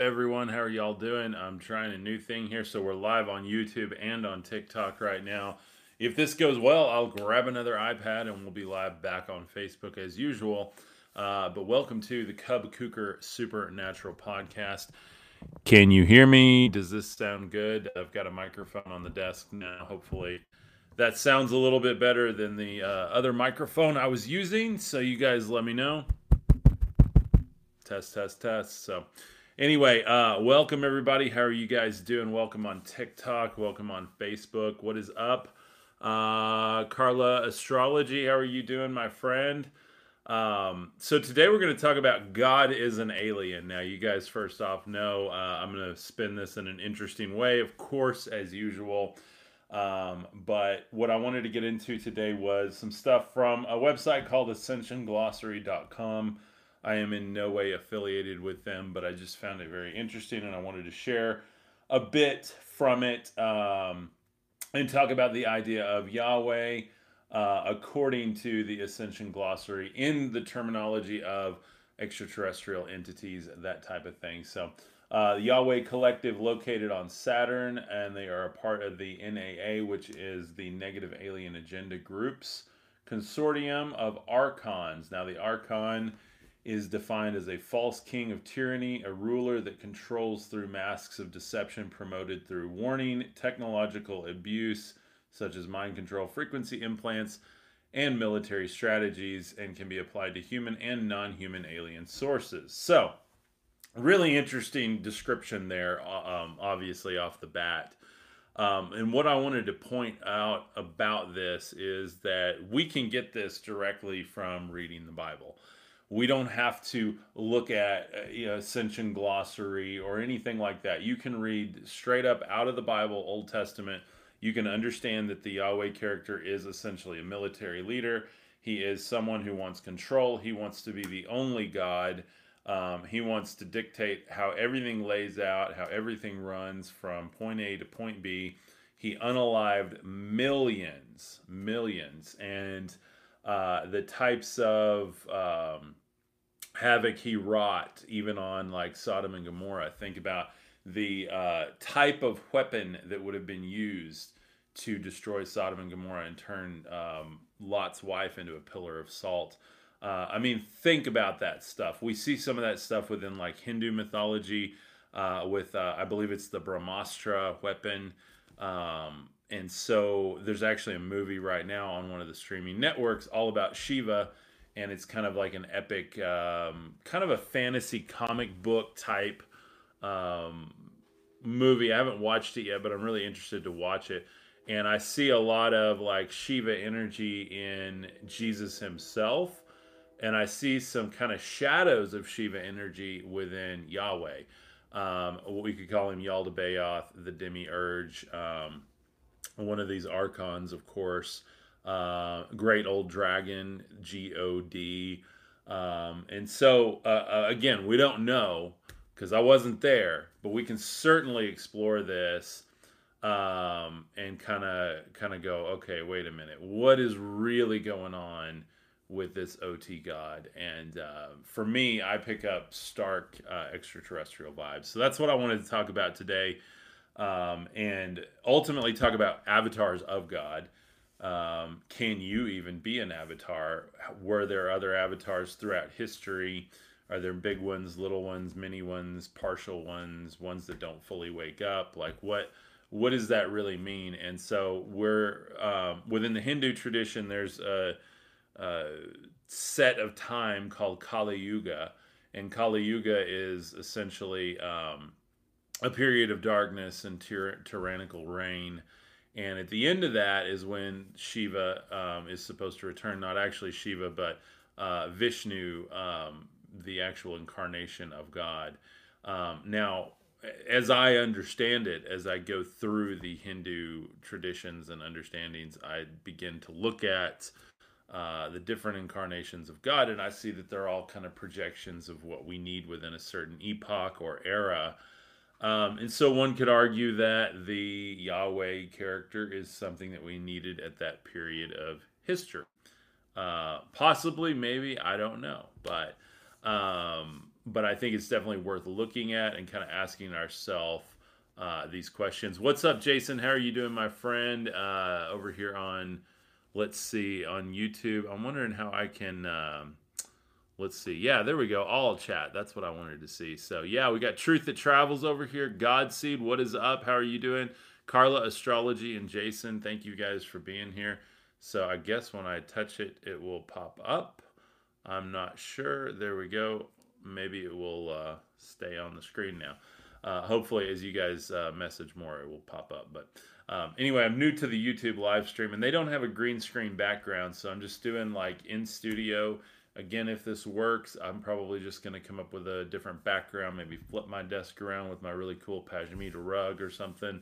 everyone. 0.00 0.48
How 0.48 0.58
are 0.58 0.68
y'all 0.68 0.94
doing? 0.94 1.36
I'm 1.36 1.60
trying 1.60 1.92
a 1.92 1.98
new 1.98 2.18
thing 2.18 2.48
here. 2.48 2.64
So 2.64 2.82
we're 2.82 2.94
live 2.94 3.28
on 3.28 3.44
YouTube 3.44 3.94
and 4.00 4.26
on 4.26 4.42
TikTok 4.42 5.00
right 5.00 5.24
now. 5.24 5.58
If 6.00 6.16
this 6.16 6.34
goes 6.34 6.58
well, 6.58 6.88
I'll 6.90 7.06
grab 7.06 7.46
another 7.46 7.74
iPad 7.74 8.22
and 8.22 8.42
we'll 8.42 8.50
be 8.50 8.64
live 8.64 9.00
back 9.00 9.28
on 9.28 9.46
Facebook 9.54 9.96
as 9.96 10.18
usual. 10.18 10.72
Uh, 11.14 11.48
but 11.48 11.66
welcome 11.66 12.00
to 12.00 12.26
the 12.26 12.32
Cub 12.32 12.74
Kuker 12.74 13.22
Supernatural 13.22 14.16
Podcast. 14.16 14.88
Can 15.64 15.92
you 15.92 16.04
hear 16.04 16.26
me? 16.26 16.68
Does 16.68 16.90
this 16.90 17.08
sound 17.08 17.52
good? 17.52 17.88
I've 17.96 18.10
got 18.10 18.26
a 18.26 18.32
microphone 18.32 18.90
on 18.90 19.04
the 19.04 19.10
desk 19.10 19.52
now. 19.52 19.84
Hopefully, 19.84 20.40
that 20.96 21.16
sounds 21.16 21.52
a 21.52 21.56
little 21.56 21.80
bit 21.80 22.00
better 22.00 22.32
than 22.32 22.56
the 22.56 22.82
uh, 22.82 22.88
other 22.88 23.32
microphone 23.32 23.96
I 23.96 24.08
was 24.08 24.26
using. 24.26 24.76
So, 24.76 24.98
you 24.98 25.16
guys 25.16 25.48
let 25.48 25.62
me 25.62 25.72
know. 25.72 26.04
Test, 27.84 28.14
test, 28.14 28.42
test. 28.42 28.84
So, 28.84 29.04
anyway, 29.58 30.02
uh, 30.04 30.40
welcome 30.40 30.84
everybody. 30.84 31.28
How 31.28 31.42
are 31.42 31.52
you 31.52 31.66
guys 31.66 32.00
doing? 32.00 32.32
Welcome 32.32 32.66
on 32.66 32.80
TikTok. 32.82 33.58
Welcome 33.58 33.90
on 33.90 34.08
Facebook. 34.20 34.82
What 34.82 34.96
is 34.96 35.10
up? 35.16 35.48
Uh, 36.00 36.84
Carla 36.84 37.46
Astrology, 37.46 38.26
how 38.26 38.32
are 38.32 38.44
you 38.44 38.62
doing, 38.62 38.92
my 38.92 39.08
friend? 39.08 39.68
Um, 40.26 40.92
so 40.98 41.18
today 41.18 41.48
we're 41.48 41.58
going 41.58 41.74
to 41.74 41.80
talk 41.80 41.96
about 41.96 42.32
God 42.32 42.72
is 42.72 42.98
an 42.98 43.10
alien. 43.10 43.68
Now, 43.68 43.80
you 43.80 43.98
guys 43.98 44.26
first 44.26 44.60
off 44.60 44.86
know 44.86 45.28
uh, 45.28 45.60
I'm 45.62 45.72
going 45.72 45.94
to 45.94 46.00
spin 46.00 46.34
this 46.34 46.56
in 46.56 46.66
an 46.66 46.80
interesting 46.80 47.36
way, 47.36 47.60
of 47.60 47.76
course, 47.76 48.26
as 48.26 48.52
usual. 48.52 49.16
Um, 49.70 50.26
but 50.46 50.86
what 50.90 51.10
I 51.10 51.16
wanted 51.16 51.42
to 51.42 51.48
get 51.48 51.64
into 51.64 51.98
today 51.98 52.32
was 52.32 52.76
some 52.76 52.90
stuff 52.90 53.32
from 53.34 53.64
a 53.66 53.76
website 53.76 54.28
called 54.28 54.48
ascensionglossary.com. 54.48 56.38
I 56.84 56.96
am 56.96 57.12
in 57.12 57.32
no 57.32 57.50
way 57.50 57.72
affiliated 57.72 58.40
with 58.40 58.64
them, 58.64 58.92
but 58.92 59.04
I 59.04 59.12
just 59.12 59.38
found 59.38 59.60
it 59.60 59.68
very 59.68 59.96
interesting 59.96 60.42
and 60.42 60.54
I 60.54 60.60
wanted 60.60 60.84
to 60.84 60.90
share 60.90 61.42
a 61.90 62.00
bit 62.00 62.46
from 62.76 63.02
it 63.02 63.30
um, 63.38 64.10
and 64.72 64.88
talk 64.88 65.10
about 65.10 65.32
the 65.32 65.46
idea 65.46 65.84
of 65.84 66.10
Yahweh 66.10 66.82
uh, 67.32 67.64
according 67.66 68.34
to 68.34 68.64
the 68.64 68.80
Ascension 68.80 69.32
Glossary 69.32 69.92
in 69.96 70.32
the 70.32 70.40
terminology 70.40 71.22
of 71.22 71.58
extraterrestrial 71.98 72.86
entities, 72.86 73.48
that 73.56 73.82
type 73.82 74.06
of 74.06 74.16
thing. 74.16 74.44
So, 74.44 74.70
uh, 75.10 75.36
Yahweh 75.40 75.82
Collective 75.82 76.40
located 76.40 76.90
on 76.90 77.08
Saturn, 77.08 77.78
and 77.78 78.16
they 78.16 78.26
are 78.26 78.46
a 78.46 78.50
part 78.50 78.82
of 78.82 78.98
the 78.98 79.18
NAA, 79.22 79.84
which 79.84 80.10
is 80.10 80.54
the 80.54 80.70
Negative 80.70 81.14
Alien 81.20 81.56
Agenda 81.56 81.98
Group's 81.98 82.64
consortium 83.08 83.92
of 83.94 84.18
archons. 84.28 85.10
Now, 85.10 85.24
the 85.24 85.38
archon 85.38 86.12
is 86.64 86.88
defined 86.88 87.36
as 87.36 87.48
a 87.48 87.58
false 87.58 88.00
king 88.00 88.32
of 88.32 88.42
tyranny, 88.42 89.02
a 89.04 89.12
ruler 89.12 89.60
that 89.60 89.80
controls 89.80 90.46
through 90.46 90.66
masks 90.66 91.18
of 91.18 91.30
deception 91.30 91.90
promoted 91.90 92.46
through 92.46 92.68
warning, 92.68 93.24
technological 93.34 94.26
abuse, 94.26 94.94
such 95.30 95.56
as 95.56 95.68
mind 95.68 95.94
control 95.94 96.26
frequency 96.26 96.80
implants 96.80 97.40
and 97.92 98.18
military 98.18 98.66
strategies, 98.66 99.54
and 99.58 99.76
can 99.76 99.88
be 99.88 99.98
applied 99.98 100.34
to 100.34 100.40
human 100.40 100.76
and 100.76 101.08
non 101.08 101.32
human 101.32 101.66
alien 101.66 102.06
sources. 102.06 102.72
So, 102.72 103.12
really 103.94 104.36
interesting 104.36 105.02
description 105.02 105.68
there, 105.68 106.00
um, 106.00 106.56
obviously, 106.60 107.18
off 107.18 107.40
the 107.40 107.46
bat. 107.46 107.92
Um, 108.56 108.92
and 108.92 109.12
what 109.12 109.26
I 109.26 109.34
wanted 109.34 109.66
to 109.66 109.72
point 109.72 110.16
out 110.24 110.66
about 110.76 111.34
this 111.34 111.72
is 111.72 112.16
that 112.20 112.56
we 112.70 112.86
can 112.86 113.08
get 113.08 113.32
this 113.32 113.60
directly 113.60 114.22
from 114.22 114.70
reading 114.70 115.06
the 115.06 115.12
Bible. 115.12 115.56
We 116.14 116.28
don't 116.28 116.46
have 116.46 116.80
to 116.90 117.16
look 117.34 117.72
at 117.72 118.08
uh, 118.16 118.30
you 118.30 118.46
know, 118.46 118.54
Ascension 118.54 119.12
Glossary 119.12 119.98
or 119.98 120.20
anything 120.20 120.58
like 120.58 120.82
that. 120.82 121.02
You 121.02 121.16
can 121.16 121.40
read 121.40 121.88
straight 121.88 122.24
up 122.24 122.42
out 122.48 122.68
of 122.68 122.76
the 122.76 122.82
Bible, 122.82 123.16
Old 123.16 123.48
Testament, 123.48 124.00
you 124.44 124.52
can 124.52 124.66
understand 124.66 125.30
that 125.30 125.42
the 125.42 125.52
Yahweh 125.52 125.92
character 125.92 126.38
is 126.38 126.66
essentially 126.66 127.18
a 127.18 127.24
military 127.24 127.80
leader. 127.80 128.26
He 128.60 128.76
is 128.76 129.02
someone 129.02 129.40
who 129.40 129.54
wants 129.54 129.80
control. 129.80 130.36
He 130.36 130.52
wants 130.52 130.82
to 130.82 130.92
be 130.92 131.02
the 131.02 131.26
only 131.28 131.66
God. 131.66 132.24
Um, 132.66 133.04
he 133.04 133.22
wants 133.22 133.54
to 133.54 133.64
dictate 133.64 134.26
how 134.28 134.50
everything 134.50 135.02
lays 135.02 135.38
out, 135.38 135.74
how 135.74 135.86
everything 135.86 136.38
runs 136.38 136.90
from 136.90 137.30
point 137.30 137.58
A 137.58 137.78
to 137.78 137.86
point 137.86 138.22
B. 138.22 138.58
He 138.98 139.16
unalived 139.16 140.04
millions, 140.04 141.40
millions, 141.48 142.36
and 142.38 142.94
uh, 143.46 143.86
the 143.86 144.02
types 144.02 144.58
of 144.58 145.26
um, 145.32 145.94
havoc 146.74 147.16
he 147.18 147.36
wrought, 147.36 148.02
even 148.08 148.38
on 148.38 148.70
like 148.70 148.96
Sodom 148.96 149.34
and 149.34 149.44
Gomorrah. 149.44 149.92
Think 149.98 150.16
about 150.16 150.48
the 150.86 151.28
uh, 151.32 151.64
type 151.80 152.22
of 152.22 152.40
weapon 152.52 152.98
that 153.06 153.22
would 153.22 153.34
have 153.34 153.46
been 153.46 153.64
used 153.64 154.32
to 154.74 154.98
destroy 154.98 155.44
Sodom 155.44 155.80
and 155.80 155.90
Gomorrah 155.90 156.26
and 156.26 156.36
turn 156.36 156.84
um, 156.90 157.40
Lot's 157.60 158.02
wife 158.02 158.38
into 158.38 158.56
a 158.56 158.60
pillar 158.60 158.98
of 158.98 159.10
salt. 159.10 159.56
Uh, 160.02 160.28
I 160.30 160.38
mean, 160.38 160.62
think 160.82 161.06
about 161.06 161.40
that 161.40 161.64
stuff. 161.64 162.02
We 162.02 162.12
see 162.14 162.36
some 162.36 162.58
of 162.58 162.62
that 162.62 162.78
stuff 162.78 163.08
within 163.08 163.38
like 163.38 163.58
Hindu 163.58 163.92
mythology, 163.92 164.74
uh, 165.14 165.44
with 165.46 165.74
uh, 165.74 165.94
I 165.96 166.04
believe 166.04 166.32
it's 166.32 166.48
the 166.48 166.60
Brahmastra 166.60 167.62
weapon. 167.62 168.12
Um, 168.58 169.30
and 169.50 169.70
so 169.70 170.40
there's 170.42 170.62
actually 170.62 170.96
a 170.96 171.00
movie 171.00 171.38
right 171.38 171.66
now 171.66 171.92
on 171.92 172.10
one 172.10 172.20
of 172.20 172.26
the 172.26 172.34
streaming 172.34 172.80
networks 172.80 173.26
all 173.28 173.48
about 173.48 173.76
Shiva, 173.76 174.30
and 174.76 174.90
it's 174.90 175.04
kind 175.04 175.26
of 175.26 175.36
like 175.36 175.54
an 175.54 175.66
epic, 175.72 176.18
um, 176.20 176.94
kind 177.04 177.22
of 177.24 177.30
a 177.30 177.38
fantasy 177.38 178.00
comic 178.00 178.62
book 178.62 178.96
type 178.96 179.42
um, 180.02 180.72
movie. 181.42 181.92
I 181.92 181.98
haven't 181.98 182.20
watched 182.20 182.56
it 182.56 182.62
yet, 182.62 182.82
but 182.82 182.92
I'm 182.92 183.02
really 183.02 183.24
interested 183.24 183.64
to 183.64 183.72
watch 183.72 184.10
it 184.10 184.26
and 184.68 184.88
I 184.88 184.98
see 184.98 185.30
a 185.30 185.38
lot 185.38 185.74
of 185.74 186.00
like 186.00 186.30
Shiva 186.30 186.76
energy 186.76 187.42
in 187.42 188.10
Jesus 188.26 188.78
himself, 188.78 189.62
and 190.20 190.36
I 190.36 190.46
see 190.46 190.80
some 190.80 191.10
kind 191.10 191.32
of 191.32 191.40
shadows 191.40 192.14
of 192.14 192.28
Shiva 192.28 192.64
energy 192.64 193.22
within 193.22 193.84
Yahweh. 193.88 194.42
Um, 194.92 195.40
what 195.44 195.64
we 195.64 195.74
could 195.74 195.90
call 195.90 196.10
him 196.10 196.20
Yaldabaoth, 196.20 197.06
the 197.24 197.32
demiurge, 197.32 198.26
um, 198.32 198.82
one 199.56 199.80
of 199.80 199.88
these 199.88 200.06
archons, 200.06 200.72
of 200.72 200.86
course. 200.86 201.42
Uh, 201.84 202.44
great 202.56 202.86
old 202.86 203.08
dragon, 203.08 203.82
G 204.02 204.34
O 204.34 204.60
D. 204.60 205.22
Um, 205.66 206.26
and 206.28 206.48
so, 206.48 207.00
uh, 207.04 207.08
uh, 207.08 207.46
again, 207.48 207.86
we 207.86 207.96
don't 207.96 208.24
know 208.24 208.74
because 209.14 209.32
I 209.32 209.40
wasn't 209.40 209.80
there, 209.80 210.28
but 210.42 210.50
we 210.50 210.64
can 210.64 210.76
certainly 210.76 211.46
explore 211.46 212.02
this 212.02 212.64
um, 213.22 214.04
and 214.16 214.38
kind 214.38 214.64
of 214.64 215.12
kind 215.14 215.32
of 215.32 215.42
go, 215.42 215.66
okay, 215.76 216.02
wait 216.02 216.26
a 216.26 216.30
minute, 216.30 216.60
what 216.60 217.00
is 217.00 217.16
really 217.16 217.78
going 217.78 218.12
on 218.14 218.64
with 219.08 219.34
this 219.34 219.56
OT 219.62 219.98
god? 219.98 220.48
And 220.56 220.98
uh, 220.98 221.28
for 221.42 221.64
me, 221.64 222.02
I 222.02 222.18
pick 222.18 222.44
up 222.44 222.74
stark 222.74 223.38
uh, 223.50 223.66
extraterrestrial 223.72 224.52
vibes. 224.52 224.86
So 224.86 224.98
that's 224.98 225.18
what 225.18 225.30
I 225.30 225.34
wanted 225.34 225.64
to 225.64 225.70
talk 225.70 225.88
about 225.88 226.16
today, 226.16 226.58
um, 227.16 227.68
and 227.74 228.20
ultimately 228.46 228.92
talk 228.92 229.14
about 229.14 229.42
avatars 229.46 230.02
of 230.02 230.28
God. 230.28 230.68
Um, 231.20 231.82
can 231.88 232.20
you 232.20 232.48
even 232.48 232.78
be 232.78 232.98
an 233.00 233.12
avatar? 233.12 233.86
Were 234.20 234.46
there 234.46 234.70
other 234.70 234.94
avatars 234.94 235.54
throughout 235.54 235.90
history? 235.96 236.68
Are 237.10 237.20
there 237.20 237.32
big 237.32 237.60
ones, 237.60 237.96
little 237.96 238.22
ones, 238.22 238.54
mini 238.56 238.82
ones, 238.82 239.28
partial 239.28 239.84
ones, 239.84 240.40
ones 240.40 240.66
that 240.66 240.80
don't 240.80 241.02
fully 241.02 241.30
wake 241.30 241.62
up? 241.62 241.96
Like 241.96 242.16
what? 242.20 242.50
what 242.94 243.10
does 243.10 243.26
that 243.26 243.50
really 243.50 243.76
mean? 243.76 244.14
And 244.14 244.40
so 244.40 244.84
we're 244.88 245.48
um, 245.60 246.02
within 246.08 246.32
the 246.32 246.40
Hindu 246.40 246.74
tradition. 246.74 247.28
There's 247.28 247.58
a, 247.58 247.94
a, 248.56 248.84
set 249.46 249.98
of 249.98 250.14
time 250.14 250.70
called 250.70 251.00
Kali 251.00 251.36
Yuga, 251.36 251.92
and 252.32 252.50
Kali 252.50 252.82
Yuga 252.82 253.24
is 253.26 253.74
essentially 253.74 254.58
um, 254.60 255.12
a 255.82 255.90
period 255.90 256.30
of 256.30 256.40
darkness 256.40 257.04
and 257.04 257.20
tyr- 257.20 257.62
tyrannical 257.64 258.26
reign. 258.26 258.82
And 259.36 259.58
at 259.58 259.68
the 259.68 259.86
end 259.86 260.04
of 260.04 260.12
that 260.12 260.46
is 260.46 260.64
when 260.64 261.06
Shiva 261.16 261.82
um, 261.90 262.28
is 262.28 262.44
supposed 262.44 262.80
to 262.80 262.86
return. 262.86 263.20
Not 263.20 263.36
actually 263.36 263.72
Shiva, 263.72 264.10
but 264.10 264.40
uh, 264.78 265.08
Vishnu, 265.08 265.86
um, 265.90 266.48
the 266.84 267.00
actual 267.00 267.36
incarnation 267.36 268.12
of 268.12 268.30
God. 268.30 268.76
Um, 269.24 269.62
now, 269.66 270.12
as 270.68 270.90
I 270.90 271.16
understand 271.16 271.86
it, 271.86 272.04
as 272.06 272.26
I 272.26 272.38
go 272.38 272.62
through 272.62 273.20
the 273.20 273.36
Hindu 273.36 274.08
traditions 274.22 274.90
and 274.90 275.02
understandings, 275.02 275.78
I 275.82 276.04
begin 276.22 276.60
to 276.60 276.72
look 276.72 277.02
at 277.02 277.50
uh, 278.12 278.50
the 278.50 278.60
different 278.60 278.98
incarnations 278.98 279.68
of 279.70 279.80
God, 279.82 280.10
and 280.10 280.20
I 280.20 280.28
see 280.28 280.50
that 280.52 280.68
they're 280.68 280.88
all 280.88 281.06
kind 281.06 281.24
of 281.24 281.34
projections 281.34 282.08
of 282.08 282.24
what 282.24 282.44
we 282.44 282.58
need 282.58 282.86
within 282.86 283.14
a 283.14 283.18
certain 283.18 283.58
epoch 283.60 284.20
or 284.20 284.40
era. 284.44 284.96
Um, 285.64 285.96
and 285.96 286.12
so 286.12 286.30
one 286.30 286.54
could 286.54 286.68
argue 286.68 287.16
that 287.16 287.64
the 287.64 288.16
Yahweh 288.20 288.88
character 288.92 289.50
is 289.50 289.70
something 289.70 290.12
that 290.12 290.22
we 290.22 290.38
needed 290.38 290.78
at 290.78 290.98
that 290.98 291.24
period 291.24 291.72
of 291.72 292.02
history. 292.24 292.64
Uh, 293.34 293.78
possibly, 293.94 294.52
maybe, 294.52 294.98
I 294.98 295.16
don't 295.16 295.40
know. 295.40 295.64
But 295.82 296.18
um, 296.68 297.48
but 297.64 297.86
I 297.86 297.94
think 297.94 298.14
it's 298.14 298.28
definitely 298.28 298.58
worth 298.58 298.86
looking 298.86 299.32
at 299.32 299.56
and 299.56 299.66
kind 299.66 299.82
of 299.82 299.88
asking 299.88 300.34
ourselves 300.34 301.06
uh, 301.56 301.86
these 301.86 302.10
questions. 302.10 302.60
What's 302.60 302.84
up, 302.84 303.00
Jason? 303.00 303.38
How 303.38 303.48
are 303.48 303.56
you 303.56 303.72
doing, 303.72 303.92
my 303.92 304.10
friend? 304.10 304.68
Uh, 304.68 305.28
over 305.32 305.50
here 305.50 305.74
on, 305.74 306.20
let's 306.74 307.00
see, 307.00 307.46
on 307.46 307.72
YouTube. 307.72 308.30
I'm 308.30 308.44
wondering 308.44 308.72
how 308.72 308.92
I 308.92 309.06
can. 309.06 309.46
Um, 309.46 309.96
let's 310.78 310.98
see. 310.98 311.14
Yeah, 311.14 311.42
there 311.42 311.56
we 311.56 311.68
go. 311.68 311.82
All 311.82 312.16
chat. 312.16 312.52
That's 312.52 312.74
what 312.74 312.84
I 312.84 312.90
wanted 312.90 313.20
to 313.20 313.28
see. 313.28 313.56
So 313.56 313.82
yeah, 313.82 314.10
we 314.10 314.18
got 314.18 314.36
Truth 314.36 314.66
That 314.66 314.76
Travels 314.76 315.24
over 315.24 315.46
here. 315.46 315.68
Godseed, 315.68 316.40
what 316.40 316.60
is 316.60 316.74
up? 316.74 317.04
How 317.04 317.12
are 317.12 317.22
you 317.22 317.38
doing? 317.38 317.70
Carla 318.06 318.42
Astrology 318.42 319.16
and 319.16 319.28
Jason, 319.28 319.80
thank 319.80 320.04
you 320.04 320.14
guys 320.14 320.44
for 320.44 320.58
being 320.58 320.92
here. 320.92 321.20
So 321.60 321.88
I 321.88 321.96
guess 321.96 322.32
when 322.32 322.44
I 322.44 322.60
touch 322.60 323.00
it, 323.00 323.16
it 323.26 323.40
will 323.40 323.62
pop 323.62 323.98
up. 324.04 324.42
I'm 325.06 325.32
not 325.32 325.58
sure. 325.58 326.12
There 326.12 326.36
we 326.36 326.48
go. 326.48 326.86
Maybe 327.24 327.64
it 327.64 327.74
will 327.74 328.10
uh, 328.10 328.34
stay 328.58 328.98
on 328.98 329.14
the 329.14 329.22
screen 329.22 329.58
now. 329.58 329.76
Uh, 330.22 330.42
hopefully, 330.42 330.90
as 330.90 331.02
you 331.02 331.12
guys 331.12 331.50
uh, 331.50 331.70
message 331.74 332.14
more, 332.16 332.40
it 332.40 332.48
will 332.48 332.60
pop 332.66 332.92
up. 332.92 333.08
But 333.12 333.28
um, 333.68 333.92
anyway, 333.98 334.24
I'm 334.24 334.38
new 334.38 334.52
to 334.52 334.66
the 334.66 334.94
YouTube 334.94 335.18
live 335.18 335.48
stream, 335.48 335.72
and 335.72 335.82
they 335.82 335.90
don't 335.90 336.08
have 336.08 336.22
a 336.22 336.28
green 336.28 336.60
screen 336.60 336.96
background, 336.96 337.54
so 337.54 337.70
I'm 337.70 337.80
just 337.80 338.02
doing 338.02 338.32
like 338.32 338.64
in 338.66 338.84
studio. 338.84 339.58
Again, 339.96 340.28
if 340.28 340.44
this 340.44 340.66
works, 340.66 341.16
I'm 341.22 341.40
probably 341.40 341.78
just 341.78 342.02
going 342.02 342.14
to 342.14 342.20
come 342.20 342.40
up 342.40 342.52
with 342.52 342.66
a 342.66 342.84
different 342.84 343.22
background, 343.22 343.76
maybe 343.76 343.96
flip 343.96 344.26
my 344.26 344.42
desk 344.42 344.82
around 344.82 345.08
with 345.08 345.22
my 345.22 345.30
really 345.30 345.56
cool 345.56 345.82
Pashmina 345.82 346.32
rug 346.34 346.80
or 346.80 346.90
something 346.90 347.40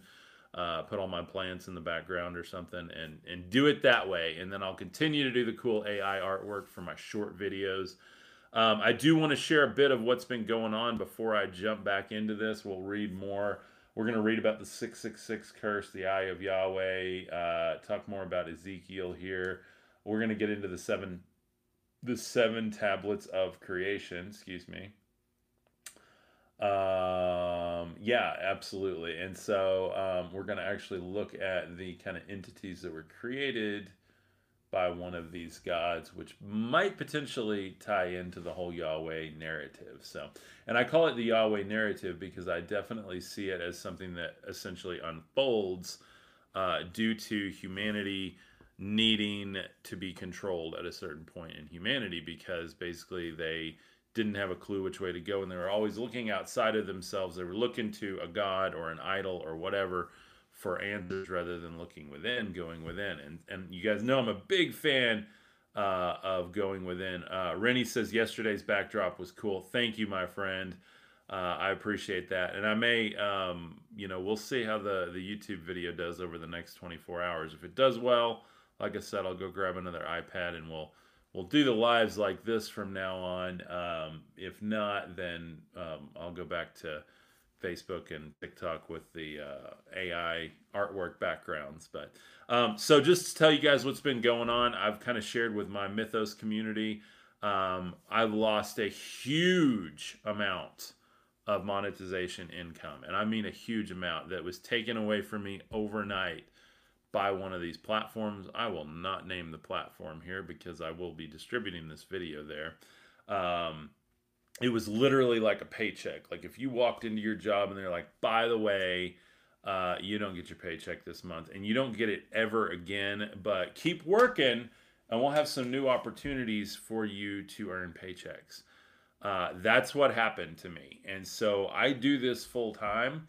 uh, 0.54 0.82
put 0.82 0.99
all 0.99 1.08
my 1.08 1.22
plants 1.22 1.69
in 1.69 1.75
the 1.75 1.81
background 1.81 2.37
or 2.37 2.44
something 2.44 2.90
and 2.94 3.19
and 3.26 3.49
do 3.50 3.66
it 3.66 3.82
that 3.82 4.08
way. 4.08 4.37
And 4.38 4.52
then 4.52 4.62
i'll 4.62 4.75
continue 4.75 5.25
to 5.25 5.31
do 5.31 5.44
the 5.44 5.52
cool 5.52 5.84
ai 5.88 6.19
artwork 6.19 6.69
for 6.69 6.82
my 6.82 6.94
short 6.94 7.38
videos. 7.38 7.94
Um, 8.52 8.81
i 8.82 8.93
do 8.93 9.16
want 9.16 9.31
to 9.31 9.37
share 9.37 9.64
a 9.64 9.75
bit 9.75 9.90
of 9.90 10.02
what's 10.02 10.25
been 10.25 10.44
going 10.44 10.75
on. 10.75 10.99
Before 10.99 11.34
i 11.34 11.46
jump 11.46 11.84
back 11.84 12.12
into 12.12 12.34
this 12.34 12.64
we'll 12.64 12.81
read 12.81 13.14
more. 13.14 13.60
We're 13.94 14.04
going 14.04 14.16
to 14.16 14.22
read 14.22 14.38
about 14.38 14.58
the 14.58 14.66
666 14.66 15.52
curse 15.60 15.90
the 15.90 16.06
eye 16.06 16.25
of 16.25 16.43
yahweh 16.43 17.28
uh, 17.31 17.78
talk 17.78 18.06
more 18.06 18.22
about 18.22 18.49
ezekiel 18.49 19.12
here. 19.12 19.60
We're 20.04 20.19
going 20.19 20.31
to 20.31 20.34
get 20.34 20.50
into 20.50 20.69
the 20.69 20.78
seven 20.78 21.20
the 22.02 22.16
seven 22.16 22.70
tablets 22.70 23.26
of 23.26 23.60
creation 23.60 24.28
excuse 24.28 24.69
me 24.69 24.93
um, 26.62 27.96
yeah, 28.00 28.37
absolutely. 28.40 29.19
And 29.19 29.37
so 29.37 29.93
um, 29.96 30.32
we're 30.32 30.44
going 30.44 30.58
to 30.58 30.64
actually 30.64 31.00
look 31.00 31.34
at 31.34 31.76
the 31.76 31.94
kind 31.94 32.16
of 32.16 32.22
entities 32.31 32.82
that 32.82 32.93
were 32.93 33.06
created 33.20 33.90
by 34.70 34.88
one 34.88 35.14
of 35.14 35.32
these 35.32 35.58
gods, 35.58 36.14
which 36.14 36.37
might 36.40 36.96
potentially 36.96 37.76
tie 37.81 38.06
into 38.06 38.38
the 38.38 38.52
whole 38.52 38.72
Yahweh 38.72 39.31
narrative. 39.37 39.99
So, 40.02 40.28
and 40.69 40.78
I 40.78 40.84
call 40.84 41.08
it 41.08 41.16
the 41.16 41.25
Yahweh 41.25 41.64
narrative 41.64 42.20
because 42.20 42.49
I 42.49 42.60
definitely 42.60 43.20
see 43.20 43.49
it 43.49 43.60
as 43.60 43.76
something 43.76 44.14
that 44.14 44.37
essentially 44.49 45.00
unfolds 45.04 45.99
uh, 46.54 46.84
due 46.93 47.14
to 47.14 47.50
humanity 47.50 48.37
needing 48.82 49.56
to 49.84 49.96
be 49.96 50.12
controlled 50.12 50.75
at 50.75 50.84
a 50.84 50.93
certain 50.93 51.25
point 51.25 51.55
in 51.55 51.67
humanity 51.67 52.20
because 52.25 52.75
basically 52.75 53.31
they 53.31 53.76
didn't 54.12 54.34
have 54.34 54.50
a 54.50 54.56
clue 54.56 54.82
which 54.82 55.00
way 55.00 55.12
to 55.12 55.20
go 55.20 55.43
and 55.43 55.50
they 55.50 55.56
were 55.56 55.70
always 55.70 55.96
looking 55.96 56.31
outside 56.31 56.75
of 56.75 56.88
themselves. 56.88 57.37
They 57.37 57.44
were 57.44 57.55
looking 57.55 57.93
to 57.93 58.19
a 58.23 58.26
god 58.26 58.75
or 58.75 58.90
an 58.90 58.99
idol 58.99 59.40
or 59.44 59.56
whatever 59.56 60.08
for 60.50 60.82
answers 60.82 61.31
rather 61.31 61.61
than 61.61 61.79
looking 61.79 62.11
within 62.11 62.52
going 62.52 62.84
within. 62.84 63.20
And 63.20 63.38
and 63.49 63.73
you 63.73 63.82
guys 63.82 64.02
know 64.02 64.19
i'm 64.19 64.29
a 64.29 64.34
big 64.34 64.75
fan 64.75 65.26
uh, 65.76 66.17
of 66.25 66.50
going 66.52 66.85
within. 66.85 67.23
Uh, 67.25 67.55
rennie 67.56 67.85
says 67.85 68.12
yesterday's 68.12 68.64
backdrop 68.64 69.19
was 69.19 69.31
cool. 69.31 69.62
Thank 69.62 69.96
you 69.96 70.08
my 70.08 70.26
friend. 70.26 70.76
Uh, 71.31 71.56
i 71.61 71.70
appreciate 71.70 72.28
that. 72.31 72.56
And 72.56 72.67
i 72.67 72.75
may 72.75 73.14
um, 73.14 73.81
you 73.96 74.08
know 74.08 74.20
we'll 74.20 74.37
see 74.37 74.64
how 74.64 74.78
the 74.78 75.11
the 75.14 75.20
youtube 75.20 75.61
video 75.61 75.93
does 75.93 76.20
over 76.20 76.37
the 76.37 76.49
next 76.49 76.75
24 76.75 77.23
hours. 77.23 77.55
If 77.55 77.62
it 77.62 77.76
does 77.76 78.00
well 78.00 78.43
like 78.82 78.96
i 78.96 79.00
said 79.00 79.25
i'll 79.25 79.34
go 79.34 79.50
grab 79.50 79.76
another 79.76 80.05
ipad 80.08 80.55
and 80.56 80.69
we'll 80.69 80.93
we'll 81.32 81.44
do 81.44 81.64
the 81.64 81.73
lives 81.73 82.19
like 82.19 82.44
this 82.44 82.69
from 82.69 82.93
now 82.93 83.17
on. 83.17 83.62
Um, 83.70 84.23
if 84.37 84.61
not, 84.62 85.17
then 85.17 85.58
um, 85.76 86.11
I'll 86.19 86.32
go 86.32 86.44
back 86.44 86.75
to 86.81 87.02
Facebook 87.62 88.14
and 88.14 88.32
TikTok 88.40 88.90
with 88.90 89.12
the 89.12 89.38
uh, 89.40 89.75
AI 89.96 90.50
artwork 90.75 91.20
backgrounds. 91.20 91.88
But 91.93 92.12
um, 92.49 92.76
so 92.76 93.00
just 93.00 93.29
to 93.29 93.34
tell 93.34 93.52
you 93.52 93.61
guys 93.61 93.84
what's 93.84 94.00
been 94.00 94.20
going 94.20 94.50
on, 94.50 94.75
I've 94.75 95.00
kind 95.00 95.17
of 95.17 95.25
shared 95.25 95.55
with 95.55 95.69
my 95.69 95.88
Mythos 95.88 96.35
community. 96.35 97.02
Um, 97.43 97.94
I've 98.11 98.32
lost 98.32 98.78
a 98.78 98.88
huge 98.88 100.19
amount 100.25 100.93
of 101.46 101.64
monetization 101.64 102.50
income, 102.50 103.02
and 103.06 103.17
I 103.17 103.25
mean 103.25 103.46
a 103.46 103.50
huge 103.50 103.90
amount 103.90 104.28
that 104.31 104.44
was 104.44 104.58
taken 104.61 104.96
away 104.96 105.23
from 105.23 105.43
me 105.43 105.61
overnight 105.73 106.44
by 107.12 107.31
one 107.31 107.53
of 107.53 107.61
these 107.61 107.76
platforms. 107.76 108.49
I 108.55 108.67
will 108.69 108.87
not 108.87 109.26
name 109.26 109.50
the 109.50 109.59
platform 109.59 110.20
here 110.25 110.43
because 110.43 110.81
I 110.81 110.91
will 110.91 111.12
be 111.12 111.26
distributing 111.26 111.88
this 111.88 112.05
video 112.05 112.43
there. 112.43 112.75
Um, 113.29 113.91
it 114.61 114.70
was 114.70 114.88
literally 114.88 115.41
like 115.41 115.61
a 115.61 115.67
paycheck. 115.67 116.31
Like 116.31 116.44
if 116.44 116.59
you 116.59 116.70
walked 116.70 117.05
into 117.05 117.23
your 117.23 117.35
job 117.35 117.70
and 117.70 117.79
they're 117.79 117.91
like, 117.91 118.09
by 118.20 118.49
the 118.49 118.59
way, 118.59 119.17
uh, 119.64 119.97
you 120.00 120.19
don't 120.19 120.35
get 120.35 120.49
your 120.49 120.59
paycheck 120.59 121.05
this 121.05 121.23
month 121.23 121.50
and 121.55 121.64
you 121.64 121.75
don't 121.75 121.97
get 121.97 122.09
it 122.09 122.25
ever 122.32 122.69
again, 122.69 123.31
but 123.43 123.75
keep 123.75 124.05
working 124.05 124.69
and 125.09 125.20
we'll 125.20 125.31
have 125.31 125.47
some 125.47 125.70
new 125.70 125.88
opportunities 125.88 126.75
for 126.75 127.05
you 127.05 127.43
to 127.44 127.70
earn 127.70 127.94
paychecks. 128.00 128.62
Uh, 129.20 129.50
that's 129.56 129.94
what 129.94 130.12
happened 130.12 130.56
to 130.59 130.69
me. 130.69 131.00
And 131.05 131.26
so 131.26 131.69
I 131.69 131.93
do 131.93 132.19
this 132.19 132.44
full 132.44 132.75
time. 132.75 133.29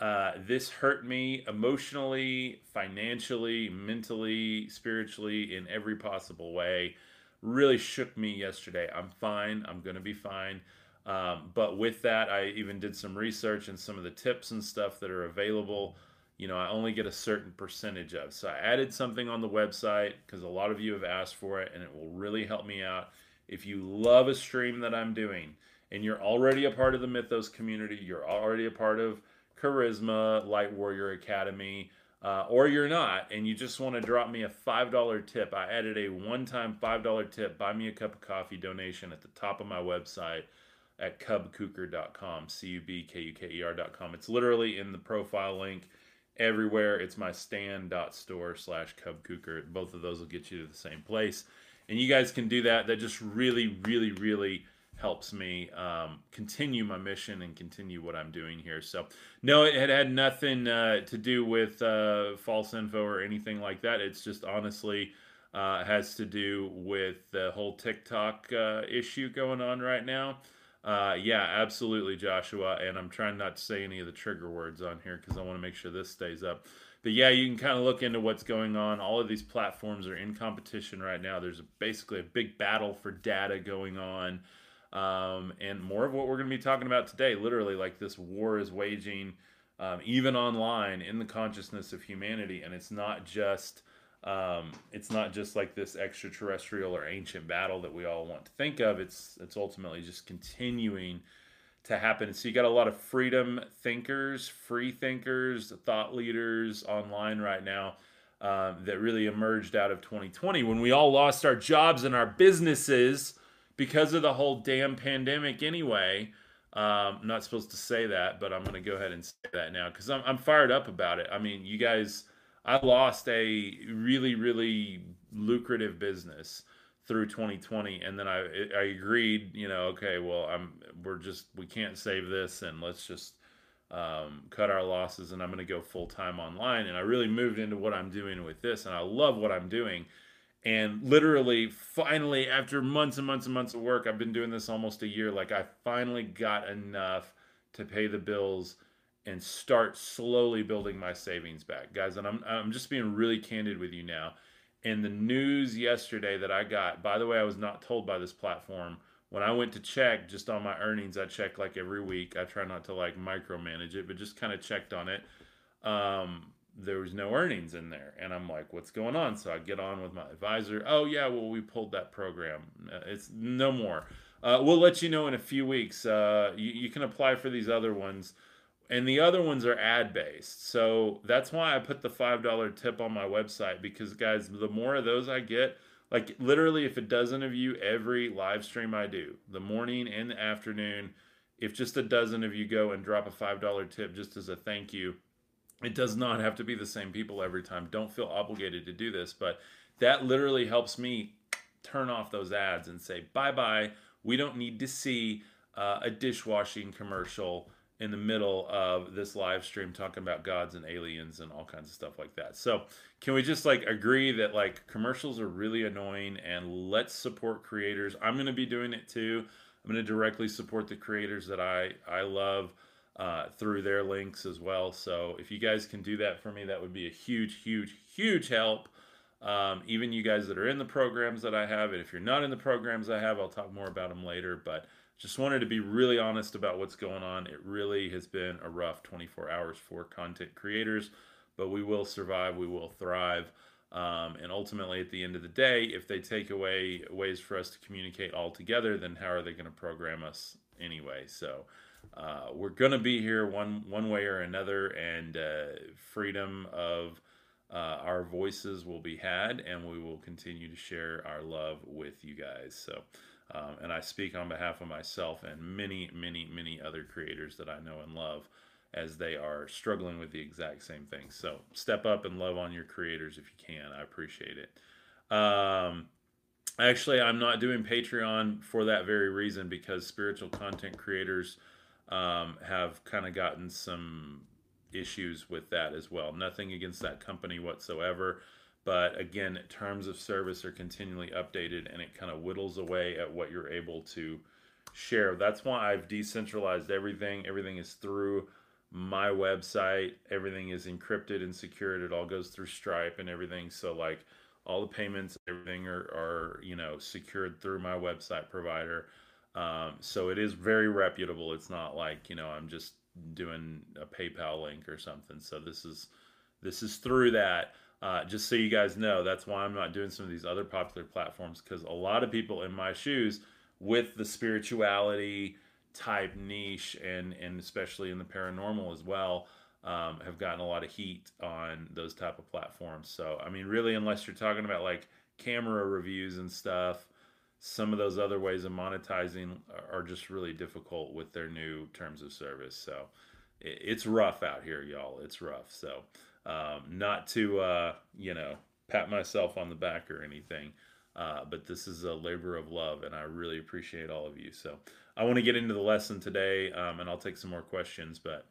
Uh, 0.00 0.32
this 0.46 0.70
hurt 0.70 1.06
me 1.06 1.44
emotionally, 1.46 2.62
financially, 2.72 3.68
mentally, 3.68 4.66
spiritually, 4.68 5.54
in 5.54 5.68
every 5.68 5.96
possible 5.96 6.54
way. 6.54 6.96
Really 7.42 7.76
shook 7.76 8.16
me 8.16 8.34
yesterday. 8.34 8.88
I'm 8.94 9.10
fine. 9.20 9.64
I'm 9.68 9.82
going 9.82 9.96
to 9.96 10.00
be 10.00 10.14
fine. 10.14 10.62
Um, 11.04 11.50
but 11.54 11.76
with 11.76 12.00
that, 12.02 12.30
I 12.30 12.46
even 12.56 12.80
did 12.80 12.96
some 12.96 13.16
research 13.16 13.68
and 13.68 13.78
some 13.78 13.98
of 13.98 14.04
the 14.04 14.10
tips 14.10 14.52
and 14.52 14.62
stuff 14.62 15.00
that 15.00 15.10
are 15.10 15.24
available. 15.24 15.96
You 16.38 16.48
know, 16.48 16.56
I 16.56 16.70
only 16.70 16.92
get 16.92 17.06
a 17.06 17.12
certain 17.12 17.52
percentage 17.56 18.14
of. 18.14 18.32
So 18.32 18.48
I 18.48 18.56
added 18.56 18.94
something 18.94 19.28
on 19.28 19.42
the 19.42 19.48
website 19.48 20.14
because 20.24 20.42
a 20.42 20.48
lot 20.48 20.70
of 20.70 20.80
you 20.80 20.94
have 20.94 21.04
asked 21.04 21.34
for 21.34 21.60
it 21.60 21.72
and 21.74 21.82
it 21.82 21.94
will 21.94 22.10
really 22.10 22.46
help 22.46 22.66
me 22.66 22.82
out. 22.82 23.08
If 23.48 23.66
you 23.66 23.82
love 23.82 24.28
a 24.28 24.34
stream 24.34 24.80
that 24.80 24.94
I'm 24.94 25.12
doing 25.12 25.54
and 25.92 26.02
you're 26.04 26.22
already 26.22 26.64
a 26.64 26.70
part 26.70 26.94
of 26.94 27.02
the 27.02 27.06
Mythos 27.06 27.48
community, 27.48 27.98
you're 28.00 28.28
already 28.28 28.66
a 28.66 28.70
part 28.70 29.00
of 29.00 29.20
Khárisma, 29.60 30.46
Light 30.46 30.72
Warrior 30.72 31.12
Academy, 31.12 31.90
uh, 32.22 32.44
or 32.48 32.68
you're 32.68 32.88
not, 32.88 33.32
and 33.32 33.46
you 33.46 33.54
just 33.54 33.80
want 33.80 33.94
to 33.94 34.00
drop 34.00 34.30
me 34.30 34.42
a 34.42 34.48
$5 34.48 35.26
tip, 35.26 35.54
I 35.54 35.72
added 35.72 35.96
a 35.96 36.08
one 36.08 36.44
time 36.44 36.76
$5 36.82 37.30
tip, 37.30 37.58
buy 37.58 37.72
me 37.72 37.88
a 37.88 37.92
cup 37.92 38.14
of 38.14 38.20
coffee 38.20 38.58
donation 38.58 39.12
at 39.12 39.22
the 39.22 39.28
top 39.28 39.60
of 39.60 39.66
my 39.66 39.78
website 39.80 40.42
at 40.98 41.18
cubkuker.com, 41.18 42.48
C 42.48 42.68
U 42.68 42.80
B 42.80 43.06
K 43.10 43.20
U 43.20 43.32
K 43.32 43.48
E 43.50 43.62
R.com. 43.62 44.14
It's 44.14 44.28
literally 44.28 44.78
in 44.78 44.92
the 44.92 44.98
profile 44.98 45.58
link 45.58 45.88
everywhere. 46.38 47.00
It's 47.00 47.16
my 47.16 47.32
stand.store 47.32 48.56
slash 48.56 48.94
cubkuker. 48.96 49.66
Both 49.72 49.94
of 49.94 50.02
those 50.02 50.18
will 50.18 50.26
get 50.26 50.50
you 50.50 50.62
to 50.62 50.66
the 50.66 50.76
same 50.76 51.02
place. 51.02 51.44
And 51.88 51.98
you 51.98 52.08
guys 52.08 52.32
can 52.32 52.48
do 52.48 52.62
that. 52.62 52.86
That 52.86 52.96
just 52.96 53.20
really, 53.20 53.78
really, 53.82 54.12
really 54.12 54.64
helps 55.00 55.32
me 55.32 55.70
um, 55.70 56.18
continue 56.30 56.84
my 56.84 56.98
mission 56.98 57.42
and 57.42 57.56
continue 57.56 58.02
what 58.02 58.14
I'm 58.14 58.30
doing 58.30 58.58
here. 58.58 58.80
So, 58.80 59.06
no, 59.42 59.64
it 59.64 59.74
had 59.74 59.88
had 59.88 60.12
nothing 60.12 60.68
uh, 60.68 61.00
to 61.06 61.18
do 61.18 61.44
with 61.44 61.80
uh, 61.82 62.36
false 62.36 62.74
info 62.74 63.02
or 63.02 63.22
anything 63.22 63.60
like 63.60 63.82
that. 63.82 64.00
It's 64.00 64.22
just 64.22 64.44
honestly 64.44 65.12
uh, 65.54 65.84
has 65.84 66.14
to 66.16 66.24
do 66.24 66.70
with 66.74 67.16
the 67.32 67.50
whole 67.54 67.76
TikTok 67.76 68.48
uh, 68.52 68.82
issue 68.90 69.30
going 69.30 69.60
on 69.60 69.80
right 69.80 70.04
now. 70.04 70.38
Uh, 70.82 71.14
yeah, 71.20 71.42
absolutely, 71.42 72.16
Joshua. 72.16 72.78
And 72.80 72.96
I'm 72.96 73.10
trying 73.10 73.36
not 73.36 73.56
to 73.56 73.62
say 73.62 73.84
any 73.84 74.00
of 74.00 74.06
the 74.06 74.12
trigger 74.12 74.50
words 74.50 74.82
on 74.82 75.00
here 75.02 75.18
because 75.20 75.38
I 75.38 75.42
want 75.42 75.58
to 75.58 75.62
make 75.62 75.74
sure 75.74 75.90
this 75.90 76.10
stays 76.10 76.42
up. 76.42 76.66
But 77.02 77.12
yeah, 77.12 77.30
you 77.30 77.46
can 77.46 77.56
kind 77.56 77.78
of 77.78 77.84
look 77.84 78.02
into 78.02 78.20
what's 78.20 78.42
going 78.42 78.76
on. 78.76 79.00
All 79.00 79.20
of 79.20 79.28
these 79.28 79.42
platforms 79.42 80.06
are 80.06 80.16
in 80.16 80.34
competition 80.34 81.02
right 81.02 81.20
now. 81.20 81.40
There's 81.40 81.62
basically 81.78 82.20
a 82.20 82.24
big 82.24 82.58
battle 82.58 82.92
for 82.92 83.10
data 83.10 83.58
going 83.58 83.98
on 83.98 84.40
um, 84.92 85.52
and 85.60 85.82
more 85.82 86.04
of 86.04 86.12
what 86.12 86.26
we're 86.26 86.36
going 86.36 86.50
to 86.50 86.56
be 86.56 86.62
talking 86.62 86.86
about 86.86 87.06
today. 87.06 87.34
Literally, 87.34 87.74
like 87.74 87.98
this 87.98 88.18
war 88.18 88.58
is 88.58 88.72
waging, 88.72 89.34
um, 89.78 90.00
even 90.04 90.36
online, 90.36 91.00
in 91.00 91.18
the 91.18 91.24
consciousness 91.24 91.92
of 91.92 92.02
humanity, 92.02 92.62
and 92.62 92.74
it's 92.74 92.90
not 92.90 93.24
just 93.24 93.82
um, 94.24 94.72
it's 94.92 95.10
not 95.10 95.32
just 95.32 95.56
like 95.56 95.74
this 95.74 95.96
extraterrestrial 95.96 96.94
or 96.94 97.06
ancient 97.06 97.48
battle 97.48 97.80
that 97.82 97.94
we 97.94 98.04
all 98.04 98.26
want 98.26 98.44
to 98.44 98.50
think 98.52 98.80
of. 98.80 99.00
It's 99.00 99.38
it's 99.40 99.56
ultimately 99.56 100.02
just 100.02 100.26
continuing 100.26 101.20
to 101.84 101.98
happen. 101.98 102.34
So 102.34 102.48
you 102.48 102.54
got 102.54 102.66
a 102.66 102.68
lot 102.68 102.88
of 102.88 102.96
freedom 102.96 103.60
thinkers, 103.82 104.48
free 104.48 104.92
thinkers, 104.92 105.72
thought 105.86 106.14
leaders 106.14 106.84
online 106.84 107.38
right 107.38 107.64
now. 107.64 107.94
Um, 108.42 108.86
that 108.86 108.98
really 108.98 109.26
emerged 109.26 109.76
out 109.76 109.90
of 109.90 110.00
2020 110.00 110.62
when 110.62 110.80
we 110.80 110.92
all 110.92 111.12
lost 111.12 111.44
our 111.44 111.54
jobs 111.54 112.04
and 112.04 112.14
our 112.14 112.24
businesses 112.24 113.34
because 113.80 114.12
of 114.12 114.20
the 114.20 114.34
whole 114.34 114.56
damn 114.56 114.94
pandemic 114.94 115.62
anyway. 115.62 116.30
Um, 116.74 117.20
I'm 117.22 117.26
not 117.26 117.42
supposed 117.42 117.70
to 117.70 117.78
say 117.78 118.06
that, 118.08 118.38
but 118.38 118.52
I'm 118.52 118.62
going 118.62 118.74
to 118.74 118.90
go 118.90 118.96
ahead 118.96 119.10
and 119.10 119.24
say 119.24 119.32
that 119.54 119.72
now 119.72 119.88
because 119.88 120.10
I'm, 120.10 120.20
I'm 120.26 120.36
fired 120.36 120.70
up 120.70 120.86
about 120.86 121.18
it. 121.18 121.28
I 121.32 121.38
mean, 121.38 121.64
you 121.64 121.78
guys, 121.78 122.24
I 122.66 122.78
lost 122.84 123.26
a 123.30 123.78
really, 123.90 124.34
really 124.34 125.02
lucrative 125.32 125.98
business 125.98 126.64
through 127.06 127.28
2020, 127.28 128.02
and 128.02 128.18
then 128.18 128.28
I 128.28 128.40
I 128.78 128.82
agreed, 128.98 129.52
you 129.54 129.68
know, 129.68 129.84
okay, 129.94 130.18
well, 130.18 130.44
I'm 130.44 130.74
we're 131.02 131.16
just 131.16 131.46
we 131.56 131.64
can't 131.64 131.96
save 131.96 132.28
this, 132.28 132.60
and 132.60 132.82
let's 132.82 133.06
just 133.06 133.36
um, 133.90 134.42
cut 134.50 134.68
our 134.70 134.82
losses, 134.82 135.32
and 135.32 135.42
I'm 135.42 135.48
going 135.48 135.56
to 135.56 135.64
go 135.64 135.80
full 135.80 136.06
time 136.06 136.38
online. 136.38 136.84
And 136.84 136.98
I 136.98 137.00
really 137.00 137.28
moved 137.28 137.58
into 137.58 137.78
what 137.78 137.94
I'm 137.94 138.10
doing 138.10 138.44
with 138.44 138.60
this, 138.60 138.84
and 138.84 138.94
I 138.94 139.00
love 139.00 139.38
what 139.38 139.50
I'm 139.50 139.70
doing. 139.70 140.04
And 140.64 141.02
literally, 141.02 141.68
finally, 141.68 142.48
after 142.48 142.82
months 142.82 143.16
and 143.16 143.26
months 143.26 143.46
and 143.46 143.54
months 143.54 143.72
of 143.72 143.80
work, 143.80 144.06
I've 144.06 144.18
been 144.18 144.32
doing 144.32 144.50
this 144.50 144.68
almost 144.68 145.02
a 145.02 145.08
year. 145.08 145.32
Like, 145.32 145.52
I 145.52 145.64
finally 145.84 146.22
got 146.22 146.68
enough 146.68 147.32
to 147.72 147.84
pay 147.84 148.06
the 148.06 148.18
bills 148.18 148.76
and 149.24 149.42
start 149.42 149.96
slowly 149.96 150.62
building 150.62 150.98
my 150.98 151.12
savings 151.12 151.64
back, 151.64 151.94
guys. 151.94 152.16
And 152.16 152.26
I'm, 152.26 152.44
I'm 152.46 152.72
just 152.72 152.90
being 152.90 153.14
really 153.14 153.38
candid 153.38 153.78
with 153.78 153.92
you 153.92 154.02
now. 154.02 154.34
And 154.84 155.04
the 155.04 155.10
news 155.10 155.76
yesterday 155.76 156.38
that 156.38 156.50
I 156.50 156.64
got, 156.64 157.02
by 157.02 157.18
the 157.18 157.26
way, 157.26 157.38
I 157.38 157.42
was 157.42 157.56
not 157.56 157.82
told 157.82 158.06
by 158.06 158.18
this 158.18 158.32
platform. 158.32 158.98
When 159.28 159.42
I 159.42 159.52
went 159.52 159.72
to 159.74 159.80
check 159.80 160.28
just 160.28 160.50
on 160.50 160.62
my 160.62 160.76
earnings, 160.78 161.16
I 161.16 161.26
check 161.26 161.58
like 161.58 161.76
every 161.76 162.02
week. 162.02 162.36
I 162.36 162.44
try 162.44 162.64
not 162.64 162.84
to 162.86 162.94
like 162.94 163.18
micromanage 163.18 163.94
it, 163.94 164.06
but 164.06 164.16
just 164.16 164.36
kind 164.36 164.52
of 164.52 164.60
checked 164.60 164.92
on 164.92 165.08
it. 165.08 165.22
Um, 165.84 166.46
there 166.84 166.98
was 166.98 167.14
no 167.14 167.32
earnings 167.34 167.74
in 167.74 167.90
there. 167.90 168.14
And 168.20 168.32
I'm 168.32 168.48
like, 168.48 168.72
what's 168.72 168.90
going 168.90 169.16
on? 169.16 169.36
So 169.36 169.52
I 169.52 169.58
get 169.58 169.80
on 169.80 170.02
with 170.02 170.12
my 170.12 170.28
advisor. 170.30 170.82
Oh, 170.86 171.04
yeah, 171.04 171.26
well, 171.28 171.48
we 171.48 171.60
pulled 171.60 171.92
that 171.92 172.12
program. 172.12 172.62
Uh, 172.92 173.00
it's 173.06 173.30
no 173.32 173.72
more. 173.72 174.06
Uh, 174.42 174.60
we'll 174.62 174.78
let 174.78 175.02
you 175.02 175.08
know 175.08 175.26
in 175.26 175.34
a 175.34 175.38
few 175.38 175.66
weeks. 175.66 176.06
Uh, 176.06 176.52
you, 176.56 176.70
you, 176.70 176.90
can 176.90 177.02
apply 177.02 177.34
for 177.34 177.50
these 177.50 177.68
other 177.68 177.92
ones. 177.92 178.34
And 178.88 179.06
the 179.06 179.20
other 179.20 179.42
ones 179.42 179.64
are 179.66 179.78
ad 179.78 180.12
based. 180.12 180.68
So 180.68 181.20
that's 181.24 181.52
why 181.52 181.76
I 181.76 181.78
put 181.78 182.02
the 182.02 182.10
$5 182.10 182.76
tip 182.76 183.00
on 183.00 183.12
my 183.12 183.24
website 183.24 183.82
because, 183.82 184.14
guys, 184.14 184.48
the 184.48 184.68
more 184.68 184.96
of 184.96 185.04
those 185.04 185.28
I 185.28 185.40
get, 185.40 185.76
like 186.10 186.34
literally, 186.40 186.84
if 186.84 186.96
a 186.96 187.02
dozen 187.02 187.42
of 187.42 187.54
you 187.54 187.76
every 187.76 188.28
live 188.30 188.64
stream 188.64 188.94
I 188.94 189.06
do, 189.06 189.36
the 189.48 189.60
morning 189.60 190.08
and 190.08 190.30
the 190.30 190.40
afternoon, 190.40 191.10
if 191.58 191.74
just 191.74 191.96
a 191.96 192.02
dozen 192.02 192.42
of 192.42 192.54
you 192.54 192.66
go 192.66 192.90
and 192.92 193.04
drop 193.04 193.28
a 193.28 193.30
$5 193.30 193.90
tip 193.94 194.14
just 194.14 194.36
as 194.36 194.48
a 194.48 194.56
thank 194.56 194.92
you, 194.92 195.14
it 195.82 195.94
does 195.94 196.16
not 196.16 196.40
have 196.40 196.56
to 196.56 196.64
be 196.64 196.74
the 196.74 196.86
same 196.86 197.12
people 197.12 197.42
every 197.42 197.62
time. 197.62 197.88
Don't 197.90 198.12
feel 198.12 198.26
obligated 198.26 198.86
to 198.86 198.92
do 198.92 199.10
this, 199.10 199.32
but 199.32 199.60
that 199.98 200.24
literally 200.24 200.66
helps 200.66 200.98
me 200.98 201.34
turn 201.82 202.10
off 202.10 202.30
those 202.30 202.52
ads 202.52 202.88
and 202.88 203.00
say, 203.00 203.24
bye 203.32 203.52
bye. 203.52 203.90
We 204.22 204.36
don't 204.36 204.56
need 204.56 204.78
to 204.80 204.86
see 204.86 205.42
uh, 205.76 206.00
a 206.02 206.10
dishwashing 206.10 206.92
commercial 206.92 207.70
in 208.00 208.10
the 208.10 208.16
middle 208.16 208.66
of 208.70 209.14
this 209.14 209.36
live 209.36 209.64
stream 209.64 209.92
talking 209.92 210.22
about 210.22 210.42
gods 210.42 210.74
and 210.74 210.86
aliens 210.86 211.40
and 211.40 211.52
all 211.52 211.66
kinds 211.66 211.88
of 211.88 211.94
stuff 211.94 212.18
like 212.18 212.34
that. 212.34 212.56
So, 212.56 212.82
can 213.20 213.34
we 213.34 213.42
just 213.42 213.66
like 213.66 213.82
agree 213.84 214.32
that 214.32 214.54
like 214.54 214.86
commercials 214.86 215.38
are 215.38 215.48
really 215.48 215.84
annoying 215.84 216.38
and 216.38 216.90
let's 216.90 217.14
support 217.14 217.62
creators? 217.62 218.16
I'm 218.22 218.34
going 218.34 218.46
to 218.46 218.52
be 218.52 218.66
doing 218.66 218.92
it 218.94 219.08
too. 219.08 219.44
I'm 219.84 219.92
going 219.92 220.04
to 220.04 220.06
directly 220.06 220.48
support 220.48 220.88
the 220.88 220.96
creators 220.96 221.46
that 221.46 221.60
I 221.60 221.90
I 222.08 222.22
love 222.22 222.72
uh, 223.20 223.50
through 223.58 223.82
their 223.82 224.02
links 224.02 224.46
as 224.46 224.58
well. 224.58 224.90
So 224.90 225.36
if 225.38 225.50
you 225.50 225.58
guys 225.58 225.84
can 225.84 226.00
do 226.00 226.16
that 226.16 226.42
for 226.42 226.50
me, 226.50 226.64
that 226.64 226.80
would 226.80 226.94
be 226.94 227.06
a 227.06 227.10
huge, 227.10 227.62
huge, 227.62 227.94
huge 228.16 228.48
help. 228.48 228.88
Um, 229.42 229.82
even 229.86 230.10
you 230.10 230.22
guys 230.22 230.48
that 230.48 230.56
are 230.56 230.68
in 230.68 230.78
the 230.78 230.86
programs 230.86 231.42
that 231.42 231.54
I 231.54 231.66
have, 231.66 231.92
and 231.92 232.00
if 232.00 232.14
you're 232.14 232.22
not 232.22 232.42
in 232.44 232.50
the 232.50 232.56
programs 232.56 233.10
I 233.10 233.18
have, 233.20 233.38
I'll 233.38 233.50
talk 233.50 233.74
more 233.74 233.88
about 233.88 234.08
them 234.08 234.24
later. 234.24 234.62
But 234.64 234.86
just 235.18 235.38
wanted 235.38 235.58
to 235.58 235.66
be 235.66 235.80
really 235.80 236.18
honest 236.18 236.54
about 236.54 236.78
what's 236.78 236.96
going 236.96 237.22
on. 237.22 237.46
It 237.46 237.60
really 237.62 238.08
has 238.08 238.26
been 238.26 238.58
a 238.64 238.70
rough 238.70 239.02
24 239.02 239.50
hours 239.50 239.76
for 239.76 240.04
content 240.04 240.54
creators, 240.54 241.10
but 241.58 241.68
we 241.68 241.82
will 241.82 242.06
survive, 242.06 242.56
we 242.56 242.66
will 242.66 242.88
thrive. 242.88 243.52
Um, 243.92 244.36
and 244.42 244.50
ultimately, 244.50 245.00
at 245.00 245.10
the 245.10 245.22
end 245.22 245.36
of 245.36 245.42
the 245.42 245.48
day, 245.48 245.84
if 245.84 246.08
they 246.08 246.20
take 246.20 246.48
away 246.48 247.02
ways 247.10 247.38
for 247.38 247.58
us 247.58 247.68
to 247.68 247.78
communicate 247.80 248.32
all 248.32 248.50
together, 248.50 248.96
then 248.96 249.16
how 249.16 249.28
are 249.28 249.42
they 249.42 249.52
going 249.52 249.66
to 249.66 249.70
program 249.70 250.24
us 250.24 250.56
anyway? 250.80 251.24
So, 251.26 251.66
uh, 252.16 252.48
we're 252.52 252.70
going 252.70 252.90
to 252.90 252.98
be 252.98 253.20
here 253.20 253.46
one 253.46 253.84
one 253.88 254.10
way 254.10 254.24
or 254.24 254.40
another, 254.40 254.88
and 254.88 255.36
uh, 255.36 255.66
freedom 255.96 256.66
of 256.72 257.20
uh, 257.72 257.98
our 258.02 258.24
voices 258.24 258.84
will 258.84 259.00
be 259.00 259.16
had, 259.16 259.60
and 259.60 259.88
we 259.88 259.98
will 259.98 260.18
continue 260.18 260.68
to 260.68 260.76
share 260.76 261.24
our 261.26 261.42
love 261.42 261.78
with 261.86 262.24
you 262.24 262.34
guys. 262.34 262.74
So, 262.74 263.02
um, 263.54 263.76
and 263.82 263.92
I 263.92 264.00
speak 264.00 264.34
on 264.36 264.48
behalf 264.48 264.80
of 264.80 264.88
myself 264.88 265.44
and 265.44 265.60
many, 265.60 266.10
many, 266.12 266.48
many 266.52 266.80
other 266.80 267.04
creators 267.04 267.56
that 267.56 267.68
I 267.68 267.78
know 267.80 268.00
and 268.04 268.14
love 268.14 268.48
as 268.92 269.16
they 269.16 269.36
are 269.36 269.68
struggling 269.68 270.18
with 270.18 270.32
the 270.32 270.40
exact 270.40 270.82
same 270.82 271.04
thing. 271.04 271.30
So, 271.30 271.60
step 271.72 272.04
up 272.06 272.24
and 272.24 272.38
love 272.38 272.58
on 272.58 272.72
your 272.72 272.84
creators 272.84 273.38
if 273.38 273.44
you 273.44 273.74
can. 273.74 273.92
I 273.96 274.02
appreciate 274.02 274.56
it. 274.58 274.70
Um, 275.34 276.06
actually, 276.80 277.20
I'm 277.20 277.38
not 277.38 277.60
doing 277.60 277.84
Patreon 277.84 278.64
for 278.64 278.84
that 278.86 279.06
very 279.06 279.28
reason 279.28 279.68
because 279.68 280.06
spiritual 280.06 280.48
content 280.48 280.98
creators 280.98 281.56
um, 282.10 282.56
have 282.66 283.04
kind 283.04 283.26
of 283.26 283.34
gotten 283.34 283.70
some 283.70 284.42
issues 284.92 285.48
with 285.48 285.70
that 285.70 285.94
as 285.94 286.10
well. 286.10 286.32
Nothing 286.32 286.72
against 286.72 287.00
that 287.02 287.24
company 287.24 287.58
whatsoever. 287.58 288.42
But 288.84 289.20
again, 289.20 289.58
terms 289.68 290.06
of 290.06 290.18
service 290.18 290.64
are 290.64 290.72
continually 290.72 291.30
updated 291.36 291.92
and 291.92 292.00
it 292.00 292.14
kind 292.14 292.32
of 292.32 292.40
whittles 292.40 292.78
away 292.78 293.18
at 293.18 293.30
what 293.30 293.50
you're 293.50 293.70
able 293.70 294.02
to 294.14 294.40
share. 294.92 295.34
That's 295.36 295.64
why 295.64 295.92
I've 295.92 296.08
decentralized 296.08 296.90
everything. 296.90 297.46
Everything 297.46 297.76
is 297.76 297.92
through 297.92 298.48
my 298.90 299.28
website. 299.28 300.12
Everything 300.30 300.70
is 300.70 300.86
encrypted 300.86 301.42
and 301.42 301.54
secured. 301.54 302.02
It 302.02 302.12
all 302.12 302.26
goes 302.26 302.48
through 302.48 302.66
Stripe 302.66 303.18
and 303.18 303.28
everything. 303.28 303.70
So 303.70 303.92
like 303.92 304.24
all 304.64 304.80
the 304.80 304.88
payments, 304.88 305.38
everything 305.48 305.86
are, 305.86 306.08
are 306.14 306.60
you 306.62 306.76
know 306.76 306.98
secured 306.98 307.60
through 307.60 307.80
my 307.80 307.94
website 307.94 308.50
provider. 308.50 309.06
Um, 309.60 309.96
so 310.00 310.30
it 310.30 310.38
is 310.38 310.54
very 310.54 310.88
reputable. 310.88 311.52
It's 311.52 311.68
not 311.68 311.94
like 311.94 312.30
you 312.30 312.36
know 312.36 312.48
I'm 312.48 312.68
just 312.68 312.94
doing 313.34 313.82
a 314.00 314.06
PayPal 314.06 314.62
link 314.62 314.88
or 314.88 314.96
something. 314.96 315.38
So 315.38 315.60
this 315.60 315.84
is 315.84 316.08
this 316.62 316.82
is 316.82 316.96
through 316.96 317.32
that. 317.32 317.74
Uh, 318.00 318.24
just 318.24 318.48
so 318.48 318.54
you 318.54 318.70
guys 318.70 318.96
know, 318.96 319.22
that's 319.22 319.46
why 319.46 319.62
I'm 319.62 319.74
not 319.74 319.92
doing 319.92 320.08
some 320.08 320.24
of 320.24 320.30
these 320.30 320.46
other 320.46 320.64
popular 320.64 321.06
platforms 321.06 321.60
because 321.60 321.82
a 321.82 321.92
lot 321.92 322.24
of 322.24 322.30
people 322.30 322.62
in 322.62 322.72
my 322.72 322.94
shoes 322.94 323.40
with 323.80 324.16
the 324.16 324.24
spirituality 324.24 325.56
type 325.92 326.34
niche 326.36 326.96
and 327.04 327.34
and 327.34 327.60
especially 327.60 328.10
in 328.10 328.16
the 328.16 328.24
paranormal 328.24 328.94
as 328.94 329.02
well 329.02 329.46
um, 329.84 330.20
have 330.24 330.38
gotten 330.38 330.60
a 330.60 330.66
lot 330.66 330.84
of 330.84 330.90
heat 330.90 331.32
on 331.42 331.86
those 331.92 332.14
type 332.14 332.38
of 332.38 332.50
platforms. 332.50 333.10
So 333.10 333.38
I 333.44 333.50
mean, 333.50 333.66
really, 333.66 333.94
unless 333.94 334.26
you're 334.26 334.36
talking 334.36 334.64
about 334.64 334.82
like 334.82 335.06
camera 335.36 335.84
reviews 335.84 336.38
and 336.38 336.50
stuff 336.50 337.04
some 337.60 337.92
of 337.92 337.98
those 337.98 338.18
other 338.18 338.40
ways 338.40 338.64
of 338.64 338.72
monetizing 338.72 339.58
are 339.92 340.02
just 340.02 340.30
really 340.30 340.54
difficult 340.54 341.12
with 341.12 341.32
their 341.32 341.48
new 341.48 341.86
terms 341.92 342.22
of 342.22 342.32
service. 342.32 342.74
So 342.74 343.04
it's 343.60 344.06
rough 344.06 344.42
out 344.42 344.64
here, 344.64 344.82
y'all. 344.82 345.20
It's 345.22 345.42
rough. 345.42 345.68
So 345.70 346.00
um, 346.46 346.84
not 346.88 347.26
to 347.28 347.60
uh, 347.60 347.94
you 348.18 348.32
know 348.32 348.56
pat 348.88 349.10
myself 349.10 349.58
on 349.58 349.68
the 349.68 349.74
back 349.74 350.10
or 350.10 350.24
anything, 350.24 350.72
uh, 351.14 351.44
but 351.48 351.66
this 351.66 351.86
is 351.86 352.04
a 352.04 352.14
labor 352.14 352.56
of 352.56 352.72
love, 352.72 353.02
and 353.02 353.14
I 353.14 353.22
really 353.22 353.58
appreciate 353.58 354.08
all 354.08 354.26
of 354.26 354.38
you. 354.38 354.52
So 354.52 354.76
I 355.16 355.24
want 355.24 355.36
to 355.36 355.42
get 355.42 355.54
into 355.54 355.74
the 355.74 355.80
lesson 355.80 356.18
today, 356.18 356.72
um, 356.72 356.98
and 357.00 357.10
I'll 357.10 357.18
take 357.18 357.36
some 357.36 357.50
more 357.50 357.60
questions. 357.60 358.18
But 358.18 358.46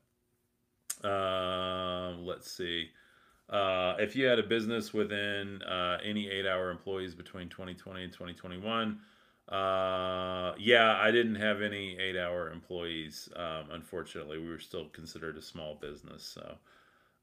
uh, 1.04 2.14
let's 2.20 2.52
see. 2.52 2.92
Uh, 3.50 3.96
if 4.00 4.16
you 4.16 4.26
had 4.26 4.40
a 4.40 4.44
business 4.44 4.94
within 4.94 5.62
uh, 5.64 5.98
any 6.04 6.30
eight 6.30 6.46
hour 6.46 6.70
employees 6.70 7.16
between 7.16 7.50
2020 7.50 8.04
and 8.04 8.14
2021, 8.14 9.00
uh, 9.50 10.54
yeah, 10.60 10.98
I 11.02 11.10
didn't 11.12 11.36
have 11.36 11.62
any 11.62 11.98
eight 11.98 12.16
hour 12.18 12.52
employees. 12.52 13.28
Um, 13.36 13.72
unfortunately, 13.72 14.38
we 14.40 14.50
were 14.50 14.60
still 14.60 14.86
considered 14.90 15.38
a 15.38 15.42
small 15.42 15.76
business. 15.76 16.24
So 16.24 16.58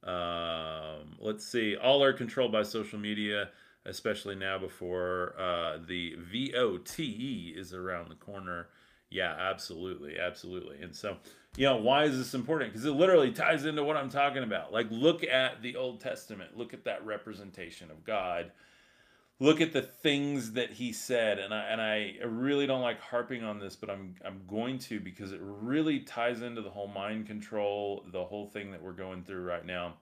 um, 0.08 1.16
let's 1.18 1.44
see. 1.44 1.76
All 1.76 2.02
are 2.02 2.12
controlled 2.12 2.52
by 2.52 2.62
social 2.62 2.98
media, 2.98 3.50
especially 3.84 4.34
now 4.34 4.58
before 4.58 5.34
uh, 5.38 5.78
the 5.86 6.16
VOTE 6.18 7.54
is 7.56 7.72
around 7.74 8.10
the 8.10 8.14
corner. 8.16 8.68
Yeah, 9.10 9.34
absolutely. 9.38 10.18
Absolutely. 10.18 10.82
And 10.82 10.94
so 10.94 11.16
you 11.56 11.64
know, 11.64 11.76
why 11.76 12.04
is 12.04 12.18
this 12.18 12.34
important? 12.34 12.72
Because 12.72 12.84
it 12.84 12.92
literally 12.92 13.32
ties 13.32 13.64
into 13.64 13.82
what 13.82 13.96
I'm 13.96 14.10
talking 14.10 14.42
about. 14.42 14.72
Like, 14.72 14.88
look 14.90 15.24
at 15.24 15.62
the 15.62 15.76
Old 15.76 16.00
Testament, 16.00 16.56
look 16.56 16.74
at 16.74 16.84
that 16.84 17.04
representation 17.04 17.90
of 17.90 18.04
God. 18.04 18.52
Look 19.38 19.60
at 19.60 19.74
the 19.74 19.82
things 19.82 20.52
that 20.52 20.72
he 20.72 20.94
said, 20.94 21.38
and 21.38 21.52
I 21.52 21.64
and 21.64 21.78
I 21.78 22.14
really 22.24 22.66
don't 22.66 22.80
like 22.80 22.98
harping 23.00 23.44
on 23.44 23.58
this, 23.58 23.76
but 23.76 23.90
I'm 23.90 24.14
I'm 24.24 24.40
going 24.48 24.78
to 24.80 24.98
because 24.98 25.32
it 25.32 25.40
really 25.42 26.00
ties 26.00 26.40
into 26.40 26.62
the 26.62 26.70
whole 26.70 26.86
mind 26.86 27.26
control, 27.26 28.04
the 28.12 28.24
whole 28.24 28.46
thing 28.46 28.70
that 28.70 28.82
we're 28.82 28.92
going 28.92 29.24
through 29.24 29.42
right 29.42 29.64
now. 29.64 29.94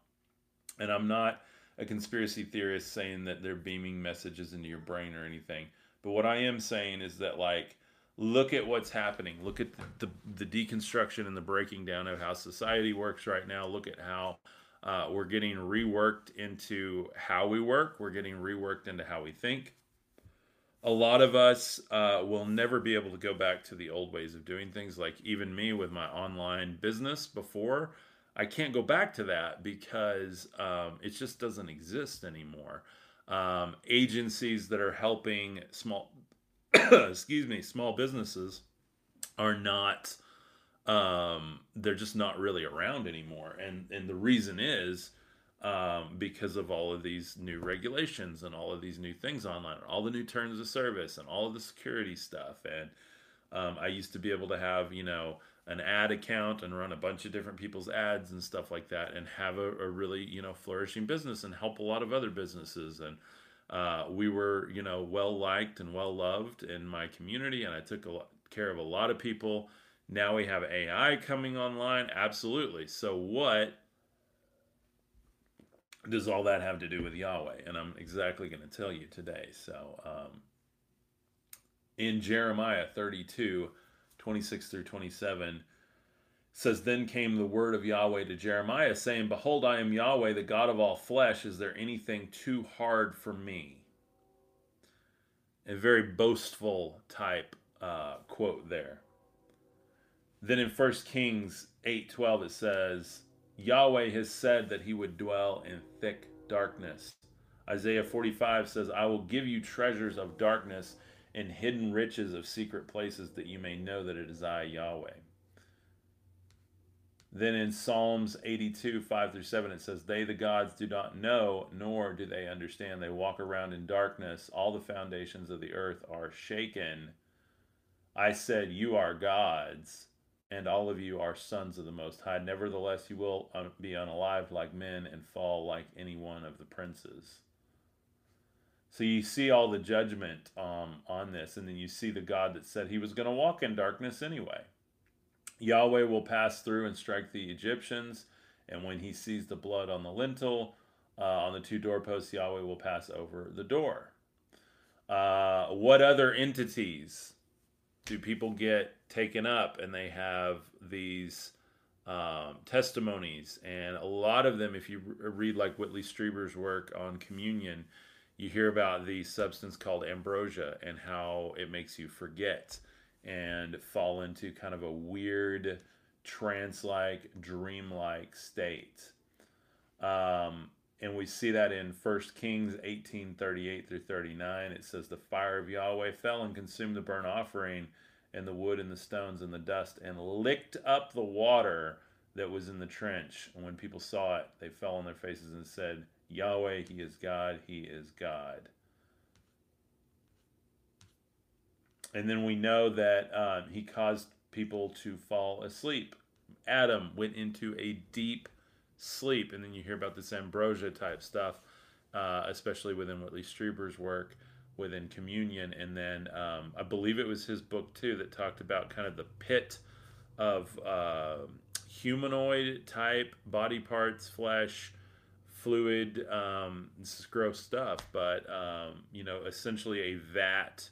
And 0.79 0.91
I'm 0.91 1.09
not 1.09 1.41
a 1.79 1.85
conspiracy 1.85 2.45
theorist 2.45 2.93
saying 2.93 3.25
that 3.25 3.43
they're 3.43 3.57
beaming 3.57 4.01
messages 4.01 4.53
into 4.53 4.69
your 4.69 4.79
brain 4.79 5.15
or 5.15 5.25
anything, 5.25 5.67
but 6.05 6.13
what 6.13 6.27
I 6.27 6.37
am 6.37 6.61
saying 6.61 7.01
is 7.01 7.19
that 7.19 7.37
like 7.37 7.77
look 8.17 8.53
at 8.53 8.67
what's 8.67 8.91
happening. 8.91 9.37
Look 9.43 9.61
at 9.61 9.69
the, 9.99 10.07
the, 10.07 10.45
the 10.45 10.67
deconstruction 10.67 11.27
and 11.27 11.37
the 11.37 11.41
breaking 11.41 11.85
down 11.85 12.07
of 12.07 12.21
how 12.21 12.35
society 12.35 12.93
works 12.93 13.27
right 13.27 13.47
now. 13.47 13.67
Look 13.67 13.87
at 13.87 13.99
how 13.99 14.39
uh, 14.83 15.09
we're 15.11 15.25
getting 15.25 15.57
reworked 15.57 16.37
into 16.37 17.09
how 17.17 17.47
we 17.47 17.61
work. 17.61 17.97
We're 17.99 18.11
getting 18.11 18.35
reworked 18.35 18.87
into 18.87 19.05
how 19.05 19.23
we 19.23 19.33
think. 19.33 19.75
A 20.83 20.91
lot 20.91 21.23
of 21.23 21.35
us 21.35 21.81
uh, 21.91 22.23
will 22.27 22.45
never 22.45 22.79
be 22.79 22.95
able 22.95 23.11
to 23.11 23.17
go 23.17 23.33
back 23.33 23.65
to 23.65 23.75
the 23.75 23.89
old 23.89 24.13
ways 24.13 24.35
of 24.35 24.45
doing 24.45 24.71
things. 24.71 24.99
Like 24.99 25.15
even 25.25 25.55
me 25.55 25.73
with 25.73 25.91
my 25.91 26.07
online 26.09 26.79
business 26.81 27.27
before, 27.27 27.93
I 28.37 28.45
can't 28.45 28.75
go 28.75 28.83
back 28.83 29.15
to 29.15 29.25
that 29.25 29.63
because 29.63 30.47
um, 30.59 30.99
it 31.03 31.11
just 31.11 31.41
doesn't 31.41 31.71
exist 31.71 32.23
anymore. 32.23 32.83
Um, 33.29 33.77
agencies 33.89 34.69
that 34.69 34.81
are 34.81 34.93
helping 34.93 35.61
small 35.71 36.11
excuse 37.11 37.47
me, 37.47 37.63
small 37.63 37.93
businesses 37.95 38.63
are 39.39 39.57
not 39.57 40.15
um, 40.87 41.61
they're 41.77 41.95
just 41.95 42.15
not 42.15 42.39
really 42.39 42.65
around 42.65 43.07
anymore. 43.07 43.57
And 43.65 43.87
and 43.91 44.09
the 44.09 44.15
reason 44.15 44.59
is 44.61 45.11
um, 45.63 46.17
because 46.19 46.57
of 46.57 46.71
all 46.71 46.93
of 46.93 47.03
these 47.03 47.37
new 47.41 47.59
regulations 47.59 48.43
and 48.43 48.55
all 48.55 48.73
of 48.73 48.81
these 48.81 48.99
new 48.99 49.15
things 49.15 49.47
online, 49.47 49.77
and 49.77 49.87
all 49.87 50.03
the 50.03 50.11
new 50.11 50.25
terms 50.25 50.61
of 50.61 50.67
service 50.67 51.17
and 51.17 51.27
all 51.27 51.47
of 51.47 51.55
the 51.55 51.61
security 51.61 52.15
stuff. 52.15 52.57
And 52.65 52.91
um, 53.51 53.79
I 53.81 53.87
used 53.87 54.13
to 54.13 54.19
be 54.19 54.31
able 54.31 54.49
to 54.49 54.59
have, 54.59 54.93
you 54.93 55.05
know, 55.05 55.39
an 55.67 55.81
ad 55.81 56.11
account 56.11 56.63
and 56.63 56.77
run 56.77 56.93
a 56.93 56.97
bunch 56.97 57.25
of 57.25 57.33
different 57.33 57.59
people's 57.59 57.89
ads 57.89 58.33
and 58.33 58.43
stuff 58.43 58.71
like 58.71 58.89
that 58.89 59.15
and 59.15 59.27
have 59.39 59.57
a, 59.57 59.71
a 59.79 59.89
really, 59.89 60.23
you 60.23 60.43
know, 60.43 60.53
flourishing 60.53 61.07
business 61.07 61.45
and 61.45 61.55
help 61.55 61.79
a 61.79 61.83
lot 61.83 62.03
of 62.03 62.13
other 62.13 62.29
businesses. 62.29 63.01
And 63.01 63.17
uh, 63.75 64.07
we 64.09 64.29
were, 64.29 64.71
you 64.73 64.83
know, 64.83 65.03
well 65.03 65.37
liked 65.37 65.81
and 65.81 65.93
well 65.93 66.15
loved 66.15 66.63
in 66.63 66.87
my 66.87 67.09
community, 67.09 67.65
and 67.65 67.75
I 67.75 67.81
took 67.81 68.07
lot, 68.07 68.29
care 68.51 68.71
of 68.71 68.79
a 68.79 68.83
lot 68.83 69.11
of 69.11 69.19
people. 69.19 69.69
Now 70.09 70.37
we 70.37 70.47
have 70.47 70.63
AI 70.63 71.17
coming 71.17 71.57
online. 71.57 72.09
Absolutely. 72.15 72.87
So, 72.87 73.17
what 73.17 73.75
does 76.09 76.29
all 76.29 76.45
that 76.45 76.63
have 76.63 76.79
to 76.81 76.89
do 76.89 77.03
with 77.03 77.15
Yahweh? 77.15 77.63
And 77.67 77.77
I'm 77.77 77.95
exactly 77.99 78.49
going 78.49 78.63
to 78.63 78.69
tell 78.69 78.93
you 78.93 79.09
today. 79.11 79.49
So, 79.51 80.01
um, 80.05 80.43
in 81.99 82.21
Jeremiah 82.21 82.87
32, 82.95 83.71
26 84.19 84.69
through 84.69 84.85
27, 84.85 85.65
says, 86.55 86.83
Then 86.83 87.07
came 87.07 87.35
the 87.35 87.45
word 87.45 87.75
of 87.75 87.85
Yahweh 87.85 88.25
to 88.25 88.37
Jeremiah, 88.37 88.95
saying, 88.95 89.29
Behold, 89.29 89.65
I 89.65 89.81
am 89.81 89.93
Yahweh, 89.93 90.33
the 90.33 90.43
God 90.43 90.71
of 90.71 90.79
all 90.81 90.97
flesh. 90.97 91.45
Is 91.45 91.59
there 91.59 91.77
anything 91.77 92.29
too 92.31 92.65
hard 92.79 93.15
for 93.15 93.35
me? 93.35 93.79
A 95.67 95.75
very 95.75 96.03
boastful 96.03 97.01
type 97.09 97.57
uh, 97.83 98.19
quote 98.29 98.69
there. 98.71 99.01
Then 100.41 100.59
in 100.59 100.71
1 100.71 100.93
Kings 101.07 101.67
8:12 101.85 102.45
it 102.45 102.51
says, 102.51 103.21
Yahweh 103.57 104.11
has 104.11 104.31
said 104.31 104.69
that 104.69 104.83
he 104.83 104.95
would 104.95 105.17
dwell 105.17 105.65
in 105.67 105.81
thick 106.01 106.29
darkness. 106.49 107.15
Isaiah 107.69 108.05
45 108.05 108.69
says, 108.69 108.91
I 108.91 109.07
will 109.07 109.23
give 109.23 109.47
you 109.47 109.61
treasures 109.61 110.19
of 110.19 110.39
darkness 110.39 110.97
and 111.35 111.51
hidden 111.51 111.93
riches 111.93 112.35
of 112.35 112.47
secret 112.47 112.87
places 112.87 113.31
that 113.33 113.47
you 113.47 113.59
may 113.59 113.75
know 113.77 114.05
that 114.05 114.17
it 114.17 114.29
is 114.29 114.43
I, 114.43 114.65
Yahweh. 114.65 115.15
Then 117.37 117.57
in 117.57 117.73
Psalms 117.73 118.37
82, 118.45 119.01
5 119.01 119.33
through 119.33 119.43
7, 119.43 119.73
it 119.73 119.81
says, 119.81 120.05
They, 120.05 120.23
the 120.23 120.35
gods, 120.35 120.73
do 120.73 120.87
not 120.87 121.19
know, 121.19 121.67
nor 121.73 122.13
do 122.13 122.27
they 122.27 122.47
understand. 122.47 123.03
They 123.03 123.09
walk 123.09 123.41
around 123.41 123.73
in 123.73 123.87
darkness. 123.87 124.49
All 124.53 124.73
the 124.73 124.79
foundations 124.81 125.51
of 125.51 125.61
the 125.61 125.73
earth 125.73 126.05
are 126.09 126.31
shaken. 126.31 127.11
I 128.15 128.31
said, 128.31 128.71
You 128.71 128.95
are 128.95 129.15
gods, 129.15 130.07
and 130.49 130.69
all 130.69 130.89
of 130.89 131.01
you 131.01 131.21
are 131.21 131.35
sons 131.35 131.77
of 131.77 131.87
the 131.87 131.91
Most 131.91 132.21
High. 132.21 132.39
Nevertheless, 132.39 133.07
you 133.11 133.17
will 133.17 133.51
be 133.81 133.91
unalive 133.91 134.53
like 134.53 134.73
men 134.73 135.09
and 135.11 135.27
fall 135.27 135.67
like 135.67 135.87
any 135.97 136.15
one 136.15 136.45
of 136.45 136.59
the 136.59 136.65
princes. 136.65 137.41
So 138.91 139.03
you 139.03 139.23
see 139.23 139.51
all 139.51 139.69
the 139.69 139.81
judgment 139.81 140.51
um, 140.57 141.03
on 141.09 141.33
this, 141.33 141.57
and 141.57 141.67
then 141.67 141.75
you 141.75 141.89
see 141.89 142.13
the 142.13 142.21
God 142.21 142.55
that 142.55 142.65
said 142.65 142.87
he 142.87 142.99
was 142.99 143.13
going 143.13 143.27
to 143.27 143.33
walk 143.33 143.65
in 143.65 143.75
darkness 143.75 144.23
anyway. 144.23 144.61
Yahweh 145.59 146.03
will 146.05 146.23
pass 146.23 146.63
through 146.63 146.87
and 146.87 146.97
strike 146.97 147.33
the 147.33 147.51
Egyptians, 147.51 148.27
and 148.69 148.83
when 148.83 148.99
he 148.99 149.13
sees 149.13 149.47
the 149.47 149.57
blood 149.57 149.89
on 149.89 150.03
the 150.03 150.11
lintel, 150.11 150.77
uh, 151.19 151.25
on 151.25 151.53
the 151.53 151.61
two 151.61 151.79
doorposts, 151.79 152.33
Yahweh 152.33 152.63
will 152.63 152.77
pass 152.77 153.11
over 153.11 153.51
the 153.55 153.65
door. 153.65 154.13
Uh, 155.09 155.67
what 155.67 156.03
other 156.03 156.33
entities 156.33 157.35
do 158.05 158.19
people 158.19 158.51
get 158.51 158.97
taken 159.09 159.47
up 159.47 159.79
and 159.79 159.95
they 159.95 160.09
have 160.09 160.63
these 160.81 161.53
um, 162.07 162.57
testimonies? 162.65 163.59
And 163.65 163.97
a 163.97 164.05
lot 164.05 164.47
of 164.47 164.59
them, 164.59 164.75
if 164.75 164.89
you 164.89 165.01
read 165.21 165.57
like 165.57 165.79
Whitley 165.79 166.03
Strieber's 166.03 166.57
work 166.57 166.93
on 166.99 167.19
communion, 167.19 167.85
you 168.37 168.49
hear 168.49 168.69
about 168.69 169.07
the 169.07 169.23
substance 169.23 169.77
called 169.77 170.05
ambrosia 170.05 170.77
and 170.83 170.99
how 170.99 171.55
it 171.57 171.71
makes 171.71 171.99
you 171.99 172.09
forget 172.09 172.79
and 173.25 173.77
fall 173.93 174.23
into 174.23 174.53
kind 174.53 174.75
of 174.75 174.83
a 174.83 174.91
weird 174.91 175.79
trance 176.25 176.85
like, 176.85 177.31
dream 177.41 177.91
like 177.91 178.35
state. 178.35 179.13
Um, 180.01 180.71
and 181.01 181.15
we 181.17 181.27
see 181.27 181.51
that 181.51 181.73
in 181.73 181.95
1 182.03 182.21
Kings 182.35 182.77
18 182.83 183.35
38 183.35 183.89
through 183.89 184.01
39. 184.01 184.73
It 184.73 184.85
says, 184.85 185.09
The 185.09 185.17
fire 185.17 185.59
of 185.59 185.69
Yahweh 185.69 186.13
fell 186.23 186.43
and 186.43 186.55
consumed 186.55 186.97
the 186.97 187.01
burnt 187.01 187.27
offering, 187.27 187.89
and 188.33 188.47
the 188.47 188.55
wood, 188.55 188.81
and 188.81 188.91
the 188.91 188.97
stones, 188.97 189.43
and 189.43 189.53
the 189.53 189.59
dust, 189.59 189.99
and 190.03 190.19
licked 190.19 190.77
up 190.85 191.13
the 191.13 191.23
water 191.23 191.99
that 192.35 192.51
was 192.51 192.69
in 192.69 192.79
the 192.79 192.87
trench. 192.87 193.51
And 193.55 193.65
when 193.65 193.77
people 193.77 194.01
saw 194.01 194.39
it, 194.39 194.49
they 194.59 194.69
fell 194.69 194.97
on 194.97 195.05
their 195.05 195.15
faces 195.15 195.53
and 195.53 195.67
said, 195.67 196.07
Yahweh, 196.29 196.83
He 196.89 196.95
is 197.01 197.17
God, 197.17 197.61
He 197.67 197.81
is 197.81 198.11
God. 198.11 198.69
And 202.15 202.31
then 202.31 202.45
we 202.45 202.55
know 202.55 202.89
that 202.91 203.31
um, 203.35 203.65
he 203.71 203.83
caused 203.83 204.29
people 204.51 204.91
to 205.03 205.17
fall 205.17 205.65
asleep. 205.65 206.15
Adam 206.67 207.11
went 207.17 207.35
into 207.35 207.77
a 207.79 207.95
deep 208.13 208.49
sleep. 208.97 209.53
And 209.53 209.63
then 209.63 209.75
you 209.75 209.83
hear 209.83 209.95
about 209.95 210.17
this 210.17 210.33
ambrosia 210.33 210.91
type 210.91 211.23
stuff, 211.23 211.57
uh, 212.15 212.45
especially 212.49 212.95
within 212.95 213.21
Whitley 213.21 213.43
Strieber's 213.43 213.99
work 213.99 214.37
within 214.77 215.09
communion. 215.09 215.75
And 215.75 215.97
then 215.97 216.29
um, 216.35 216.73
I 216.79 216.83
believe 216.83 217.19
it 217.19 217.27
was 217.27 217.45
his 217.45 217.61
book 217.61 217.93
too 217.95 218.17
that 218.17 218.33
talked 218.33 218.61
about 218.61 218.91
kind 218.91 219.07
of 219.07 219.17
the 219.17 219.27
pit 219.39 219.79
of 220.39 220.79
uh, 220.85 221.39
humanoid 221.89 222.87
type 222.87 223.35
body 223.47 223.81
parts, 223.81 224.29
flesh, 224.29 224.93
fluid. 225.47 226.27
Um, 226.31 226.91
this 226.99 227.21
is 227.21 227.27
gross 227.27 227.61
stuff, 227.61 227.99
but 228.13 228.49
um, 228.51 229.03
you 229.13 229.25
know, 229.25 229.43
essentially 229.47 230.01
a 230.01 230.15
vat 230.15 230.89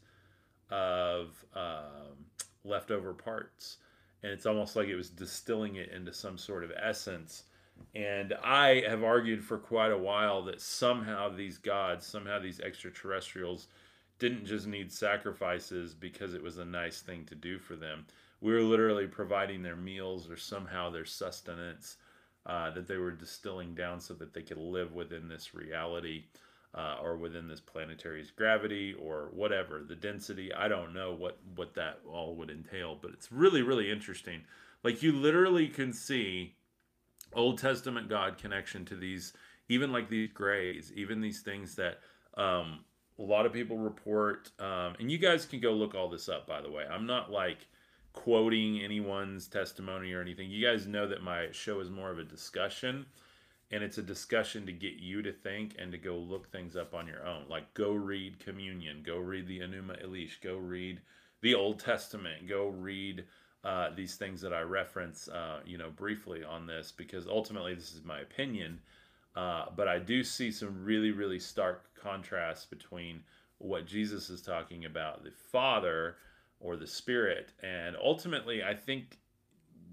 of 0.73 1.45
um, 1.55 2.25
leftover 2.65 3.13
parts. 3.13 3.77
And 4.23 4.33
it's 4.33 4.47
almost 4.47 4.75
like 4.75 4.89
it 4.89 4.97
was 4.97 5.11
distilling 5.11 5.77
it 5.77 5.91
into 5.91 6.13
some 6.13 6.39
sort 6.39 6.65
of 6.65 6.73
essence. 6.81 7.45
And 7.95 8.35
I 8.43 8.85
have 8.89 9.03
argued 9.03 9.45
for 9.45 9.59
quite 9.59 9.93
a 9.93 9.99
while 9.99 10.43
that 10.43 10.61
somehow 10.61 11.29
these 11.29 11.59
gods, 11.59 12.07
somehow 12.07 12.39
these 12.39 12.61
extraterrestrials, 12.61 13.67
didn't 14.19 14.47
just 14.47 14.67
need 14.67 14.93
sacrifices 14.93 15.95
because 15.95 16.33
it 16.33 16.43
was 16.43 16.59
a 16.59 16.65
nice 16.65 17.01
thing 17.01 17.25
to 17.27 17.35
do 17.35 17.59
for 17.59 17.77
them. 17.77 18.07
We 18.41 18.53
were 18.53 18.63
literally 18.63 19.07
providing 19.07 19.63
their 19.63 19.77
meals 19.77 20.31
or 20.31 20.37
somehow 20.37 20.91
their 20.91 21.05
sustenance 21.05 21.97
uh, 22.47 22.71
that 22.71 22.87
they 22.87 22.97
were 22.97 23.11
distilling 23.11 23.75
down 23.75 24.01
so 24.01 24.15
that 24.15 24.33
they 24.33 24.43
could 24.43 24.59
live 24.59 24.95
within 24.95 25.29
this 25.29 25.55
reality 25.55 26.25
uh, 26.75 26.97
or 27.03 27.17
within 27.17 27.49
this 27.49 27.61
planetary's 27.61 28.31
gravity 28.31 28.95
or 28.95 29.29
whatever 29.33 29.83
the 29.87 29.95
density 29.95 30.53
i 30.55 30.69
don't 30.69 30.95
know 30.95 31.13
what 31.13 31.39
what 31.55 31.75
that 31.75 31.99
all 32.11 32.35
would 32.35 32.51
entail 32.51 32.99
but 33.01 33.11
it's 33.13 33.31
really 33.31 33.63
really 33.63 33.91
interesting. 33.91 34.43
Like 34.85 35.03
you 35.03 35.13
literally 35.13 35.69
can 35.69 35.93
see 35.93 36.55
old 37.35 37.59
testament 37.59 38.09
god 38.09 38.37
connection 38.39 38.85
to 38.87 38.97
these 38.97 39.33
even 39.69 39.93
like 39.93 40.09
these 40.09 40.31
grays 40.33 40.93
even 40.97 41.21
these 41.21 41.41
things 41.41 41.77
that 41.77 42.01
um, 42.37 42.81
a 43.19 43.23
lot 43.23 43.47
of 43.47 43.53
people 43.53 43.79
report 43.79 44.51
um, 44.59 44.95
and 44.99 45.11
you 45.11 45.19
guys 45.19 45.45
can 45.47 45.61
go 45.61 45.73
look 45.73 45.95
all 45.95 46.09
this 46.09 46.29
up 46.29 46.47
by 46.47 46.61
the 46.61 46.71
way. 46.71 46.85
I'm 46.91 47.07
not 47.07 47.31
like 47.31 47.69
quoting 48.13 48.81
anyone's 48.81 49.49
testimony 49.49 50.13
or 50.13 50.21
anything. 50.21 50.51
You 50.51 50.67
guys 50.67 50.87
know 50.87 51.07
that 51.09 51.23
my 51.23 51.49
show 51.53 51.81
is 51.81 51.91
more 51.91 52.11
of 52.11 52.19
a 52.19 52.25
discussion 52.25 53.07
and 53.73 53.83
it's 53.83 53.99
a 53.99 54.03
discussion 54.03 54.67
to 54.67 54.73
get 54.73 54.95
you 54.95 55.23
to 55.23 55.33
think 55.33 55.75
and 55.79 55.91
to 55.91 55.99
go 55.99 56.17
look 56.17 56.53
things 56.53 56.77
up 56.77 56.95
on 56.95 57.07
your 57.07 57.27
own. 57.27 57.45
Like 57.49 57.73
go 57.75 57.93
read 57.93 58.39
Communion, 58.39 59.03
go 59.05 59.17
read 59.17 59.49
the 59.49 59.61
Enuma 59.61 60.05
Elish, 60.05 60.41
go 60.43 60.57
read 60.57 61.01
the 61.41 61.55
Old 61.55 61.81
Testament, 61.81 62.47
go 62.49 62.69
read 62.69 63.25
uh, 63.65 63.91
these 63.97 64.17
things 64.17 64.41
that 64.43 64.53
I 64.53 64.61
reference, 64.61 65.29
uh, 65.29 65.61
you 65.65 65.79
know, 65.79 65.91
briefly 65.91 66.45
on 66.45 66.67
this 66.67 66.93
because 66.93 67.27
ultimately 67.27 67.75
this 67.75 67.95
is 67.95 68.05
my 68.05 68.21
opinion. 68.21 68.79
Uh, 69.35 69.67
but 69.75 69.89
I 69.89 69.99
do 69.99 70.23
see 70.23 70.53
some 70.53 70.85
really, 70.85 71.11
really 71.11 71.39
stark 71.39 71.85
contrasts 71.95 72.67
between 72.67 73.23
what 73.59 73.87
Jesus 73.87 74.29
is 74.29 74.43
talking 74.43 74.85
about, 74.85 75.25
the 75.25 75.31
Father, 75.31 76.17
or 76.61 76.77
the 76.77 76.87
spirit. 76.87 77.53
And 77.63 77.97
ultimately, 77.97 78.63
I 78.63 78.75
think 78.75 79.19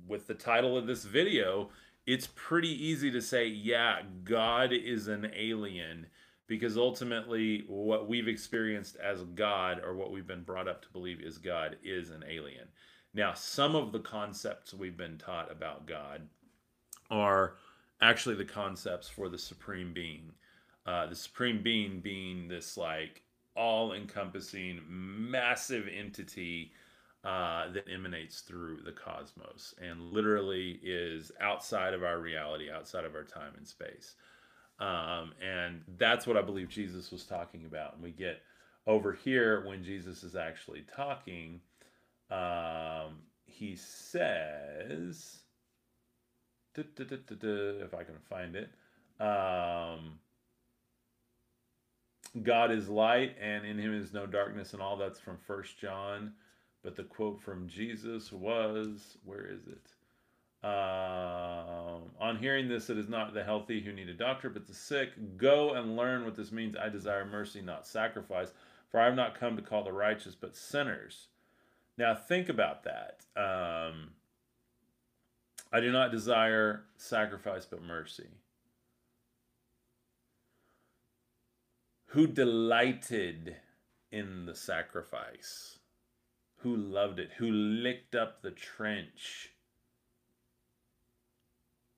with 0.08 0.28
the 0.28 0.34
title 0.34 0.78
of 0.78 0.88
this 0.88 1.06
video, 1.06 1.70
it's 2.10 2.28
pretty 2.34 2.70
easy 2.70 3.12
to 3.12 3.22
say, 3.22 3.46
yeah, 3.46 4.00
God 4.24 4.74
is 4.74 5.08
an 5.08 5.32
alien 5.36 6.08
because 6.48 6.76
ultimately 6.76 7.66
what 7.68 8.08
we've 8.08 8.28
experienced 8.28 8.96
as 8.96 9.22
God 9.36 9.80
or 9.86 9.94
what 9.94 10.12
we've 10.12 10.26
been 10.26 10.42
brought 10.42 10.68
up 10.68 10.82
to 10.82 10.90
believe 10.90 11.22
is 11.22 11.38
God 11.38 11.78
is 11.84 12.10
an 12.10 12.24
alien. 12.28 12.68
Now, 13.14 13.34
some 13.36 13.76
of 13.76 13.92
the 13.92 14.00
concepts 14.00 14.74
we've 14.74 14.98
been 14.98 15.20
taught 15.20 15.52
about 15.52 15.86
God 15.86 16.28
are 17.12 17.58
actually 18.02 18.36
the 18.36 18.44
concepts 18.44 19.08
for 19.08 19.30
the 19.30 19.38
supreme 19.38 19.94
being. 19.94 20.32
Uh, 20.88 21.06
the 21.06 21.16
supreme 21.16 21.62
being 21.62 22.00
being 22.00 22.48
this 22.48 22.76
like 22.76 23.22
all 23.56 23.94
encompassing 23.94 24.82
massive 24.90 25.88
entity 25.88 26.72
uh, 27.24 27.70
that 27.72 27.86
emanates 27.94 28.42
through 28.42 28.80
the 28.84 28.92
cosmos 28.92 29.76
and 29.82 30.12
literally 30.14 30.80
is 30.84 31.32
outside 31.42 31.94
of 31.94 32.04
our 32.04 32.20
reality, 32.20 32.72
outside 32.72 33.06
of 33.06 33.16
our 33.16 33.24
time 33.24 33.54
and 33.58 33.68
space. 33.68 34.16
Um, 34.80 35.34
and 35.42 35.82
that's 35.98 36.26
what 36.26 36.38
I 36.38 36.42
believe 36.42 36.70
Jesus 36.70 37.12
was 37.12 37.26
talking 37.26 37.66
about. 37.66 37.96
And 37.96 38.04
we 38.04 38.12
get 38.12 38.42
over 38.88 39.12
here 39.12 39.66
when 39.68 39.84
Jesus 39.84 40.24
is 40.24 40.36
actually 40.36 40.86
talking, 40.96 41.60
um, 42.32 43.20
he 43.46 43.76
says, 43.76 45.40
if 46.78 47.94
I 47.94 48.04
can 48.04 48.20
find 48.30 48.56
it, 48.56 48.70
um, 49.20 50.20
God 52.44 52.72
is 52.72 52.88
light 52.88 53.36
and 53.42 53.66
in 53.66 53.78
him 53.78 53.94
is 53.94 54.14
no 54.14 54.26
darkness 54.26 54.74
and 54.74 54.82
all 54.82 54.96
that's 54.96 55.20
from 55.20 55.38
First 55.46 55.78
John. 55.80 56.34
But 56.84 56.96
the 56.96 57.04
quote 57.04 57.42
from 57.42 57.68
Jesus 57.68 58.32
was, 58.32 59.18
where 59.26 59.46
is 59.46 59.68
it? 59.68 59.92
Um, 60.62 62.12
on 62.20 62.38
hearing 62.40 62.68
this, 62.68 62.90
it 62.90 62.98
is 62.98 63.08
not 63.08 63.34
the 63.34 63.44
healthy 63.44 63.82
who 63.82 63.94
need 63.94 64.10
a 64.10 64.14
doctor, 64.14 64.50
but 64.50 64.68
the 64.68 64.74
sick. 64.74 65.38
Go 65.38 65.74
and 65.74 65.96
learn 65.96 66.26
what 66.26 66.36
this 66.36 66.52
means. 66.52 66.76
I 66.76 66.90
desire 66.90 67.26
mercy, 67.26 67.62
not 67.62 67.88
sacrifice, 67.88 68.52
for 68.90 69.00
I 69.00 69.06
have 69.06 69.16
not 69.16 69.40
come 69.40 69.56
to 69.56 69.62
call 69.62 69.84
the 69.84 69.94
righteous, 69.94 70.36
but 70.36 70.56
sinners. 70.56 71.28
Now, 71.98 72.16
think 72.16 72.50
about 72.50 72.84
that. 72.84 73.26
Um, 73.36 74.12
I 75.72 75.80
do 75.82 75.92
not 75.92 76.12
desire 76.12 76.84
sacrifice, 76.98 77.66
but 77.66 77.82
mercy. 77.82 78.28
Who 82.08 82.26
delighted 82.26 83.58
in 84.12 84.46
the 84.46 84.56
sacrifice? 84.56 85.79
Who 86.60 86.76
loved 86.76 87.20
it? 87.20 87.32
Who 87.38 87.50
licked 87.50 88.16
up 88.16 88.42
the 88.42 88.52
trench? 88.52 89.54